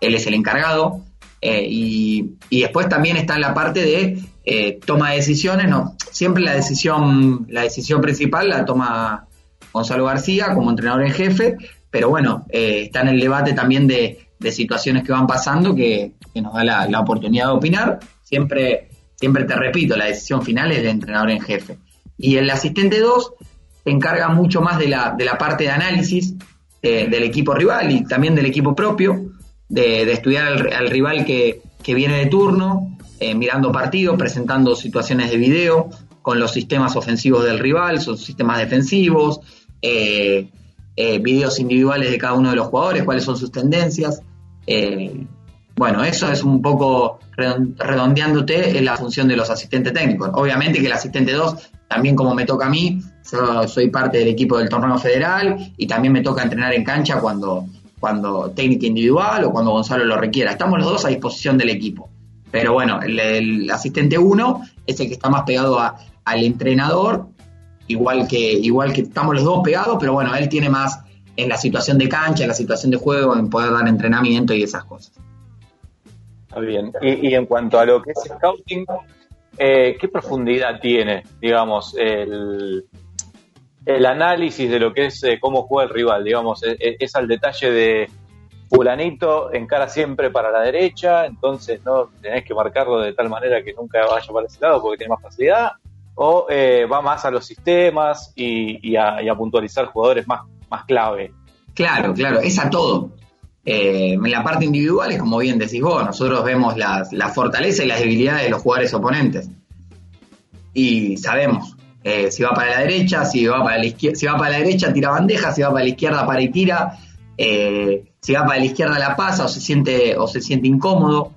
es 0.00 0.26
el 0.26 0.34
encargado. 0.34 1.02
Eh, 1.44 1.66
y, 1.68 2.36
después 2.50 2.88
también 2.88 3.16
está 3.16 3.36
la 3.36 3.52
parte 3.52 3.80
de 3.80 4.22
eh, 4.44 4.78
toma 4.86 5.10
de 5.10 5.16
decisiones, 5.16 5.68
no, 5.68 5.96
siempre 6.12 6.40
la 6.40 6.54
decisión, 6.54 7.46
la 7.48 7.62
decisión 7.62 8.00
principal 8.00 8.48
la 8.48 8.64
toma 8.64 9.26
Gonzalo 9.72 10.04
García 10.04 10.54
como 10.54 10.70
entrenador 10.70 11.02
en 11.02 11.12
jefe, 11.12 11.56
pero 11.90 12.10
bueno, 12.10 12.46
eh, 12.48 12.82
está 12.84 13.00
en 13.00 13.08
el 13.08 13.20
debate 13.20 13.54
también 13.54 13.88
de, 13.88 14.28
situaciones 14.50 15.04
que 15.04 15.12
van 15.12 15.26
pasando 15.26 15.72
que, 15.74 16.12
nos 16.34 16.54
da 16.54 16.64
la, 16.64 17.00
oportunidad 17.00 17.46
de 17.46 17.52
opinar. 17.52 18.00
Siempre, 18.24 18.88
siempre 19.22 19.44
te 19.44 19.54
repito, 19.54 19.96
la 19.96 20.06
decisión 20.06 20.42
final 20.42 20.72
es 20.72 20.78
del 20.78 20.88
entrenador 20.88 21.30
en 21.30 21.40
jefe. 21.40 21.78
Y 22.18 22.38
el 22.38 22.50
asistente 22.50 22.98
2 22.98 23.34
se 23.84 23.90
encarga 23.90 24.30
mucho 24.30 24.60
más 24.62 24.80
de 24.80 24.88
la, 24.88 25.14
de 25.16 25.24
la 25.24 25.38
parte 25.38 25.62
de 25.62 25.70
análisis 25.70 26.34
del 26.82 27.22
equipo 27.22 27.54
rival 27.54 27.92
y 27.92 28.02
también 28.02 28.34
del 28.34 28.46
equipo 28.46 28.74
propio 28.74 29.30
de, 29.68 30.10
estudiar 30.10 30.72
al, 30.74 30.90
rival 30.90 31.24
que, 31.24 31.62
viene 31.86 32.18
de 32.18 32.26
turno, 32.26 32.98
eh, 33.20 33.36
mirando 33.36 33.70
partidos, 33.70 34.18
presentando 34.18 34.74
situaciones 34.74 35.30
de 35.30 35.36
video 35.36 35.88
con 36.20 36.40
los 36.40 36.52
sistemas 36.52 36.96
ofensivos 36.96 37.44
del 37.44 37.60
rival, 37.60 38.00
sus 38.00 38.24
sistemas 38.24 38.58
defensivos, 38.58 39.38
eh, 39.80 40.50
eh, 40.96 41.18
videos 41.20 41.60
individuales 41.60 42.10
de 42.10 42.18
cada 42.18 42.32
uno 42.32 42.50
de 42.50 42.56
los 42.56 42.66
jugadores, 42.66 43.04
cuáles 43.04 43.22
son 43.22 43.36
sus 43.36 43.52
tendencias. 43.52 44.20
Bueno, 45.82 46.04
eso 46.04 46.30
es 46.30 46.44
un 46.44 46.62
poco 46.62 47.18
redondeándote 47.36 48.78
en 48.78 48.84
la 48.84 48.96
función 48.96 49.26
de 49.26 49.34
los 49.34 49.50
asistentes 49.50 49.92
técnicos. 49.92 50.30
Obviamente 50.34 50.78
que 50.78 50.86
el 50.86 50.92
asistente 50.92 51.32
2, 51.32 51.56
también 51.88 52.14
como 52.14 52.36
me 52.36 52.44
toca 52.44 52.66
a 52.66 52.68
mí, 52.68 53.02
soy 53.66 53.90
parte 53.90 54.18
del 54.18 54.28
equipo 54.28 54.58
del 54.58 54.68
torneo 54.68 54.96
federal 54.98 55.72
y 55.76 55.88
también 55.88 56.12
me 56.12 56.20
toca 56.20 56.44
entrenar 56.44 56.72
en 56.72 56.84
cancha 56.84 57.18
cuando, 57.18 57.66
cuando 57.98 58.52
técnica 58.52 58.86
individual 58.86 59.42
o 59.42 59.50
cuando 59.50 59.72
Gonzalo 59.72 60.04
lo 60.04 60.16
requiera. 60.16 60.52
Estamos 60.52 60.78
los 60.78 60.88
dos 60.88 61.04
a 61.04 61.08
disposición 61.08 61.58
del 61.58 61.70
equipo. 61.70 62.08
Pero 62.52 62.74
bueno, 62.74 63.00
el, 63.02 63.68
asistente 63.68 64.16
1 64.16 64.62
es 64.86 65.00
el 65.00 65.08
que 65.08 65.14
está 65.14 65.30
más 65.30 65.42
pegado 65.42 65.80
al 65.80 66.44
entrenador, 66.44 67.26
igual 67.88 68.28
que, 68.28 68.52
igual 68.52 68.92
que 68.92 69.00
estamos 69.00 69.34
los 69.34 69.42
dos 69.42 69.62
pegados, 69.64 69.96
pero 69.98 70.12
bueno, 70.12 70.32
él 70.36 70.48
tiene 70.48 70.68
más 70.68 71.00
en 71.34 71.48
la 71.48 71.56
situación 71.56 71.98
de 71.98 72.08
cancha, 72.08 72.44
en 72.44 72.50
la 72.50 72.54
situación 72.54 72.92
de 72.92 72.98
juego, 72.98 73.36
en 73.36 73.50
poder 73.50 73.72
dar 73.72 73.88
entrenamiento 73.88 74.54
y 74.54 74.62
esas 74.62 74.84
cosas. 74.84 75.12
Está 76.52 76.60
bien. 76.60 76.92
Y, 77.00 77.34
en 77.34 77.46
cuanto 77.46 77.78
a 77.78 77.86
lo 77.86 78.02
que 78.02 78.10
es 78.10 78.18
scouting, 78.24 78.84
eh, 79.56 79.96
¿qué 79.98 80.08
profundidad 80.08 80.78
tiene, 80.80 81.22
digamos, 81.40 81.96
el, 81.98 82.84
el 83.86 84.06
análisis 84.06 84.70
de 84.70 84.78
lo 84.78 84.92
que 84.92 85.06
es 85.06 85.24
eh, 85.24 85.38
cómo 85.40 85.62
juega 85.62 85.88
el 85.88 85.94
rival, 85.94 86.24
digamos, 86.24 86.62
es, 86.62 87.16
al 87.16 87.26
detalle 87.26 87.70
de 87.70 88.10
fulanito 88.68 89.52
encara 89.54 89.88
siempre 89.88 90.30
para 90.30 90.50
la 90.50 90.60
derecha, 90.60 91.24
entonces 91.24 91.82
no 91.86 92.10
tenés 92.20 92.44
que 92.44 92.54
marcarlo 92.54 93.00
de 93.00 93.14
tal 93.14 93.30
manera 93.30 93.62
que 93.62 93.72
nunca 93.72 94.04
vaya 94.06 94.30
para 94.30 94.46
ese 94.46 94.60
lado 94.60 94.82
porque 94.82 94.98
tiene 94.98 95.14
más 95.14 95.22
facilidad, 95.22 95.72
o 96.16 96.46
eh, 96.50 96.84
va 96.84 97.00
más 97.00 97.24
a 97.24 97.30
los 97.30 97.46
sistemas 97.46 98.30
y, 98.36 98.90
y 98.90 98.96
a, 98.96 99.22
y 99.22 99.28
a 99.30 99.34
puntualizar 99.34 99.86
jugadores 99.86 100.28
más, 100.28 100.42
más 100.68 100.84
clave. 100.84 101.32
Claro, 101.74 102.12
claro, 102.12 102.40
es 102.40 102.58
a 102.58 102.68
todo. 102.68 103.10
Eh, 103.64 104.14
en 104.14 104.30
la 104.30 104.42
parte 104.42 104.64
individual 104.64 105.12
es 105.12 105.20
como 105.20 105.38
bien 105.38 105.56
decís 105.56 105.80
vos, 105.80 106.04
nosotros 106.04 106.44
vemos 106.44 106.76
las, 106.76 107.12
la 107.12 107.28
fortaleza 107.28 107.84
y 107.84 107.86
las 107.86 108.00
debilidades 108.00 108.44
de 108.44 108.50
los 108.50 108.60
jugadores 108.60 108.92
oponentes. 108.92 109.48
Y 110.74 111.16
sabemos 111.16 111.76
eh, 112.02 112.32
si 112.32 112.42
va 112.42 112.54
para 112.54 112.70
la 112.70 112.80
derecha, 112.80 113.24
si 113.24 113.46
va 113.46 113.62
para 113.62 113.78
la 113.78 113.86
izquierda, 113.86 114.18
si 114.18 114.26
va 114.26 114.36
para 114.36 114.50
la 114.50 114.58
derecha 114.58 114.92
tira 114.92 115.10
bandeja, 115.10 115.52
si 115.52 115.62
va 115.62 115.70
para 115.70 115.84
la 115.84 115.90
izquierda 115.90 116.26
para 116.26 116.40
y 116.40 116.48
tira, 116.48 116.98
eh, 117.38 118.04
si 118.20 118.32
va 118.32 118.44
para 118.44 118.58
la 118.58 118.64
izquierda 118.64 118.98
la 118.98 119.14
pasa 119.14 119.44
o 119.44 119.48
se 119.48 119.60
siente, 119.60 120.16
o 120.16 120.26
se 120.26 120.40
siente 120.40 120.66
incómodo. 120.66 121.34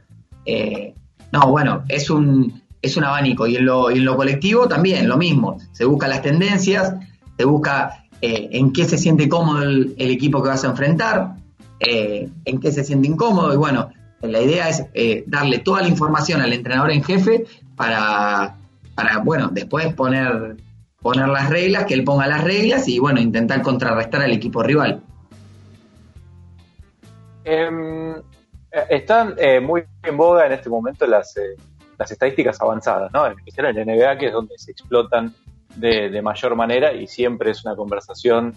No, 1.32 1.52
bueno, 1.52 1.84
es 1.90 2.10
un, 2.10 2.64
es 2.82 2.98
un 2.98 3.04
abanico. 3.04 3.46
Y 3.46 3.58
en, 3.58 3.66
lo, 3.66 3.92
en 3.92 4.04
lo 4.06 4.16
colectivo 4.16 4.68
también, 4.68 5.08
lo 5.08 5.18
mismo. 5.18 5.58
Se 5.74 5.86
buscan 5.86 6.10
las 6.10 6.22
tendencias, 6.22 6.96
se 7.38 7.46
busca 7.46 8.06
en 8.22 8.72
qué 8.72 8.86
se 8.86 8.98
siente 8.98 9.28
cómodo 9.28 9.64
el 9.64 9.96
equipo 9.98 10.42
que 10.42 10.50
vas 10.50 10.64
a 10.64 10.70
enfrentar, 10.70 11.36
eh, 11.80 12.30
en 12.46 12.60
qué 12.60 12.72
se 12.72 12.84
siente 12.84 13.08
incómodo. 13.08 13.54
Y 13.54 13.58
bueno, 13.58 13.90
la 14.22 14.42
idea 14.42 14.70
es 14.70 14.86
eh, 14.94 15.24
darle 15.28 15.60
toda 15.60 15.82
la 15.82 15.88
información 15.88 16.42
al 16.42 16.54
entrenador 16.54 16.92
en 16.92 17.04
jefe 17.04 17.46
para, 17.76 18.56
para 18.96 19.20
bueno, 19.20 19.50
después 19.52 19.94
poner, 19.94 20.58
poner 21.02 21.28
las 21.28 21.50
reglas, 21.50 21.86
que 21.86 21.94
él 21.94 22.04
ponga 22.04 22.28
las 22.28 22.44
reglas 22.44 22.88
y 22.88 23.00
bueno, 23.00 23.20
intentar 23.20 23.62
contrarrestar 23.62 24.22
al 24.22 24.32
equipo 24.32 24.64
rival. 24.64 25.02
Em, 27.44 28.16
están 28.90 29.36
eh, 29.38 29.60
muy 29.60 29.84
en 30.04 30.18
boga 30.18 30.48
en 30.48 30.54
este 30.54 30.70
momento 30.70 31.06
las, 31.06 31.38
eh, 31.38 31.56
las 31.98 32.12
estadísticas 32.12 32.60
avanzadas, 32.60 33.12
¿no? 33.14 33.26
En 33.28 33.34
especial 33.34 33.68
en 33.68 33.76
la 33.76 33.86
NBA, 33.86 34.18
que 34.18 34.28
es 34.28 34.34
donde 34.34 34.58
se 34.58 34.72
explotan 34.72 35.34
de, 35.76 36.10
de 36.10 36.22
mayor 36.22 36.56
manera 36.56 36.94
y 36.94 37.06
siempre 37.06 37.52
es 37.52 37.64
una 37.66 37.76
conversación 37.76 38.56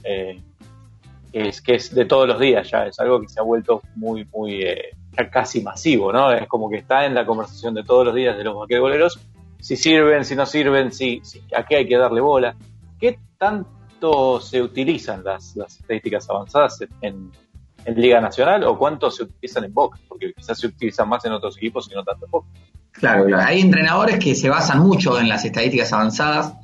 es, 1.33 1.61
que 1.61 1.75
es 1.77 1.95
de 1.95 2.05
todos 2.05 2.27
los 2.27 2.39
días 2.39 2.71
ya, 2.71 2.87
es 2.87 2.99
algo 3.01 3.21
que 3.21 3.29
se 3.29 3.41
ha 3.41 3.43
vuelto 3.43 3.83
muy, 3.97 4.27
muy, 4.33 4.63
eh, 4.63 4.91
casi 5.31 5.63
masivo, 5.63 6.13
¿no? 6.13 6.33
Es 6.33 6.47
como 6.47 6.71
que 6.71 6.77
está 6.77 7.05
en 7.05 7.15
la 7.15 7.27
conversación 7.27 7.75
de 7.75 7.83
todos 7.83 8.07
los 8.07 8.15
días 8.15 8.37
de 8.37 8.45
los 8.45 8.57
basquetboleros, 8.57 9.19
si 9.61 9.77
sirven, 9.77 10.25
si 10.25 10.37
no 10.37 10.47
sirven, 10.47 10.93
si, 10.93 11.21
si 11.25 11.43
a 11.57 11.65
qué 11.65 11.77
hay 11.77 11.89
que 11.89 11.97
darle 11.97 12.21
bola. 12.21 12.55
¿Qué 13.01 13.19
tanto 13.37 14.41
se 14.41 14.63
utilizan 14.63 15.25
las, 15.25 15.57
las 15.57 15.79
estadísticas 15.81 16.29
avanzadas 16.31 16.81
en, 17.01 17.33
en 17.85 18.01
Liga 18.01 18.21
Nacional 18.21 18.65
o 18.65 18.79
cuánto 18.79 19.11
se 19.11 19.25
utilizan 19.25 19.65
en 19.65 19.75
Boca? 19.75 19.99
Porque 20.09 20.33
quizás 20.33 20.59
se 20.59 20.69
utilizan 20.69 21.09
más 21.09 21.25
en 21.25 21.33
otros 21.33 21.57
equipos 21.57 21.89
y 21.91 21.95
no 21.95 22.05
tanto 22.05 22.27
en 22.27 22.31
Boca. 22.31 22.49
Claro, 22.93 23.27
claro. 23.27 23.45
Hay 23.45 23.61
entrenadores 23.61 24.19
que 24.19 24.35
se 24.35 24.49
basan 24.49 24.81
mucho 24.81 25.19
en 25.19 25.29
las 25.29 25.45
estadísticas 25.45 25.93
avanzadas. 25.93 26.55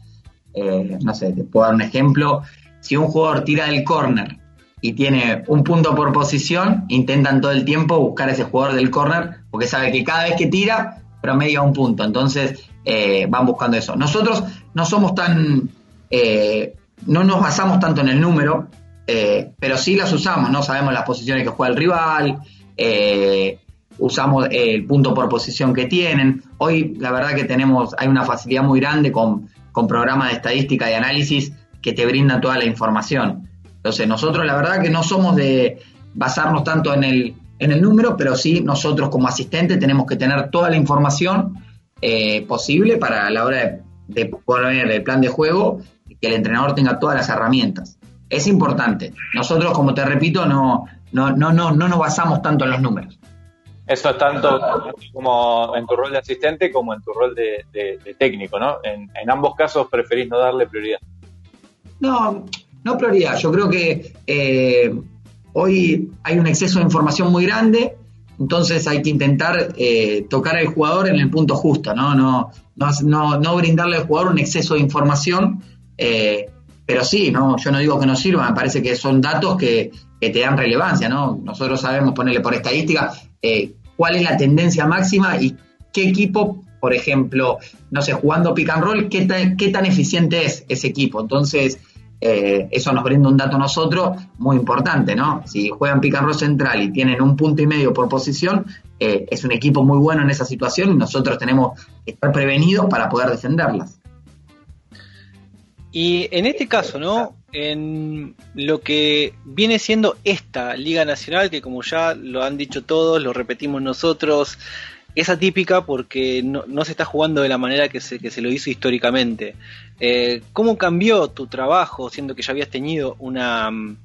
Eh, 0.53 0.99
no 1.03 1.15
sé, 1.15 1.33
te 1.33 1.45
puedo 1.45 1.67
dar 1.67 1.75
un 1.75 1.83
ejemplo. 1.83 2.43
Si 2.81 2.97
un 2.97 3.07
jugador 3.07 3.45
tira 3.45 3.67
del 3.67 3.83
córner 3.83 4.39
y 4.85 4.93
tiene 4.93 5.45
un 5.47 5.65
punto 5.65 5.95
por 5.95 6.13
posición, 6.13 6.85
intentan 6.89 7.41
todo 7.41 7.53
el 7.53 7.65
tiempo 7.65 7.99
buscar 8.01 8.29
a 8.29 8.33
ese 8.33 8.45
jugador 8.45 8.75
del 8.75 8.91
córner 8.91 9.39
porque 9.51 9.67
sabe 9.67 9.91
que 9.91 10.05
cada 10.05 10.25
vez 10.25 10.35
que 10.37 10.47
tira 10.47 10.99
promedia 11.23 11.63
un 11.63 11.73
punto. 11.73 12.05
Entonces 12.05 12.69
eh, 12.85 13.25
van 13.27 13.47
buscando 13.47 13.79
eso. 13.79 13.97
Nosotros 13.97 14.45
no 14.75 14.85
somos 14.85 15.15
tan... 15.15 15.71
eh, 16.11 16.75
no 17.07 17.25
nos 17.25 17.41
basamos 17.41 17.81
tanto 17.81 18.03
en 18.03 18.11
el 18.11 18.21
número, 18.21 18.69
eh, 19.07 19.53
pero 19.59 19.79
sí 19.79 19.97
las 19.97 20.13
usamos, 20.13 20.51
¿no? 20.51 20.63
Sabemos 20.63 20.93
las 20.93 21.05
posiciones 21.05 21.45
que 21.45 21.49
juega 21.49 21.73
el 21.73 21.79
rival, 21.79 22.39
eh, 22.77 23.61
usamos 23.97 24.49
el 24.51 24.85
punto 24.85 25.15
por 25.15 25.31
posición 25.31 25.73
que 25.73 25.87
tienen. 25.87 26.43
Hoy, 26.59 26.95
la 26.99 27.11
verdad 27.11 27.35
que 27.35 27.45
tenemos, 27.45 27.95
hay 27.97 28.09
una 28.09 28.25
facilidad 28.25 28.63
muy 28.63 28.81
grande 28.81 29.11
con, 29.11 29.49
con 29.73 29.87
programas 29.87 30.29
de 30.29 30.35
estadística 30.35 30.91
y 30.91 30.93
análisis 30.93 31.55
que 31.81 31.95
te 31.95 32.05
brindan 32.05 32.43
toda 32.43 32.59
la 32.59 32.67
información. 32.67 33.44
Entonces, 33.85 34.09
nosotros 34.09 34.47
la 34.47 34.57
verdad 34.57 34.81
que 34.81 34.89
no 34.89 35.03
somos 35.03 35.37
de 35.37 35.79
basarnos 36.15 36.65
tanto 36.65 36.95
en 36.95 37.05
el, 37.05 37.35
en 37.59 37.71
el 37.71 37.83
número, 37.83 38.17
pero 38.17 38.35
sí 38.35 38.63
nosotros 38.63 39.11
como 39.11 39.29
asistente 39.29 39.77
tenemos 39.77 40.07
que 40.07 40.17
tener 40.17 40.49
toda 40.51 40.71
la 40.71 40.77
información 40.77 41.59
eh, 42.01 42.47
posible 42.47 42.97
para 42.97 43.29
la 43.29 43.45
hora 43.45 43.57
de, 43.59 43.81
de 44.09 44.27
poner 44.27 44.91
el 44.91 45.03
plan 45.03 45.21
de 45.21 45.29
juego 45.29 45.81
y 46.09 46.17
que 46.17 46.29
el 46.29 46.33
entrenador 46.33 46.75
tenga 46.75 46.99
todas 46.99 47.17
las 47.17 47.29
herramientas. 47.29 47.99
Es 48.31 48.47
importante. 48.47 49.13
Nosotros, 49.35 49.75
como 49.75 49.93
te 49.93 50.03
repito, 50.05 50.47
no, 50.47 50.87
no, 51.13 51.33
no, 51.37 51.53
no, 51.53 51.71
no 51.73 51.87
nos 51.87 51.99
basamos 51.99 52.41
tanto 52.41 52.65
en 52.65 52.71
los 52.71 52.81
números. 52.81 53.19
Eso 53.87 54.09
es 54.09 54.17
tanto 54.17 54.59
como 55.13 55.77
en 55.77 55.87
tu 55.87 55.95
rol 55.95 56.11
de 56.11 56.17
asistente 56.19 56.73
como 56.73 56.95
en 56.95 57.03
tu 57.03 57.13
rol 57.13 57.35
de, 57.35 57.67
de- 57.71 57.99
de 58.03 58.15
técnico, 58.15 58.59
¿no? 58.59 58.79
En, 58.83 59.11
en 59.15 59.31
ambos 59.31 59.55
casos 59.55 59.89
preferís 59.91 60.27
no 60.31 60.39
darle 60.39 60.67
prioridad. 60.67 61.01
No, 62.01 62.47
no 62.85 62.97
prioridad. 62.99 63.37
Yo 63.39 63.51
creo 63.51 63.69
que 63.69 64.13
eh, 64.27 64.95
hoy 65.53 66.11
hay 66.23 66.39
un 66.39 66.47
exceso 66.47 66.79
de 66.79 66.85
información 66.85 67.33
muy 67.33 67.47
grande, 67.47 67.97
entonces 68.39 68.87
hay 68.87 69.03
que 69.03 69.11
intentar 69.11 69.75
eh, 69.77 70.27
tocar 70.29 70.57
al 70.57 70.67
jugador 70.67 71.09
en 71.09 71.17
el 71.17 71.31
punto 71.31 71.55
justo, 71.57 71.95
¿no? 71.95 72.15
No, 72.15 72.51
no, 72.77 73.39
no, 73.41 73.57
brindarle 73.57 73.97
al 73.97 74.07
jugador 74.07 74.33
un 74.33 74.39
exceso 74.39 74.75
de 74.75 74.81
información, 74.81 75.63
eh, 75.97 76.47
pero 76.87 77.05
sí, 77.05 77.31
no, 77.31 77.57
yo 77.57 77.71
no 77.71 77.79
digo 77.79 77.99
que 77.99 78.07
no 78.07 78.17
sirva, 78.17 78.49
me 78.49 78.55
parece 78.55 78.83
que 78.83 78.97
son 78.97 79.21
datos 79.21 79.57
que, 79.57 79.91
que 80.21 80.31
te 80.31 80.41
dan 80.41 80.59
relevancia, 80.59 81.09
¿no? 81.09 81.41
Nosotros 81.43 81.81
sabemos 81.81 82.13
ponerle 82.15 82.41
por 82.41 82.53
estadística 82.55 83.13
eh, 83.41 83.73
cuál 83.97 84.17
es 84.17 84.23
la 84.23 84.37
tendencia 84.37 84.87
máxima 84.87 85.41
y 85.41 85.57
qué 85.93 86.09
equipo, 86.09 86.63
por 86.81 86.93
ejemplo, 86.93 87.59
no 87.93 88.03
sé, 88.03 88.13
jugando 88.13 88.53
pick 88.53 88.69
and 88.71 88.83
roll, 88.83 89.09
qué, 89.09 89.25
ta- 89.25 89.57
qué 89.57 89.69
tan 89.69 89.87
eficiente 89.87 90.45
es 90.45 90.65
ese 90.69 90.89
equipo. 90.89 91.21
Entonces, 91.21 91.79
eh, 92.21 92.69
eso 92.71 92.93
nos 92.93 93.05
brinda 93.05 93.29
un 93.29 93.37
dato 93.37 93.57
a 93.57 93.59
nosotros 93.59 94.17
muy 94.39 94.57
importante, 94.57 95.15
¿no? 95.15 95.43
Si 95.47 95.69
juegan 95.69 96.01
roll 96.03 96.35
central 96.35 96.83
y 96.83 96.93
tienen 96.93 97.21
un 97.21 97.37
punto 97.37 97.63
y 97.63 97.67
medio 97.67 97.93
por 97.93 98.09
posición, 98.09 98.67
eh, 98.99 99.27
es 99.31 99.45
un 99.45 99.53
equipo 99.53 99.83
muy 99.83 99.99
bueno 99.99 100.23
en 100.23 100.31
esa 100.31 100.45
situación 100.45 100.93
y 100.93 100.97
nosotros 100.97 101.39
tenemos 101.39 101.79
que 102.05 102.13
estar 102.13 102.33
prevenidos 102.33 102.87
para 102.87 103.09
poder 103.09 103.31
defenderlas. 103.31 103.99
Y 105.93 106.29
en 106.33 106.47
este 106.47 106.67
caso, 106.67 106.99
¿no? 106.99 107.37
En 107.53 108.35
lo 108.55 108.81
que 108.81 109.35
viene 109.45 109.79
siendo 109.79 110.17
esta 110.25 110.75
Liga 110.77 111.05
Nacional, 111.05 111.51
que 111.51 111.63
como 111.63 111.83
ya 111.83 112.15
lo 112.15 112.43
han 112.43 112.57
dicho 112.57 112.83
todos, 112.83 113.23
lo 113.23 113.33
repetimos 113.33 113.81
nosotros, 113.81 114.59
es 115.15 115.29
atípica 115.29 115.85
porque 115.87 116.43
no, 116.43 116.65
no 116.67 116.85
se 116.85 116.91
está 116.93 117.05
jugando 117.05 117.41
de 117.43 117.49
la 117.49 117.59
manera 117.59 117.89
que 117.89 118.01
se, 118.01 118.19
que 118.19 118.31
se 118.31 118.41
lo 118.43 118.51
hizo 118.51 118.71
históricamente. 118.71 119.55
Eh, 120.01 120.43
¿Cómo 120.53 120.77
cambió 120.77 121.29
tu 121.29 121.47
trabajo, 121.47 122.11
siendo 122.11 122.35
que 122.35 122.43
ya 122.43 122.51
habías 122.53 122.69
tenido 122.69 123.15
una, 123.21 123.71
mm, 123.71 123.97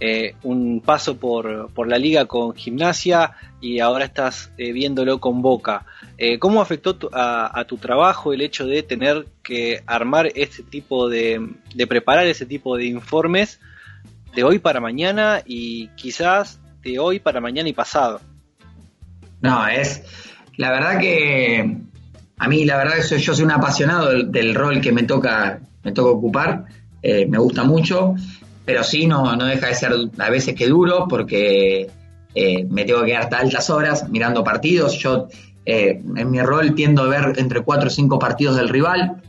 eh, 0.00 0.34
un 0.44 0.80
paso 0.80 1.18
por, 1.18 1.70
por 1.74 1.86
la 1.88 1.98
liga 1.98 2.24
con 2.24 2.54
gimnasia 2.54 3.32
y 3.60 3.80
ahora 3.80 4.06
estás 4.06 4.50
eh, 4.56 4.72
viéndolo 4.72 5.20
con 5.20 5.42
Boca? 5.42 5.84
Eh, 6.16 6.38
¿Cómo 6.38 6.62
afectó 6.62 6.96
tu- 6.96 7.10
a, 7.12 7.58
a 7.58 7.64
tu 7.66 7.76
trabajo 7.76 8.32
el 8.32 8.40
hecho 8.40 8.66
de 8.66 8.82
tener 8.82 9.26
que 9.42 9.82
armar 9.86 10.30
este 10.34 10.62
tipo 10.62 11.08
de, 11.10 11.46
de 11.74 11.86
preparar 11.86 12.26
ese 12.26 12.46
tipo 12.46 12.76
de 12.78 12.86
informes 12.86 13.60
de 14.34 14.42
hoy 14.44 14.58
para 14.58 14.80
mañana 14.80 15.42
y 15.44 15.88
quizás 15.96 16.60
de 16.82 16.98
hoy 16.98 17.18
para 17.20 17.40
mañana 17.42 17.68
y 17.68 17.72
pasado? 17.74 18.20
No, 19.42 19.66
es. 19.66 20.02
La 20.60 20.70
verdad 20.70 20.98
que. 20.98 21.78
A 22.36 22.46
mí, 22.46 22.66
la 22.66 22.76
verdad 22.76 22.96
que 22.96 23.18
yo 23.18 23.34
soy 23.34 23.44
un 23.46 23.50
apasionado 23.50 24.24
del, 24.24 24.54
rol 24.54 24.82
que 24.82 24.92
me 24.92 25.04
toca, 25.04 25.58
me 25.82 25.92
toca 25.92 26.10
ocupar. 26.10 26.66
eh, 27.00 27.24
me 27.26 27.38
gusta 27.38 27.64
mucho. 27.64 28.14
Pero 28.66 28.84
sí, 28.84 29.06
no, 29.06 29.34
no 29.36 29.46
deja 29.46 29.68
de 29.68 29.74
ser 29.74 29.92
a 30.18 30.28
veces 30.28 30.54
que 30.54 30.68
duro 30.68 31.06
porque 31.08 31.88
eh, 32.34 32.64
me 32.68 32.84
tengo 32.84 33.00
que 33.00 33.06
quedar 33.06 33.22
hasta 33.22 33.38
altas 33.38 33.70
horas 33.70 34.10
mirando 34.10 34.44
partidos. 34.44 34.98
Yo, 34.98 35.28
eh, 35.64 36.02
en 36.14 36.30
mi 36.30 36.42
rol, 36.42 36.74
tiendo 36.74 37.04
a 37.04 37.08
ver 37.08 37.38
entre 37.38 37.62
cuatro 37.62 37.86
o 37.86 37.90
cinco 37.90 38.18
partidos 38.18 38.56
del 38.56 38.68
rival 38.68 39.22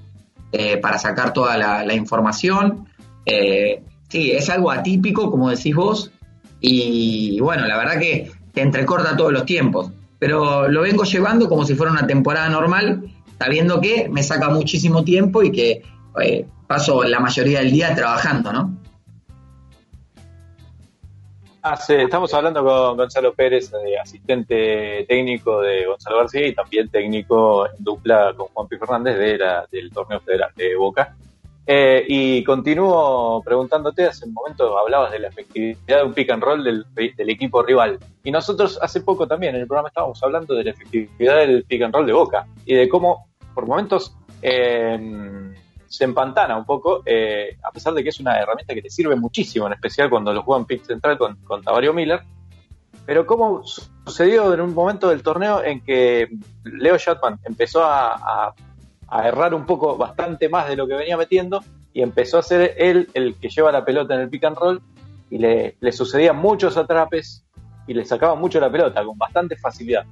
eh, 0.51 0.77
para 0.77 0.99
sacar 0.99 1.31
toda 1.31 1.57
la, 1.57 1.85
la 1.85 1.93
información. 1.93 2.89
Eh, 3.25 3.81
sí, 4.09 4.31
es 4.31 4.49
algo 4.49 4.69
atípico, 4.69 5.31
como 5.31 5.49
decís 5.49 5.73
vos. 5.73 6.11
Y 6.59 7.39
bueno, 7.39 7.65
la 7.67 7.77
verdad 7.77 7.99
que 7.99 8.29
te 8.53 8.61
entrecorta 8.61 9.15
todos 9.15 9.31
los 9.31 9.45
tiempos. 9.45 9.91
Pero 10.21 10.67
lo 10.67 10.81
vengo 10.83 11.03
llevando 11.03 11.49
como 11.49 11.65
si 11.65 11.73
fuera 11.73 11.91
una 11.91 12.05
temporada 12.05 12.47
normal, 12.47 13.09
sabiendo 13.39 13.81
que 13.81 14.07
me 14.07 14.21
saca 14.21 14.49
muchísimo 14.49 15.03
tiempo 15.03 15.41
y 15.41 15.51
que 15.51 15.81
eh, 16.21 16.45
paso 16.67 17.01
la 17.03 17.19
mayoría 17.19 17.57
del 17.57 17.71
día 17.71 17.95
trabajando, 17.95 18.53
¿no? 18.53 18.77
Hace- 21.63 22.03
estamos 22.03 22.31
hablando 22.35 22.63
con 22.63 22.97
Gonzalo 22.97 23.33
Pérez, 23.33 23.71
eh, 23.73 23.97
asistente 23.99 25.05
técnico 25.09 25.59
de 25.61 25.87
Gonzalo 25.87 26.17
García 26.19 26.45
y 26.45 26.53
también 26.53 26.89
técnico 26.89 27.65
en 27.65 27.83
dupla 27.83 28.31
con 28.37 28.45
Juanpi 28.49 28.77
Fernández 28.77 29.17
de 29.17 29.37
la, 29.39 29.65
del 29.71 29.89
torneo 29.91 30.19
federal 30.21 30.51
de 30.55 30.75
Boca. 30.75 31.15
Eh, 31.65 32.05
y 32.07 32.43
continúo 32.43 33.41
preguntándote, 33.43 34.05
hace 34.05 34.25
un 34.25 34.33
momento 34.33 34.77
hablabas 34.77 35.11
de 35.11 35.19
la 35.19 35.27
efectividad 35.27 35.99
de 35.99 36.03
un 36.03 36.13
pick 36.13 36.31
and 36.31 36.43
roll 36.43 36.63
del, 36.63 37.29
equipo 37.29 37.61
rival. 37.61 37.99
Y 38.23 38.31
nosotros 38.31 38.79
hace 38.81 39.01
poco 39.01 39.27
también 39.27 39.55
en 39.55 39.61
el 39.61 39.67
programa 39.67 39.89
estábamos 39.89 40.21
hablando 40.23 40.55
de 40.55 40.63
la 40.63 40.71
efectividad 40.71 41.37
del 41.37 41.63
pick 41.63 41.83
and 41.83 41.93
roll 41.93 42.05
de 42.05 42.13
Boca 42.13 42.47
y 42.65 42.75
de 42.75 42.89
cómo 42.89 43.27
por 43.53 43.67
momentos 43.67 44.15
eh, 44.41 45.53
se 45.87 46.03
empantana 46.03 46.57
un 46.57 46.65
poco, 46.65 47.03
eh, 47.05 47.57
a 47.63 47.71
pesar 47.71 47.93
de 47.93 48.03
que 48.03 48.09
es 48.09 48.19
una 48.19 48.39
herramienta 48.39 48.73
que 48.73 48.81
te 48.81 48.89
sirve 48.89 49.15
muchísimo, 49.15 49.67
en 49.67 49.73
especial 49.73 50.09
cuando 50.09 50.33
lo 50.33 50.41
juegan 50.41 50.65
pick 50.65 50.83
central 50.83 51.17
con, 51.17 51.35
con 51.43 51.61
Tavario 51.61 51.93
Miller. 51.93 52.21
Pero 53.05 53.25
cómo 53.25 53.63
sucedió 53.63 54.53
en 54.53 54.61
un 54.61 54.73
momento 54.73 55.09
del 55.09 55.23
torneo 55.23 55.63
en 55.63 55.81
que 55.81 56.29
Leo 56.63 56.97
Shatman 56.97 57.39
empezó 57.45 57.83
a 57.83 58.53
a 59.11 59.27
errar 59.27 59.53
un 59.53 59.65
poco 59.65 59.97
bastante 59.97 60.49
más 60.49 60.67
de 60.67 60.75
lo 60.75 60.87
que 60.87 60.95
venía 60.95 61.17
metiendo 61.17 61.61
y 61.93 62.01
empezó 62.01 62.39
a 62.39 62.41
ser 62.41 62.75
él 62.77 63.09
el 63.13 63.35
que 63.35 63.49
lleva 63.49 63.71
la 63.71 63.85
pelota 63.85 64.15
en 64.15 64.21
el 64.21 64.29
pick 64.29 64.45
and 64.45 64.57
roll 64.57 64.81
y 65.29 65.37
le, 65.37 65.75
le 65.79 65.91
sucedían 65.91 66.37
muchos 66.37 66.77
atrapes 66.77 67.43
y 67.87 67.93
le 67.93 68.05
sacaba 68.05 68.35
mucho 68.35 68.59
la 68.59 68.71
pelota 68.71 69.03
con 69.03 69.17
bastante 69.17 69.57
facilidad. 69.57 70.05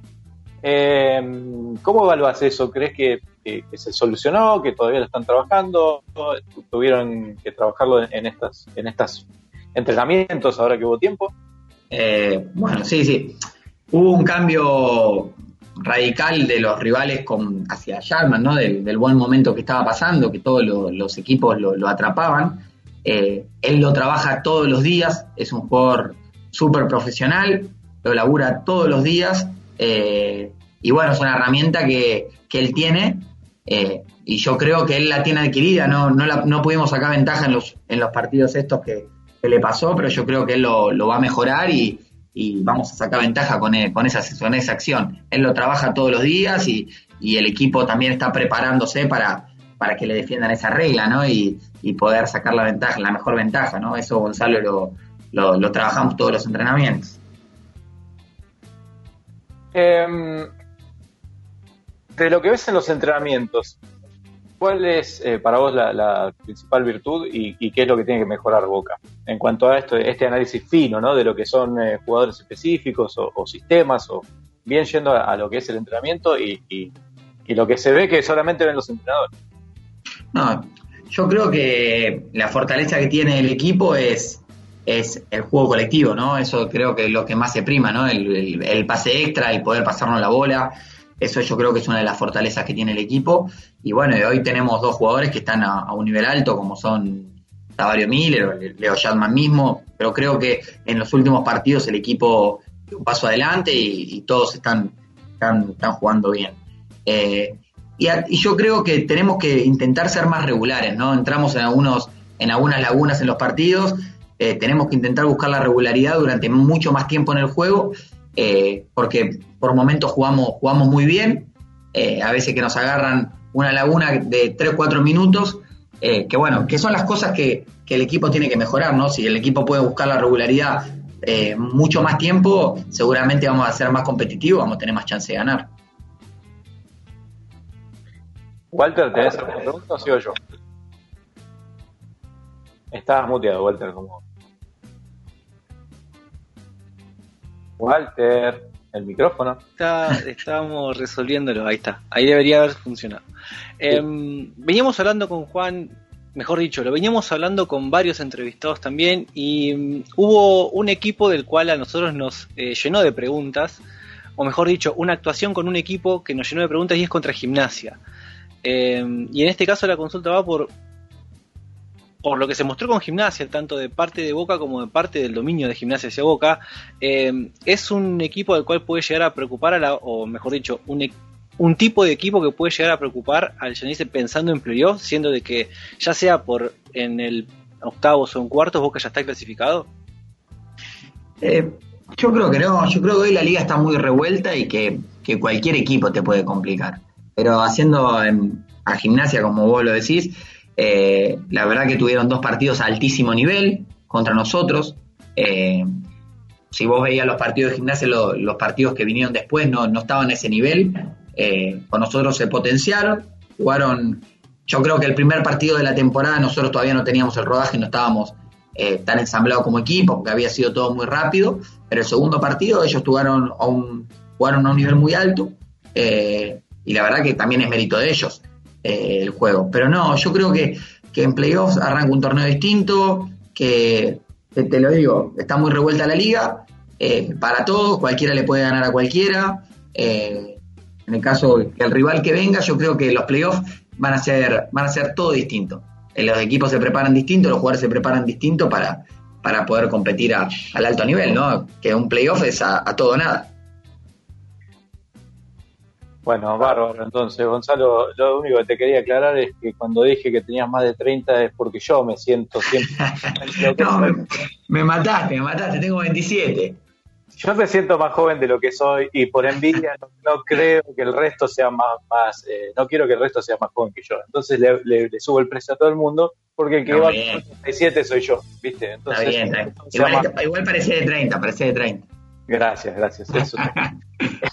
Eh, 0.62 1.20
¿Cómo 1.82 2.04
evaluas 2.04 2.42
eso? 2.42 2.70
¿Crees 2.70 2.94
que, 2.94 3.20
se 3.72 3.92
solucionó? 3.92 4.60
¿Que 4.60 4.72
todavía 4.72 5.00
lo 5.00 5.06
están 5.06 5.24
trabajando? 5.24 6.02
¿Tuvieron 6.70 7.36
que 7.42 7.52
trabajarlo 7.52 8.02
en, 8.02 8.26
estas, 8.26 8.66
en 8.76 8.86
estos 8.86 9.26
entrenamientos 9.74 10.60
ahora 10.60 10.76
que 10.78 10.84
hubo 10.84 10.98
tiempo? 10.98 11.32
Eh, 11.88 12.46
bueno, 12.54 12.84
sí, 12.84 13.04
sí. 13.04 13.36
Hubo 13.90 14.12
un 14.12 14.24
cambio 14.24 15.32
radical 15.76 16.46
de 16.46 16.60
los 16.60 16.78
rivales 16.78 17.24
con, 17.24 17.64
hacia 17.68 18.00
Sharman, 18.00 18.42
¿no? 18.42 18.54
Del, 18.54 18.84
del, 18.84 18.98
buen 18.98 19.16
momento 19.16 19.54
que 19.54 19.60
estaba 19.60 19.84
pasando, 19.84 20.30
que 20.30 20.40
todos 20.40 20.64
lo, 20.64 20.90
los 20.90 21.16
equipos 21.18 21.60
lo, 21.60 21.76
lo 21.76 21.88
atrapaban. 21.88 22.60
Eh, 23.04 23.46
él 23.62 23.80
lo 23.80 23.92
trabaja 23.92 24.42
todos 24.42 24.68
los 24.68 24.82
días, 24.82 25.26
es 25.36 25.52
un 25.52 25.62
jugador 25.62 26.14
súper 26.50 26.86
profesional, 26.86 27.68
lo 28.02 28.14
labura 28.14 28.62
todos 28.64 28.88
los 28.88 29.02
días 29.02 29.48
eh, 29.78 30.52
y 30.82 30.90
bueno, 30.90 31.12
es 31.12 31.20
una 31.20 31.34
herramienta 31.36 31.86
que, 31.86 32.28
que 32.48 32.58
él 32.58 32.74
tiene 32.74 33.20
eh, 33.64 34.02
y 34.24 34.36
yo 34.36 34.58
creo 34.58 34.84
que 34.84 34.96
él 34.96 35.08
la 35.08 35.22
tiene 35.22 35.40
adquirida, 35.40 35.86
no, 35.86 36.10
no, 36.10 36.26
la, 36.26 36.42
no 36.44 36.60
pudimos 36.60 36.90
sacar 36.90 37.10
ventaja 37.10 37.46
en 37.46 37.52
los, 37.52 37.76
en 37.88 38.00
los 38.00 38.10
partidos 38.10 38.54
estos 38.54 38.80
que, 38.80 39.06
que 39.40 39.48
le 39.48 39.60
pasó, 39.60 39.96
pero 39.96 40.08
yo 40.08 40.26
creo 40.26 40.44
que 40.44 40.54
él 40.54 40.62
lo, 40.62 40.92
lo 40.92 41.06
va 41.06 41.16
a 41.16 41.20
mejorar 41.20 41.70
y, 41.70 42.00
y 42.32 42.62
vamos 42.62 42.92
a 42.92 42.96
sacar 42.96 43.20
ventaja 43.20 43.58
con, 43.58 43.74
él, 43.74 43.92
con, 43.92 44.06
esa, 44.06 44.20
con 44.38 44.54
esa 44.54 44.72
acción. 44.72 45.24
Él 45.30 45.42
lo 45.42 45.52
trabaja 45.52 45.94
todos 45.94 46.10
los 46.10 46.22
días 46.22 46.68
y, 46.68 46.88
y 47.18 47.36
el 47.36 47.46
equipo 47.46 47.86
también 47.86 48.12
está 48.12 48.32
preparándose 48.32 49.06
para, 49.06 49.48
para 49.78 49.96
que 49.96 50.06
le 50.06 50.14
defiendan 50.14 50.50
esa 50.50 50.70
regla, 50.70 51.08
¿no? 51.08 51.26
Y, 51.26 51.58
y, 51.82 51.94
poder 51.94 52.28
sacar 52.28 52.54
la 52.54 52.64
ventaja, 52.64 53.00
la 53.00 53.10
mejor 53.10 53.36
ventaja, 53.36 53.80
¿no? 53.80 53.96
Eso 53.96 54.18
Gonzalo 54.18 54.60
lo, 54.60 55.58
lo, 55.58 55.72
trabajamos 55.72 56.16
todos 56.16 56.32
los 56.32 56.46
entrenamientos. 56.46 57.18
Eh, 59.72 60.46
de 62.16 62.30
lo 62.30 62.42
que 62.42 62.50
ves 62.50 62.68
en 62.68 62.74
los 62.74 62.88
entrenamientos, 62.88 63.78
¿cuál 64.60 64.84
es 64.84 65.22
eh, 65.24 65.38
para 65.38 65.58
vos 65.58 65.74
la, 65.74 65.90
la 65.90 66.34
principal 66.44 66.84
virtud 66.84 67.26
y, 67.32 67.70
qué 67.70 67.82
es 67.82 67.88
lo 67.88 67.96
que 67.96 68.04
tiene 68.04 68.20
que 68.20 68.26
mejorar 68.26 68.66
Boca? 68.66 69.00
En 69.24 69.38
cuanto 69.38 69.66
a 69.66 69.78
esto, 69.78 69.96
este 69.96 70.26
análisis 70.26 70.62
fino, 70.68 71.00
¿no? 71.00 71.14
De 71.14 71.24
lo 71.24 71.34
que 71.34 71.46
son 71.46 71.80
eh, 71.80 71.98
jugadores 72.04 72.38
específicos 72.40 73.16
o, 73.16 73.46
sistemas, 73.46 74.10
o 74.10 74.20
bien 74.66 74.84
yendo 74.84 75.12
a, 75.12 75.34
lo 75.38 75.48
que 75.48 75.56
es 75.56 75.68
el 75.70 75.76
entrenamiento 75.76 76.38
y, 76.38 76.92
lo 77.48 77.66
que 77.66 77.78
se 77.78 77.90
ve 77.90 78.06
que 78.06 78.22
solamente 78.22 78.66
ven 78.66 78.76
los 78.76 78.90
entrenadores. 78.90 79.38
No, 80.34 80.62
yo 81.08 81.26
creo 81.26 81.50
que 81.50 82.26
la 82.34 82.48
fortaleza 82.48 82.98
que 82.98 83.06
tiene 83.06 83.40
el 83.40 83.48
equipo 83.48 83.96
es, 83.96 84.42
es 84.84 85.24
el 85.30 85.40
juego 85.40 85.68
colectivo, 85.68 86.14
¿no? 86.14 86.36
Eso 86.36 86.68
creo 86.68 86.94
que 86.94 87.06
es 87.06 87.10
lo 87.10 87.24
que 87.24 87.34
más 87.34 87.54
se 87.54 87.62
prima, 87.62 87.92
¿no? 87.92 88.06
El, 88.06 88.36
el, 88.36 88.62
el, 88.62 88.86
pase 88.86 89.22
extra, 89.22 89.52
el 89.52 89.62
poder 89.62 89.82
pasarnos 89.84 90.20
la 90.20 90.28
bola. 90.28 90.70
Eso 91.20 91.42
yo 91.42 91.56
creo 91.56 91.72
que 91.72 91.80
es 91.80 91.88
una 91.88 91.98
de 91.98 92.04
las 92.04 92.18
fortalezas 92.18 92.64
que 92.64 92.72
tiene 92.72 92.92
el 92.92 92.98
equipo. 92.98 93.50
Y 93.82 93.92
bueno, 93.92 94.16
hoy 94.26 94.42
tenemos 94.42 94.80
dos 94.80 94.96
jugadores 94.96 95.30
que 95.30 95.38
están 95.38 95.62
a, 95.62 95.92
un 95.92 96.06
nivel 96.06 96.24
alto, 96.24 96.56
como 96.56 96.74
son 96.74 97.44
Tavario 97.76 98.08
Miller, 98.08 98.74
Leo 98.78 98.94
Shatman 98.96 99.32
mismo. 99.32 99.82
Pero 99.98 100.14
creo 100.14 100.38
que 100.38 100.60
en 100.86 100.98
los 100.98 101.12
últimos 101.12 101.44
partidos 101.44 101.86
el 101.88 101.96
equipo 101.96 102.60
dio 102.86 102.98
un 102.98 103.04
paso 103.04 103.26
adelante 103.26 103.70
y, 103.72 104.22
todos 104.22 104.54
están, 104.54 104.92
están, 105.32 105.92
jugando 105.92 106.30
bien. 106.30 106.52
Eh, 107.04 107.54
y, 107.98 108.36
yo 108.38 108.56
creo 108.56 108.82
que 108.82 109.00
tenemos 109.00 109.36
que 109.36 109.62
intentar 109.62 110.08
ser 110.08 110.26
más 110.26 110.46
regulares, 110.46 110.96
¿no? 110.96 111.12
Entramos 111.12 111.54
en 111.54 111.60
algunos, 111.60 112.08
en 112.38 112.50
algunas 112.50 112.80
lagunas 112.80 113.20
en 113.20 113.26
los 113.26 113.36
partidos, 113.36 113.94
eh, 114.38 114.54
tenemos 114.54 114.88
que 114.88 114.94
intentar 114.94 115.26
buscar 115.26 115.50
la 115.50 115.60
regularidad 115.60 116.18
durante 116.18 116.48
mucho 116.48 116.92
más 116.92 117.06
tiempo 117.08 117.32
en 117.32 117.38
el 117.38 117.46
juego, 117.46 117.92
eh, 118.36 118.86
porque 118.94 119.40
por 119.58 119.74
momentos 119.74 120.12
jugamos, 120.12 120.48
jugamos 120.60 120.88
muy 120.88 121.04
bien, 121.04 121.52
eh, 121.92 122.22
a 122.22 122.32
veces 122.32 122.54
que 122.54 122.60
nos 122.60 122.76
agarran 122.76 123.32
una 123.52 123.72
laguna 123.72 124.12
de 124.12 124.56
3-4 124.56 125.02
minutos, 125.02 125.58
eh, 126.00 126.26
que 126.26 126.36
bueno, 126.36 126.66
que 126.66 126.78
son 126.78 126.92
las 126.92 127.04
cosas 127.04 127.32
que, 127.32 127.66
el 127.90 128.02
equipo 128.02 128.30
tiene 128.30 128.48
que 128.48 128.56
mejorar, 128.56 128.94
¿no? 128.94 129.08
Si 129.08 129.26
el 129.26 129.34
equipo 129.34 129.64
puede 129.64 129.82
buscar 129.82 130.06
la 130.06 130.16
regularidad 130.16 130.86
mucho 131.58 132.04
más 132.04 132.18
tiempo, 132.18 132.78
seguramente 132.88 133.48
vamos 133.48 133.68
a 133.68 133.72
ser 133.72 133.90
más 133.90 134.04
competitivos, 134.04 134.60
vamos 134.60 134.76
a 134.76 134.78
tener 134.78 134.94
más 134.94 135.06
chance 135.06 135.32
de 135.32 135.38
ganar. 135.38 135.68
Walter, 138.70 139.12
¿tenés 139.12 139.36
alguna 139.36 139.56
pregunta 139.56 139.94
o 139.94 139.98
sigo 139.98 140.18
yo? 140.18 140.32
Estabas 142.92 143.28
muteado, 143.28 143.64
Walter, 143.64 143.92
como. 143.92 144.22
Walter, 147.80 148.62
el 148.92 149.04
micrófono. 149.04 149.58
Está, 149.70 150.18
estamos 150.28 150.96
resolviéndolo, 150.96 151.66
ahí 151.66 151.76
está. 151.76 152.02
Ahí 152.10 152.26
debería 152.26 152.58
haber 152.58 152.72
funcionado. 152.72 153.22
Eh, 153.78 154.00
veníamos 154.02 154.98
hablando 155.00 155.28
con 155.28 155.46
Juan, 155.46 155.90
mejor 156.34 156.58
dicho, 156.58 156.84
lo 156.84 156.92
veníamos 156.92 157.30
hablando 157.32 157.66
con 157.66 157.90
varios 157.90 158.20
entrevistados 158.20 158.80
también 158.80 159.26
y 159.34 159.72
um, 159.74 160.04
hubo 160.16 160.70
un 160.70 160.88
equipo 160.88 161.28
del 161.28 161.44
cual 161.44 161.70
a 161.70 161.76
nosotros 161.76 162.14
nos 162.14 162.48
eh, 162.56 162.74
llenó 162.74 163.02
de 163.02 163.12
preguntas, 163.12 163.80
o 164.36 164.44
mejor 164.44 164.68
dicho, 164.68 164.94
una 164.96 165.14
actuación 165.14 165.54
con 165.54 165.68
un 165.68 165.76
equipo 165.76 166.22
que 166.22 166.34
nos 166.34 166.48
llenó 166.48 166.62
de 166.62 166.68
preguntas 166.68 166.98
y 166.98 167.02
es 167.02 167.08
contra 167.08 167.32
gimnasia. 167.32 167.98
Eh, 168.62 169.02
y 169.32 169.42
en 169.42 169.48
este 169.48 169.66
caso 169.66 169.86
la 169.86 169.96
consulta 169.96 170.30
va 170.30 170.44
por 170.44 170.68
por 172.22 172.38
lo 172.38 172.46
que 172.46 172.54
se 172.54 172.64
mostró 172.64 172.88
con 172.88 173.00
Gimnasia, 173.00 173.48
tanto 173.48 173.76
de 173.76 173.88
parte 173.88 174.22
de 174.22 174.32
Boca 174.32 174.58
como 174.58 174.80
de 174.80 174.88
parte 174.88 175.22
del 175.22 175.34
dominio 175.34 175.68
de 175.68 175.74
Gimnasia 175.74 176.08
hacia 176.08 176.22
Boca, 176.22 176.60
eh, 177.00 177.50
es 177.64 177.90
un 177.90 178.20
equipo 178.20 178.54
del 178.54 178.64
cual 178.64 178.82
puede 178.82 179.02
llegar 179.02 179.22
a 179.22 179.34
preocupar 179.34 179.74
a 179.74 179.78
la, 179.78 179.94
o 179.94 180.26
mejor 180.26 180.52
dicho, 180.52 180.80
un, 180.86 181.02
e, 181.02 181.12
un 181.58 181.76
tipo 181.76 182.04
de 182.04 182.12
equipo 182.12 182.42
que 182.42 182.50
puede 182.50 182.70
llegar 182.70 182.92
a 182.92 182.98
preocupar 182.98 183.54
al 183.58 183.74
Janice 183.74 184.06
pensando 184.06 184.52
en 184.52 184.60
playoff, 184.60 185.00
siendo 185.00 185.30
de 185.30 185.40
que 185.40 185.70
ya 185.98 186.14
sea 186.14 186.42
por 186.42 186.74
en 186.92 187.20
el 187.20 187.46
octavos 187.82 188.34
o 188.36 188.40
en 188.40 188.48
cuartos 188.48 188.82
Boca 188.82 188.98
ya 188.98 189.08
está 189.08 189.24
clasificado. 189.24 189.86
Eh, 191.40 191.70
yo 192.16 192.32
creo 192.32 192.50
que 192.50 192.58
no, 192.58 192.88
yo 192.88 193.00
creo 193.00 193.14
que 193.16 193.20
hoy 193.22 193.32
la 193.32 193.42
liga 193.42 193.60
está 193.60 193.76
muy 193.76 193.96
revuelta 193.96 194.54
y 194.54 194.66
que, 194.68 195.00
cualquier 195.38 195.76
equipo 195.76 196.10
te 196.10 196.22
puede 196.22 196.44
complicar. 196.44 197.00
Pero 197.36 197.60
haciendo 197.60 198.22
en, 198.24 198.64
a 198.84 198.96
gimnasia, 198.96 199.42
como 199.42 199.66
vos 199.66 199.84
lo 199.84 199.92
decís, 199.92 200.36
eh, 200.82 201.38
la 201.50 201.66
verdad 201.66 201.86
que 201.86 201.96
tuvieron 201.96 202.26
dos 202.26 202.38
partidos 202.38 202.80
a 202.80 202.86
altísimo 202.86 203.34
nivel 203.34 203.84
contra 204.06 204.32
nosotros. 204.32 204.96
Eh, 205.36 205.84
si 206.70 206.86
vos 206.86 207.02
veías 207.02 207.26
los 207.26 207.36
partidos 207.36 207.72
de 207.72 207.76
gimnasia, 207.76 208.08
lo, 208.08 208.32
los 208.32 208.56
partidos 208.56 208.94
que 208.94 209.04
vinieron 209.04 209.30
después 209.30 209.68
no, 209.68 209.88
no 209.88 210.00
estaban 210.00 210.30
a 210.30 210.32
ese 210.32 210.48
nivel. 210.48 210.94
Eh, 211.36 211.82
con 211.90 212.00
nosotros 212.00 212.34
se 212.34 212.46
potenciaron, 212.46 213.26
jugaron. 213.58 214.22
Yo 214.66 214.80
creo 214.80 214.98
que 214.98 215.04
el 215.04 215.14
primer 215.14 215.42
partido 215.42 215.76
de 215.76 215.82
la 215.82 215.94
temporada 215.94 216.40
nosotros 216.40 216.72
todavía 216.72 216.94
no 216.94 217.04
teníamos 217.04 217.36
el 217.36 217.44
rodaje, 217.44 217.76
no 217.76 217.84
estábamos 217.84 218.32
eh, 218.74 219.02
tan 219.04 219.18
ensamblados 219.18 219.64
como 219.64 219.80
equipo, 219.80 220.16
porque 220.16 220.30
había 220.30 220.48
sido 220.48 220.72
todo 220.72 220.94
muy 220.94 221.04
rápido. 221.04 221.60
Pero 221.90 222.00
el 222.00 222.08
segundo 222.08 222.40
partido 222.40 222.82
ellos 222.82 223.02
jugaron 223.04 223.50
a 223.58 223.66
un, 223.66 224.08
jugaron 224.38 224.66
a 224.66 224.70
un 224.70 224.78
nivel 224.78 224.96
muy 224.96 225.12
alto 225.12 225.52
y 225.92 226.94
la 226.94 227.02
verdad 227.02 227.22
que 227.22 227.34
también 227.34 227.60
es 227.60 227.68
mérito 227.68 227.98
de 227.98 228.08
ellos 228.08 228.40
eh, 228.82 229.18
el 229.22 229.30
juego. 229.30 229.70
Pero 229.70 229.88
no, 229.88 230.16
yo 230.16 230.32
creo 230.32 230.52
que, 230.52 230.78
que 231.12 231.22
en 231.22 231.34
playoffs 231.34 231.76
arranca 231.76 232.12
un 232.12 232.20
torneo 232.20 232.44
distinto, 232.46 233.28
que, 233.54 234.20
te 234.54 234.80
lo 234.80 234.90
digo, 234.90 235.34
está 235.38 235.56
muy 235.56 235.70
revuelta 235.70 236.06
la 236.06 236.14
liga, 236.14 236.64
eh, 236.98 237.34
para 237.40 237.64
todos, 237.64 237.98
cualquiera 237.98 238.34
le 238.34 238.42
puede 238.42 238.62
ganar 238.62 238.84
a 238.84 238.92
cualquiera. 238.92 239.64
Eh, 239.94 240.58
en 241.06 241.14
el 241.14 241.20
caso 241.20 241.56
que 241.76 241.82
el 241.84 241.90
rival 241.90 242.22
que 242.22 242.32
venga, 242.32 242.60
yo 242.60 242.76
creo 242.76 242.96
que 242.96 243.10
los 243.10 243.24
playoffs 243.24 243.62
van 243.96 244.14
a 244.14 244.18
ser, 244.18 244.68
van 244.70 244.84
a 244.84 244.88
ser 244.88 245.14
todo 245.14 245.32
distinto. 245.32 245.82
Eh, 246.14 246.22
los 246.22 246.38
equipos 246.38 246.70
se 246.70 246.78
preparan 246.78 247.14
distinto, 247.14 247.48
los 247.48 247.58
jugadores 247.58 247.80
se 247.80 247.88
preparan 247.88 248.24
distinto 248.24 248.68
para, 248.68 249.04
para 249.42 249.64
poder 249.66 249.88
competir 249.88 250.34
a, 250.34 250.48
al 250.74 250.86
alto 250.86 251.04
nivel, 251.04 251.34
¿no? 251.34 251.66
Que 251.80 251.94
un 251.94 252.08
playoff 252.08 252.42
es 252.44 252.60
a, 252.62 252.88
a 252.88 252.94
todo 252.94 253.16
nada. 253.16 253.49
Bueno, 256.30 256.56
bárbaro. 256.58 257.02
Entonces, 257.02 257.44
Gonzalo, 257.44 258.14
lo 258.16 258.38
único 258.38 258.58
que 258.58 258.64
te 258.64 258.78
quería 258.78 259.00
aclarar 259.00 259.36
es 259.36 259.50
que 259.60 259.72
cuando 259.74 260.04
dije 260.04 260.30
que 260.30 260.40
tenías 260.42 260.68
más 260.68 260.84
de 260.84 260.94
30 260.94 261.42
es 261.42 261.52
porque 261.56 261.80
yo 261.80 262.04
me 262.04 262.16
siento 262.16 262.60
siempre. 262.60 262.94
no, 263.78 263.98
me, 263.98 264.26
me, 264.68 264.84
mataste, 264.84 265.34
me 265.34 265.40
mataste, 265.40 265.80
tengo 265.80 265.96
27. 265.98 266.72
Yo 267.34 267.54
me 267.56 267.66
siento 267.66 267.98
más 267.98 268.12
joven 268.12 268.38
de 268.38 268.46
lo 268.46 268.60
que 268.60 268.70
soy 268.70 269.08
y 269.12 269.26
por 269.26 269.44
envidia 269.44 269.96
no, 270.00 270.08
no 270.24 270.42
creo 270.44 270.82
que 270.94 271.02
el 271.02 271.12
resto 271.12 271.48
sea 271.48 271.68
más, 271.68 271.96
más 272.08 272.46
eh, 272.48 272.70
no 272.76 272.86
quiero 272.86 273.08
que 273.08 273.14
el 273.14 273.18
resto 273.20 273.42
sea 273.42 273.56
más 273.60 273.70
joven 273.74 273.92
que 273.92 274.02
yo. 274.08 274.14
Entonces 274.24 274.60
le, 274.60 274.78
le, 274.84 275.08
le 275.08 275.18
subo 275.18 275.40
el 275.40 275.48
precio 275.48 275.74
a 275.74 275.76
todo 275.76 275.88
el 275.88 275.96
mundo 275.96 276.34
porque 276.54 276.78
el 276.78 276.84
que 276.84 276.92
No, 276.92 277.00
va 277.00 277.10
bien. 277.10 277.38
a 277.38 277.42
37 277.42 278.04
soy 278.04 278.20
yo, 278.20 278.40
¿viste? 278.62 278.92
Entonces, 278.92 279.26
Está 279.26 279.30
bien, 279.30 279.46
está 279.48 279.64
bien. 279.64 279.90
sea 279.90 280.02
más- 280.02 280.24
Igual, 280.26 280.44
igual 280.44 280.62
parecía 280.62 280.94
de 280.94 281.06
30, 281.06 281.40
parecía 281.40 281.66
de 281.66 281.72
30. 281.72 282.06
Gracias, 282.46 282.96
gracias. 282.96 283.34
Eso. 283.34 283.56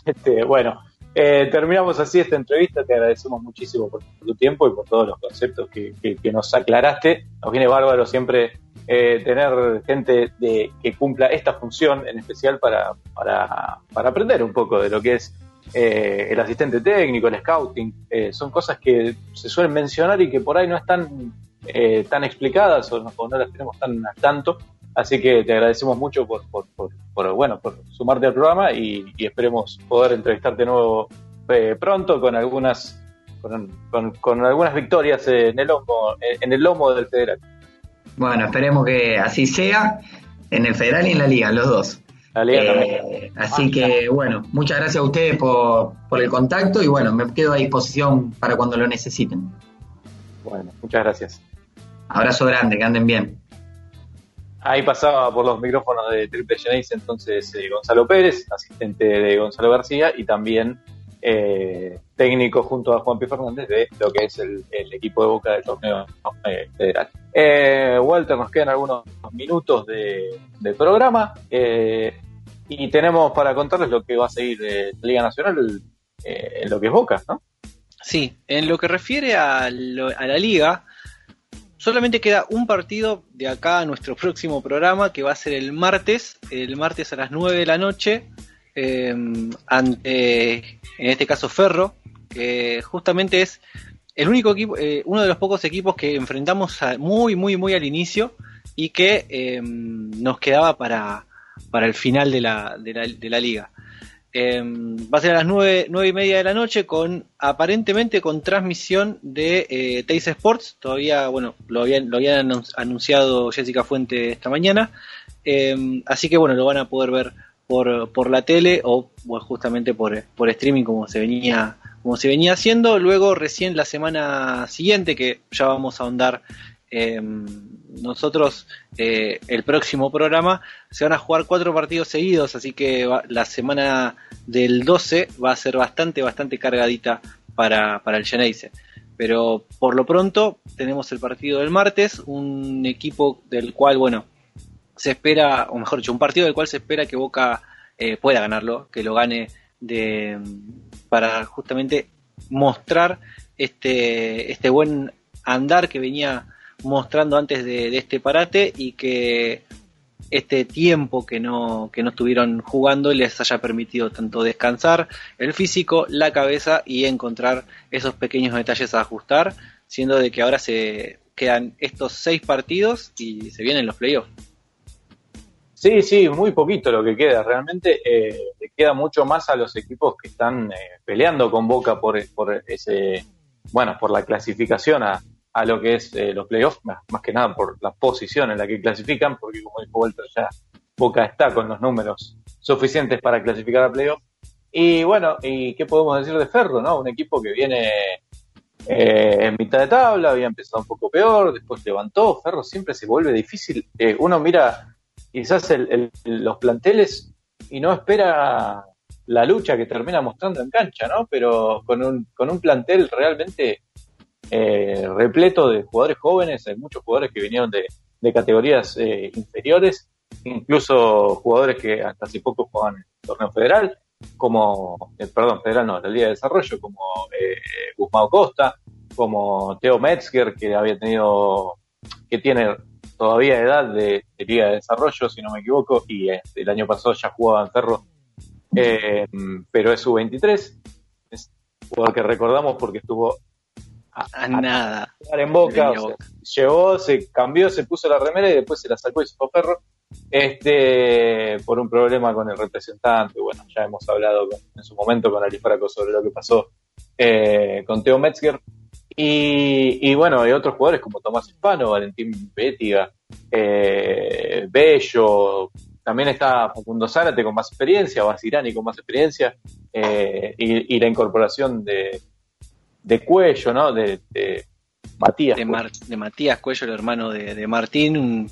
Este, 0.05 0.45
bueno, 0.45 0.80
eh, 1.20 1.49
terminamos 1.51 1.99
así 1.99 2.20
esta 2.20 2.36
entrevista. 2.36 2.84
Te 2.84 2.93
agradecemos 2.93 3.41
muchísimo 3.41 3.89
por 3.89 4.01
tu 4.24 4.36
tiempo 4.36 4.68
y 4.68 4.72
por 4.72 4.86
todos 4.86 5.07
los 5.07 5.20
conceptos 5.20 5.68
que, 5.70 5.95
nos 6.32 6.53
aclaraste. 6.53 7.26
Nos 7.41 7.51
viene 7.51 7.65
bárbaro 7.65 8.05
siempre 8.05 8.59
eh, 8.86 9.24
tener 9.26 9.82
gente 9.86 10.32
de, 10.38 10.72
que 10.82 10.93
cumpla 10.93 11.26
esta 11.28 11.55
función 11.55 12.07
en 12.07 12.20
especial 12.20 12.59
para, 12.59 12.93
para, 13.15 13.80
para 13.91 14.09
aprender 14.09 14.43
un 14.43 14.53
poco 14.53 14.80
de 14.80 14.89
lo 14.89 15.01
que 15.01 15.15
es 15.15 15.34
eh, 15.74 16.28
el 16.30 16.39
asistente 16.39 16.82
técnico, 16.82 17.28
el 17.28 17.39
scouting. 17.39 18.05
Eh, 18.09 18.32
son 18.32 18.51
cosas 18.51 18.78
que 18.80 19.15
se 19.34 19.49
suelen 19.49 19.74
mencionar 19.74 20.22
y 20.22 20.30
que 20.30 20.39
por 20.39 20.57
ahí 20.57 20.68
no 20.68 20.78
están 20.78 21.34
eh, 21.65 22.05
tan 22.09 22.24
explicadas 22.24 22.91
o 22.91 23.03
no, 23.03 23.11
o 23.15 23.28
no 23.28 23.38
las 23.38 23.51
tenemos 23.51 23.78
tan 23.80 24.05
al 24.05 24.15
tanto. 24.15 24.57
Así 24.98 25.22
que 25.22 25.43
te 25.43 25.54
agradecemos 25.54 25.95
mucho 25.95 26.26
por, 26.26 26.41
por, 26.50 26.66
por, 26.76 26.89
por, 27.14 27.32
bueno, 27.34 27.60
por 27.60 27.78
sumarte 27.91 28.26
al 28.26 28.34
programa 28.34 28.72
y, 28.72 29.06
y 29.16 29.28
esperemos 29.28 29.80
poder 29.88 30.14
entrevistarte 30.14 30.64
de 30.64 30.66
nuevo 30.66 31.08
eh, 31.50 31.76
pronto 31.80 32.20
con 32.20 32.36
algunas 32.36 33.00
con, 33.39 33.70
con- 33.91 34.12
con 34.16 34.43
algunas 34.43 34.74
victorias 34.74 35.28
en 35.28 35.60
el 35.60 35.68
lomo 35.68 36.16
en 36.41 36.52
el 36.52 36.62
lomo 36.64 36.91
del 36.93 37.06
federal. 37.08 37.38
Bueno, 38.16 38.45
esperemos 38.45 38.84
que 38.86 39.20
así 39.20 39.45
sea 39.45 40.00
en 40.50 40.66
el 40.66 40.74
federal 40.74 41.06
y 41.06 41.12
en 41.12 41.20
la 41.20 41.28
liga, 41.28 41.52
los 41.52 41.68
dos. 41.68 42.02
La 42.34 42.43
liga 42.43 42.64
Eh, 42.64 43.32
así 43.36 43.70
que 43.70 44.10
bueno, 44.10 44.41
muchas 44.52 44.78
gracias 44.80 44.98
a 44.98 45.04
ustedes 45.04 45.38
por, 45.38 45.93
por 46.10 46.20
el 46.24 46.30
contacto 46.30 46.82
y 46.82 46.88
bueno, 46.88 47.14
me 47.14 47.32
quedo 47.36 47.54
a 47.54 47.58
disposición 47.58 48.32
para 48.39 48.56
cuando 48.58 48.76
lo 48.78 48.88
necesiten. 48.88 49.48
Bueno, 50.43 50.72
muchas 50.82 51.04
gracias. 51.04 51.41
Abrazo 52.10 52.45
grande, 52.48 52.78
que 52.80 52.84
anden 52.84 53.06
bien. 53.06 53.38
Ahí 54.68 54.82
pasaba 54.84 55.34
por 55.34 55.45
los 55.45 55.59
micrófonos 55.61 56.11
de 56.11 56.28
Triple 56.28 56.57
Genesis 56.57 56.91
entonces 56.91 57.53
eh, 57.55 57.70
Gonzalo 57.70 58.05
Pérez, 58.05 58.45
asistente 58.51 59.05
de 59.05 59.38
Gonzalo 59.38 59.72
García 59.72 60.11
y 60.15 60.26
también 60.26 60.80
eh, 61.22 61.99
técnico 62.15 62.63
junto 62.63 62.93
a 62.93 62.99
Juan 62.99 63.18
P. 63.18 63.28
Fernández 63.28 63.68
de 63.68 63.88
lo 63.99 64.11
que 64.11 64.26
es 64.26 64.38
el, 64.39 64.65
equipo 64.91 65.22
de 65.22 65.28
Boca 65.30 65.53
del 65.53 65.63
torneo 65.63 66.05
eh, 66.45 66.70
federal. 66.78 67.09
Eh, 67.34 67.97
Walter, 68.01 68.38
nos 68.38 68.51
quedan 68.51 68.70
algunos 68.70 69.03
minutos 69.32 69.86
de, 69.86 70.38
programa 70.78 71.34
y 71.49 72.89
tenemos 72.89 73.32
para 73.32 73.55
contarles 73.55 73.89
lo 73.89 74.03
que 74.03 74.18
va 74.18 74.26
a 74.26 74.30
seguir 74.30 74.57
de 74.59 74.91
Liga 75.01 75.22
Nacional 75.24 75.82
en 76.26 76.70
lo 76.70 76.80
que 76.80 76.88
es 76.88 76.91
Boca, 76.93 77.22
¿no? 77.30 77.41
Sí, 78.01 78.38
en 78.47 78.68
lo 78.68 78.78
que 78.78 78.88
refiere 78.88 79.36
a, 79.36 79.70
lo- 79.70 80.09
a 80.15 80.28
la 80.28 80.38
liga, 80.38 80.86
solamente 81.78 82.19
queda 82.21 82.45
un 82.49 82.67
partido 82.67 83.23
de 83.34 83.47
acá 83.47 83.80
a 83.80 83.86
nuestro 83.86 84.15
próximo 84.15 84.61
programa, 84.61 85.13
que 85.13 85.23
va 85.23 85.32
a 85.32 85.36
ser 85.36 85.53
el 85.53 85.71
martes, 85.73 86.38
el 86.51 86.75
martes 86.78 87.13
a 87.13 87.15
las 87.17 87.32
9 87.32 87.57
de 87.57 87.65
la 87.65 87.78
noche, 87.78 88.23
eh, 88.75 89.15
ante, 89.65 90.53
en 90.97 91.09
este 91.09 91.25
caso, 91.25 91.49
Ferro, 91.49 91.95
que 92.30 92.82
justamente 92.82 93.41
es 93.41 93.61
el 94.15 94.30
único 94.30 94.51
equipo, 94.51 94.78
eh, 94.78 95.01
uno 95.05 95.21
de 95.21 95.28
los 95.28 95.38
pocos 95.38 95.63
equipos 95.65 95.95
que 95.95 96.15
enfrentamos 96.15 96.82
a- 96.82 96.97
muy, 96.97 97.36
muy, 97.36 97.55
muy 97.57 97.73
al 97.73 97.84
inicio 97.84 98.36
y 98.75 98.89
que 98.89 99.25
eh, 99.30 99.61
nos 99.63 100.39
quedaba 100.39 100.78
para, 100.78 101.25
para 101.71 101.86
el 101.86 101.93
final 101.93 102.32
de 102.32 102.41
la, 102.41 102.78
de 102.80 102.93
la, 102.93 103.07
de 103.07 103.30
la 103.30 103.39
liga. 103.39 103.71
Eh, 104.39 104.61
va 104.61 105.17
a 105.17 105.21
ser 105.21 105.31
a 105.31 105.39
las 105.39 105.47
nueve, 105.47 105.88
nueve 105.89 106.09
y 106.09 106.13
media 106.13 106.38
de 106.38 106.43
la 106.43 106.53
noche 106.53 106.85
con 106.85 107.23
aparentemente 107.39 108.21
con 108.21 108.43
transmisión 108.43 109.17
de 109.23 109.65
eh, 109.67 110.05
Sports. 110.07 110.75
Todavía, 110.79 111.27
bueno, 111.29 111.55
lo 111.67 111.81
habían, 111.81 112.11
lo 112.11 112.17
habían 112.17 112.47
anun- 112.47 112.71
anunciado 112.75 113.49
Jessica 113.51 113.83
Fuente 113.83 114.29
esta 114.29 114.51
mañana. 114.51 114.91
Eh, 115.43 116.03
así 116.05 116.29
que 116.29 116.38
bueno, 116.38 116.53
lo 116.53 116.65
van 116.65 116.77
a 116.77 116.88
poder 116.88 117.09
ver 117.09 117.33
por, 117.65 118.11
por 118.11 118.29
la 118.29 118.43
tele 118.43 118.81
o 118.83 119.09
bueno, 119.23 119.43
justamente 119.43 119.95
por, 119.95 120.23
por 120.35 120.49
streaming 120.51 120.83
como 120.83 121.07
se 121.07 121.19
venía 121.19 121.77
como 122.03 122.15
se 122.15 122.27
venía 122.27 122.53
haciendo. 122.53 122.99
Luego 122.99 123.33
recién 123.33 123.75
la 123.75 123.85
semana 123.85 124.67
siguiente 124.67 125.15
que 125.15 125.39
ya 125.49 125.65
vamos 125.65 125.99
a 125.99 126.03
ahondar 126.03 126.43
eh, 126.91 127.19
nosotros 128.02 128.68
eh, 128.98 129.39
el 129.48 129.64
próximo 129.64 130.12
programa 130.12 130.62
se 130.91 131.04
van 131.06 131.14
a 131.14 131.18
jugar 131.18 131.45
cuatro 131.45 131.74
partidos 131.74 132.08
seguidos, 132.08 132.56
así 132.56 132.74
que 132.74 133.06
va- 133.06 133.24
la 133.28 133.45
semana 133.45 134.16
del 134.45 134.84
12 134.84 135.28
va 135.43 135.52
a 135.52 135.56
ser 135.56 135.78
bastante, 135.78 136.22
bastante 136.22 136.58
cargadita 136.58 137.22
para, 137.56 138.00
para 138.04 138.18
el 138.18 138.26
Geneise. 138.26 138.72
Pero 139.18 139.66
por 139.80 139.95
lo 139.95 140.06
pronto 140.06 140.60
tenemos 140.76 141.12
el 141.12 141.20
partido 141.20 141.60
del 141.60 141.72
martes, 141.72 142.22
un 142.26 142.86
equipo 142.86 143.41
del 143.50 143.74
cual, 143.74 143.98
bueno, 143.98 144.26
se 144.95 145.12
espera, 145.12 145.68
o 145.70 145.78
mejor 145.80 146.00
dicho, 146.00 146.12
un 146.12 146.20
partido 146.20 146.45
del 146.45 146.54
cual 146.54 146.68
se 146.68 146.78
espera 146.78 147.06
que 147.06 147.16
Boca 147.16 147.62
eh, 147.98 148.18
pueda 148.18 148.41
ganarlo, 148.41 148.89
que 148.91 149.04
lo 149.04 149.14
gane 149.16 149.48
de, 149.80 150.39
para 151.10 151.45
justamente 151.45 152.10
mostrar 152.50 153.20
este, 153.58 154.52
este 154.52 154.70
buen 154.70 155.12
andar 155.43 155.89
que 155.89 156.00
venía 156.00 156.45
mostrando 156.84 157.38
antes 157.38 157.65
de, 157.65 157.95
este 157.97 158.19
parate 158.19 158.71
y 158.75 158.93
que 158.93 159.63
este 160.30 160.65
tiempo 160.65 161.25
que 161.25 161.39
no, 161.39 161.89
que 161.91 162.03
no 162.03 162.09
estuvieron 162.09 162.61
jugando 162.61 163.13
les 163.13 163.39
haya 163.39 163.59
permitido 163.59 164.09
tanto 164.11 164.43
descansar 164.43 165.07
el 165.38 165.53
físico, 165.53 166.05
la 166.09 166.32
cabeza 166.32 166.84
y 166.86 167.05
encontrar 167.05 167.65
esos 167.91 168.15
pequeños 168.15 168.53
detalles 168.53 168.93
a 168.93 169.01
ajustar, 169.01 169.55
siendo 169.88 170.17
de 170.17 170.32
que 170.32 170.41
ahora 170.41 170.59
se 170.59 171.19
quedan 171.36 171.75
estos 171.78 172.13
seis 172.13 172.41
partidos 172.41 173.13
y 173.17 173.51
se 173.51 173.63
vienen 173.63 173.86
los 173.86 173.95
playoffs. 173.95 174.30
Sí, 175.73 176.01
sí, 176.01 176.28
muy 176.28 176.51
poquito 176.51 176.91
lo 176.91 177.03
que 177.03 177.15
queda. 177.15 177.43
Realmente 177.43 178.01
eh, 178.03 178.36
le 178.59 178.69
queda 178.75 178.93
mucho 178.93 179.25
más 179.25 179.47
a 179.49 179.55
los 179.55 179.75
equipos 179.75 180.15
que 180.21 180.28
están 180.28 180.71
eh, 180.71 180.75
peleando 181.05 181.51
con 181.51 181.67
Boca 181.67 182.01
por, 182.01 182.19
por 182.34 182.63
ese, 182.65 183.23
bueno, 183.71 183.95
por 183.99 184.09
la 184.09 184.25
clasificación 184.25 185.03
a, 185.03 185.21
a 185.60 185.66
lo 185.66 185.82
que 185.82 185.95
es 185.95 186.14
eh, 186.16 186.34
los 186.34 186.47
playoffs, 186.47 186.80
más, 186.84 186.99
más 187.12 187.22
que 187.22 187.34
nada 187.34 187.53
por 187.55 187.78
la 187.82 187.91
posición 187.91 188.51
en 188.51 188.58
la 188.60 188.68
que 188.68 188.80
clasifican, 188.82 189.38
porque 189.38 189.64
como 189.64 189.76
dijo 189.84 189.99
Walter 189.99 190.26
ya 190.36 190.47
Boca 190.95 191.26
está 191.26 191.53
con 191.53 191.68
los 191.68 191.80
números 191.82 192.38
suficientes 192.60 193.22
para 193.22 193.41
clasificar 193.41 193.84
a 193.84 193.91
playoffs. 193.91 194.24
Y 194.72 195.03
bueno, 195.03 195.38
¿y 195.41 195.74
qué 195.76 195.86
podemos 195.86 196.20
decir 196.20 196.38
de 196.38 196.45
Ferro, 196.47 196.82
no? 196.82 196.99
Un 196.99 197.08
equipo 197.08 197.41
que 197.41 197.53
viene 197.53 197.89
eh, 198.88 199.38
en 199.41 199.55
mitad 199.58 199.80
de 199.80 199.88
tabla, 199.88 200.32
había 200.32 200.47
empezado 200.47 200.82
un 200.82 200.88
poco 200.88 201.10
peor, 201.10 201.53
después 201.53 201.84
levantó. 201.86 202.39
Ferro 202.41 202.64
siempre 202.64 202.93
se 202.93 203.05
vuelve 203.05 203.34
difícil. 203.34 203.88
Eh, 203.97 204.16
uno 204.20 204.39
mira 204.39 204.95
quizás 205.32 205.70
el- 205.72 206.12
el- 206.24 206.43
los 206.43 206.58
planteles 206.58 207.34
y 207.70 207.80
no 207.80 207.91
espera 207.93 208.84
la 209.28 209.45
lucha 209.45 209.76
que 209.76 209.86
termina 209.86 210.22
mostrando 210.22 210.62
en 210.62 210.70
cancha, 210.70 211.08
¿no? 211.08 211.28
Pero 211.28 211.82
con 211.86 212.03
un, 212.03 212.28
con 212.34 212.49
un 212.49 212.60
plantel 212.62 213.10
realmente 213.10 213.82
eh, 214.52 215.08
repleto 215.16 215.70
de 215.70 215.84
jugadores 215.84 216.18
jóvenes, 216.18 216.68
hay 216.68 216.76
muchos 216.76 217.04
jugadores 217.04 217.32
que 217.34 217.41
vinieron 217.41 217.70
de, 217.70 217.86
de 218.22 218.34
categorías 218.34 218.98
eh, 218.98 219.32
inferiores, 219.36 220.10
incluso 220.43 221.36
jugadores 221.36 221.78
que 221.82 222.02
hasta 222.02 222.26
hace 222.26 222.39
poco 222.41 222.70
jugaban 222.72 222.95
en 222.95 223.02
el 223.02 223.28
torneo 223.28 223.52
federal, 223.52 223.98
como, 224.36 225.14
eh, 225.18 225.28
perdón, 225.28 225.62
federal 225.62 225.86
no, 225.86 226.00
la 226.00 226.10
Liga 226.10 226.26
de 226.26 226.32
Desarrollo, 226.32 226.80
como 226.80 227.00
eh, 227.39 227.56
Guzmán 227.95 228.28
Costa, 228.30 228.76
como 229.16 229.78
Teo 229.80 230.00
Metzger, 230.00 230.54
que 230.54 230.74
había 230.74 230.98
tenido, 230.98 231.76
que 232.30 232.39
tiene 232.39 232.76
todavía 233.18 233.60
edad 233.60 233.86
de, 233.93 234.24
Liga 234.38 234.68
de 234.68 234.76
Desarrollo, 234.76 235.30
si 235.30 235.41
no 235.41 235.52
me 235.52 235.60
equivoco, 235.60 236.04
y 236.08 236.30
eh, 236.30 236.41
el 236.56 236.70
año 236.70 236.86
pasado 236.86 237.14
ya 237.14 237.32
jugaba 237.32 237.66
en 237.66 237.72
Ferro, 237.72 238.06
eh, 238.76 239.28
pero 239.72 239.91
es 239.91 240.02
su 240.02 240.14
23 240.14 240.80
es 241.32 241.52
jugador 241.89 242.14
que 242.14 242.22
recordamos 242.22 242.76
porque 242.78 243.00
estuvo 243.00 243.38
A 244.34 244.47
nada. 244.47 245.15
jugar 245.20 245.39
en 245.39 245.53
Boca, 245.53 245.91
o 245.91 246.07
sea, 246.09 246.15
llegó, 246.63 246.97
se 246.99 247.32
cambió, 247.32 247.70
se 247.70 247.86
puso 247.86 248.09
la 248.09 248.18
remera 248.20 248.49
y 248.49 248.53
después 248.55 248.80
se 248.82 248.89
la 248.89 248.97
sacó 248.97 249.22
y 249.22 249.28
se 249.28 249.36
fue 249.36 249.47
a 249.47 249.49
Ferro, 249.61 249.82
este, 250.32 251.57
por 251.65 251.80
un 251.80 251.89
problema 251.89 252.34
con 252.34 252.49
el 252.49 252.57
representante. 252.57 253.39
Bueno, 253.39 253.63
ya 253.76 253.84
hemos 253.84 254.07
hablado 254.09 254.47
con- 254.49 254.59
en 254.76 254.84
su 254.84 254.95
momento 254.95 255.32
con 255.32 255.43
Alifraco 255.43 255.88
sobre 255.89 256.11
lo 256.13 256.22
que 256.24 256.32
pasó 256.32 256.70
eh, 257.18 257.84
con 257.86 258.03
Teo 258.03 258.18
Metzger. 258.20 258.59
Y, 259.20 259.99
y 260.11 260.15
bueno, 260.15 260.41
hay 260.41 260.51
otros 260.51 260.76
jugadores 260.76 261.01
como 261.01 261.20
Tomás 261.20 261.47
Hispano, 261.49 261.89
Valentín 261.91 262.51
Bétiga, 262.55 263.11
eh, 263.51 264.68
Bello, 264.70 265.72
también 266.03 266.30
está 266.30 266.70
Facundo 266.74 267.07
Zárate 267.07 267.43
con 267.43 267.55
más 267.55 267.68
experiencia, 267.70 268.24
Basirani 268.24 268.74
con 268.74 268.86
más 268.86 268.97
experiencia, 268.97 269.55
eh, 269.91 270.53
y, 270.57 270.95
y 270.95 270.99
la 270.99 271.07
incorporación 271.07 271.84
de, 271.84 272.22
de 273.08 273.20
Cuello, 273.24 273.74
¿no? 273.74 273.93
De, 273.93 274.20
de 274.30 274.66
Matías. 275.20 275.58
de, 275.58 275.66
Mar- 275.66 275.91
de 275.91 276.18
Matías 276.18 276.60
Cuello, 276.60 276.86
el 276.88 276.93
hermano 276.93 277.30
de, 277.30 277.55
de 277.55 277.68
Martín, 277.68 278.18
un- 278.18 278.51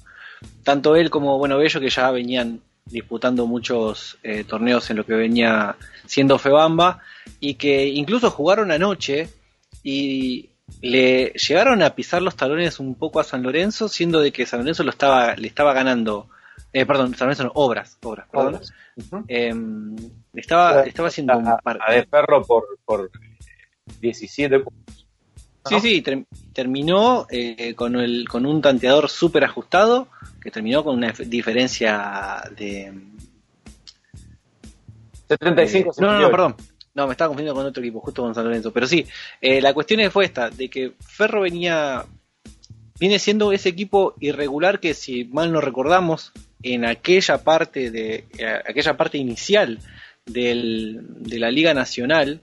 tanto 0.63 0.95
él 0.95 1.09
como 1.09 1.37
Bueno 1.37 1.57
Bello 1.57 1.79
que 1.79 1.89
ya 1.89 2.09
venían 2.11 2.61
disputando 2.85 3.47
muchos 3.47 4.17
eh, 4.23 4.43
torneos 4.43 4.89
en 4.89 4.97
lo 4.97 5.05
que 5.05 5.15
venía 5.15 5.75
siendo 6.05 6.37
Febamba 6.37 6.99
y 7.39 7.55
que 7.55 7.87
incluso 7.87 8.29
jugaron 8.29 8.71
anoche 8.71 9.27
y 9.83 10.49
le 10.81 11.31
llegaron 11.33 11.81
a 11.81 11.95
pisar 11.95 12.21
los 12.21 12.35
talones 12.35 12.79
un 12.79 12.95
poco 12.95 13.19
a 13.19 13.23
San 13.23 13.43
Lorenzo, 13.43 13.87
siendo 13.87 14.19
de 14.19 14.31
que 14.31 14.45
San 14.45 14.59
Lorenzo 14.59 14.83
lo 14.83 14.89
estaba, 14.91 15.35
le 15.35 15.47
estaba 15.47 15.73
ganando, 15.73 16.27
eh, 16.73 16.85
perdón, 16.85 17.15
San 17.15 17.27
Lorenzo 17.27 17.43
no, 17.45 17.51
Obras, 17.55 17.97
Obras, 18.03 18.27
perdón. 18.31 18.55
Obras. 18.55 18.73
Ujú. 18.97 19.25
Em, 19.27 19.95
le 20.33 20.41
estaba, 20.41 20.83
estaba 20.83 21.07
haciendo 21.09 21.37
un 21.37 21.47
a, 21.47 21.57
par- 21.57 21.79
a 21.85 21.91
De 21.91 22.05
Ferro 22.05 22.43
por, 22.43 22.63
por 22.85 23.11
17 24.01 24.59
puntos. 24.59 25.05
Sí, 25.67 25.79
sí, 25.79 26.01
ter- 26.01 26.25
terminó 26.53 27.25
eh, 27.29 27.73
con, 27.75 27.95
el, 27.95 28.27
con 28.29 28.45
un 28.45 28.61
tanteador 28.61 29.09
súper 29.09 29.43
ajustado, 29.45 30.07
que 30.41 30.51
terminó 30.51 30.83
con 30.83 30.95
una 30.95 31.11
dif- 31.13 31.25
diferencia 31.25 32.43
de... 32.55 32.93
75 35.27 35.89
eh, 35.89 35.93
no, 35.99 36.13
no, 36.13 36.19
no, 36.21 36.31
perdón. 36.31 36.55
No, 36.93 37.07
me 37.07 37.11
estaba 37.13 37.29
confundiendo 37.29 37.55
con 37.55 37.65
otro 37.65 37.81
equipo, 37.83 37.99
justo 37.99 38.21
con 38.21 38.33
San 38.35 38.45
Lorenzo. 38.45 38.71
Pero 38.71 38.87
sí, 38.87 39.05
eh, 39.41 39.59
la 39.59 39.73
cuestión 39.73 40.09
fue 40.11 40.25
esta, 40.25 40.49
de 40.49 40.69
que 40.69 40.93
Ferro 40.99 41.41
venía... 41.41 42.05
Viene 42.97 43.19
siendo 43.19 43.51
ese 43.51 43.67
equipo 43.69 44.13
irregular 44.21 44.79
que 44.79 44.93
si 44.93 45.25
mal 45.25 45.51
no 45.51 45.59
recordamos, 45.59 46.31
en 46.63 46.85
aquella 46.85 47.43
parte 47.43 47.91
de 47.91 48.23
eh, 48.37 48.61
aquella 48.65 48.95
parte 48.95 49.17
inicial 49.17 49.79
del- 50.25 51.01
de 51.19 51.39
la 51.39 51.51
Liga 51.51 51.73
Nacional, 51.73 52.39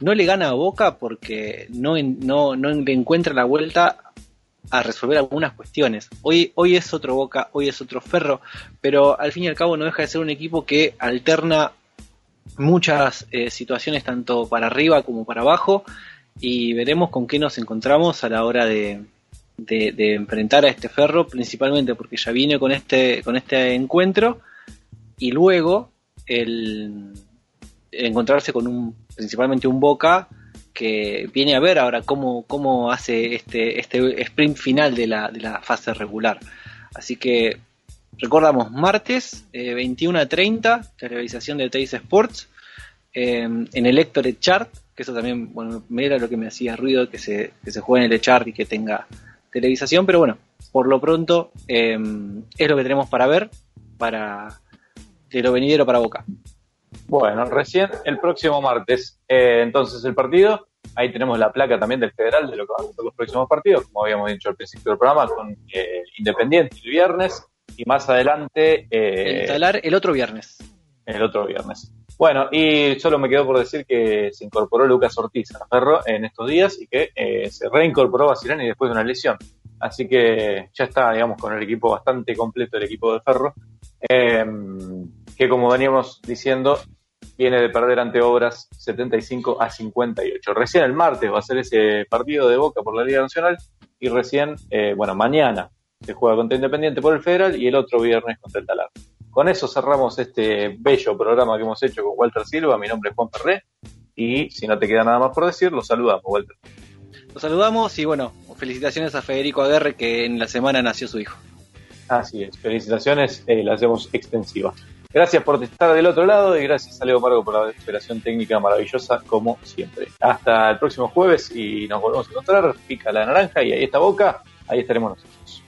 no 0.00 0.14
le 0.14 0.24
gana 0.24 0.48
a 0.48 0.52
Boca 0.52 0.96
porque 0.98 1.66
no, 1.70 1.94
no, 2.02 2.56
no 2.56 2.70
le 2.70 2.92
encuentra 2.92 3.34
la 3.34 3.44
vuelta 3.44 3.98
a 4.70 4.82
resolver 4.82 5.18
algunas 5.18 5.52
cuestiones. 5.54 6.08
Hoy, 6.22 6.52
hoy 6.54 6.76
es 6.76 6.92
otro 6.94 7.14
Boca, 7.14 7.48
hoy 7.52 7.68
es 7.68 7.80
otro 7.80 8.00
Ferro, 8.00 8.40
pero 8.80 9.18
al 9.18 9.32
fin 9.32 9.44
y 9.44 9.48
al 9.48 9.54
cabo 9.54 9.76
no 9.76 9.84
deja 9.84 10.02
de 10.02 10.08
ser 10.08 10.20
un 10.20 10.30
equipo 10.30 10.64
que 10.64 10.94
alterna 10.98 11.72
muchas 12.56 13.26
eh, 13.30 13.50
situaciones 13.50 14.04
tanto 14.04 14.48
para 14.48 14.66
arriba 14.66 15.02
como 15.02 15.24
para 15.24 15.42
abajo 15.42 15.84
y 16.40 16.72
veremos 16.72 17.10
con 17.10 17.26
qué 17.26 17.38
nos 17.38 17.58
encontramos 17.58 18.22
a 18.24 18.28
la 18.28 18.44
hora 18.44 18.64
de, 18.66 19.02
de- 19.56 19.92
de 19.92 20.14
enfrentar 20.14 20.64
a 20.64 20.68
este 20.68 20.88
Ferro, 20.88 21.26
principalmente 21.26 21.94
porque 21.94 22.16
ya 22.16 22.32
viene 22.32 22.58
con 22.58 22.72
este, 22.72 23.22
con 23.22 23.36
este 23.36 23.74
encuentro 23.74 24.40
y 25.18 25.32
luego 25.32 25.90
el 26.26 27.12
encontrarse 27.92 28.52
con 28.52 28.66
un 28.68 28.94
principalmente 29.14 29.68
un 29.68 29.80
Boca 29.80 30.28
que 30.72 31.28
viene 31.32 31.54
a 31.54 31.60
ver 31.60 31.78
ahora 31.78 32.02
cómo, 32.02 32.44
cómo 32.46 32.90
hace 32.90 33.34
este, 33.34 33.80
este 33.80 34.22
sprint 34.22 34.56
final 34.56 34.94
de 34.94 35.06
la, 35.06 35.28
de 35.28 35.40
la 35.40 35.60
fase 35.60 35.92
regular. 35.94 36.38
Así 36.94 37.16
que 37.16 37.58
recordamos, 38.18 38.70
martes 38.70 39.44
eh, 39.52 39.74
21 39.74 40.18
a 40.18 40.26
30, 40.26 40.92
televisación 40.98 41.58
de 41.58 41.70
Teis 41.70 41.92
Sports, 41.92 42.48
eh, 43.12 43.42
en 43.42 43.86
el 43.86 43.98
Héctor 43.98 44.26
Chart, 44.38 44.70
que 44.94 45.02
eso 45.02 45.12
también, 45.12 45.52
bueno, 45.52 45.82
era 45.98 46.18
lo 46.18 46.28
que 46.28 46.36
me 46.36 46.46
hacía 46.46 46.76
ruido, 46.76 47.08
que 47.08 47.18
se, 47.18 47.52
que 47.64 47.72
se 47.72 47.80
juegue 47.80 48.06
en 48.06 48.12
el 48.12 48.20
Chart 48.20 48.46
y 48.46 48.52
que 48.52 48.66
tenga 48.66 49.06
televisación, 49.52 50.06
pero 50.06 50.20
bueno, 50.20 50.38
por 50.72 50.86
lo 50.86 51.00
pronto 51.00 51.50
eh, 51.66 51.98
es 52.56 52.68
lo 52.68 52.76
que 52.76 52.82
tenemos 52.82 53.08
para 53.08 53.26
ver, 53.26 53.50
para 53.98 54.60
de 55.30 55.42
lo 55.42 55.52
venidero 55.52 55.86
para 55.86 55.98
Boca. 55.98 56.24
Bueno, 57.10 57.44
recién 57.46 57.90
el 58.04 58.20
próximo 58.20 58.62
martes. 58.62 59.20
eh, 59.26 59.62
entonces 59.62 60.04
el 60.04 60.14
partido, 60.14 60.68
ahí 60.94 61.10
tenemos 61.12 61.36
la 61.40 61.50
placa 61.50 61.76
también 61.76 61.98
del 61.98 62.12
federal 62.12 62.48
de 62.48 62.56
lo 62.56 62.64
que 62.64 62.72
van 62.78 62.88
a 62.88 62.92
ser 62.92 63.04
los 63.04 63.14
próximos 63.16 63.48
partidos, 63.48 63.86
como 63.86 64.04
habíamos 64.04 64.30
dicho 64.30 64.48
al 64.48 64.54
principio 64.54 64.92
del 64.92 64.98
programa, 64.98 65.26
con 65.26 65.50
eh, 65.74 66.04
Independiente 66.18 66.76
el 66.84 66.88
viernes 66.88 67.44
y 67.76 67.84
más 67.84 68.08
adelante 68.08 68.86
eh, 68.92 69.40
el 69.40 69.46
talar 69.48 69.80
el 69.82 69.92
otro 69.92 70.12
viernes. 70.12 70.58
el 71.04 71.20
otro 71.20 71.46
viernes. 71.48 71.92
Bueno, 72.16 72.46
y 72.52 73.00
solo 73.00 73.18
me 73.18 73.28
quedó 73.28 73.44
por 73.44 73.58
decir 73.58 73.84
que 73.84 74.30
se 74.32 74.44
incorporó 74.44 74.86
Lucas 74.86 75.18
Ortiz 75.18 75.52
a 75.56 75.66
Ferro 75.66 76.06
en 76.06 76.26
estos 76.26 76.48
días 76.48 76.80
y 76.80 76.86
que 76.86 77.10
eh, 77.12 77.50
se 77.50 77.68
reincorporó 77.68 78.26
Basilani 78.26 78.68
después 78.68 78.88
de 78.88 78.92
una 78.92 79.02
lesión. 79.02 79.36
Así 79.80 80.06
que 80.06 80.68
ya 80.72 80.84
está, 80.84 81.10
digamos, 81.10 81.40
con 81.40 81.54
el 81.54 81.62
equipo 81.62 81.90
bastante 81.90 82.36
completo, 82.36 82.76
el 82.76 82.84
equipo 82.84 83.14
de 83.14 83.20
Ferro, 83.20 83.54
eh, 84.08 84.44
que 85.36 85.48
como 85.48 85.70
veníamos 85.70 86.20
diciendo, 86.20 86.78
viene 87.36 87.60
de 87.60 87.68
perder 87.68 88.00
ante 88.00 88.20
Obras 88.20 88.68
75 88.76 89.60
a 89.60 89.70
58. 89.70 90.54
Recién 90.54 90.84
el 90.84 90.92
martes 90.92 91.32
va 91.32 91.38
a 91.38 91.42
ser 91.42 91.58
ese 91.58 92.06
partido 92.08 92.48
de 92.48 92.56
Boca 92.56 92.82
por 92.82 92.96
la 92.96 93.04
Liga 93.04 93.22
Nacional 93.22 93.56
y 93.98 94.08
recién, 94.08 94.56
eh, 94.70 94.94
bueno, 94.96 95.14
mañana 95.14 95.70
se 96.00 96.14
juega 96.14 96.36
contra 96.36 96.56
Independiente 96.56 97.02
por 97.02 97.14
el 97.14 97.22
Federal 97.22 97.60
y 97.60 97.66
el 97.66 97.74
otro 97.74 98.00
viernes 98.00 98.38
contra 98.38 98.60
el 98.60 98.66
Talar. 98.66 98.90
Con 99.30 99.48
eso 99.48 99.68
cerramos 99.68 100.18
este 100.18 100.76
bello 100.78 101.16
programa 101.16 101.56
que 101.56 101.62
hemos 101.62 101.82
hecho 101.82 102.02
con 102.02 102.14
Walter 102.16 102.44
Silva. 102.44 102.76
Mi 102.78 102.88
nombre 102.88 103.10
es 103.10 103.16
Juan 103.16 103.30
Ferré. 103.30 103.64
Y 104.16 104.50
si 104.50 104.66
no 104.66 104.78
te 104.78 104.88
queda 104.88 105.04
nada 105.04 105.18
más 105.18 105.30
por 105.32 105.46
decir, 105.46 105.72
lo 105.72 105.82
saludamos, 105.82 106.24
Walter. 106.24 106.56
Los 107.32 107.40
saludamos 107.40 107.96
y 107.98 108.04
bueno, 108.04 108.32
felicitaciones 108.56 109.14
a 109.14 109.22
Federico 109.22 109.62
Aguerre 109.62 109.94
que 109.94 110.24
en 110.24 110.38
la 110.38 110.48
semana 110.48 110.82
nació 110.82 111.08
su 111.08 111.20
hijo. 111.20 111.38
Así 112.08 112.42
es, 112.42 112.58
felicitaciones, 112.58 113.44
eh, 113.46 113.62
la 113.62 113.74
hacemos 113.74 114.10
extensiva. 114.12 114.74
Gracias 115.12 115.42
por 115.42 115.62
estar 115.62 115.92
del 115.92 116.06
otro 116.06 116.24
lado 116.24 116.56
y 116.56 116.62
gracias 116.62 117.02
a 117.02 117.04
Leo 117.04 117.18
Margo 117.18 117.42
por 117.42 117.54
la 117.54 117.72
operación 117.82 118.20
técnica 118.20 118.60
maravillosa 118.60 119.20
como 119.26 119.58
siempre. 119.64 120.06
Hasta 120.20 120.70
el 120.70 120.78
próximo 120.78 121.08
jueves 121.08 121.50
y 121.54 121.88
nos 121.88 122.00
volvemos 122.00 122.28
a 122.28 122.30
encontrar. 122.30 122.74
Pica 122.86 123.10
la 123.10 123.26
naranja 123.26 123.62
y 123.62 123.72
ahí 123.72 123.84
está 123.84 123.98
Boca, 123.98 124.42
ahí 124.68 124.80
estaremos 124.80 125.16
nosotros. 125.16 125.64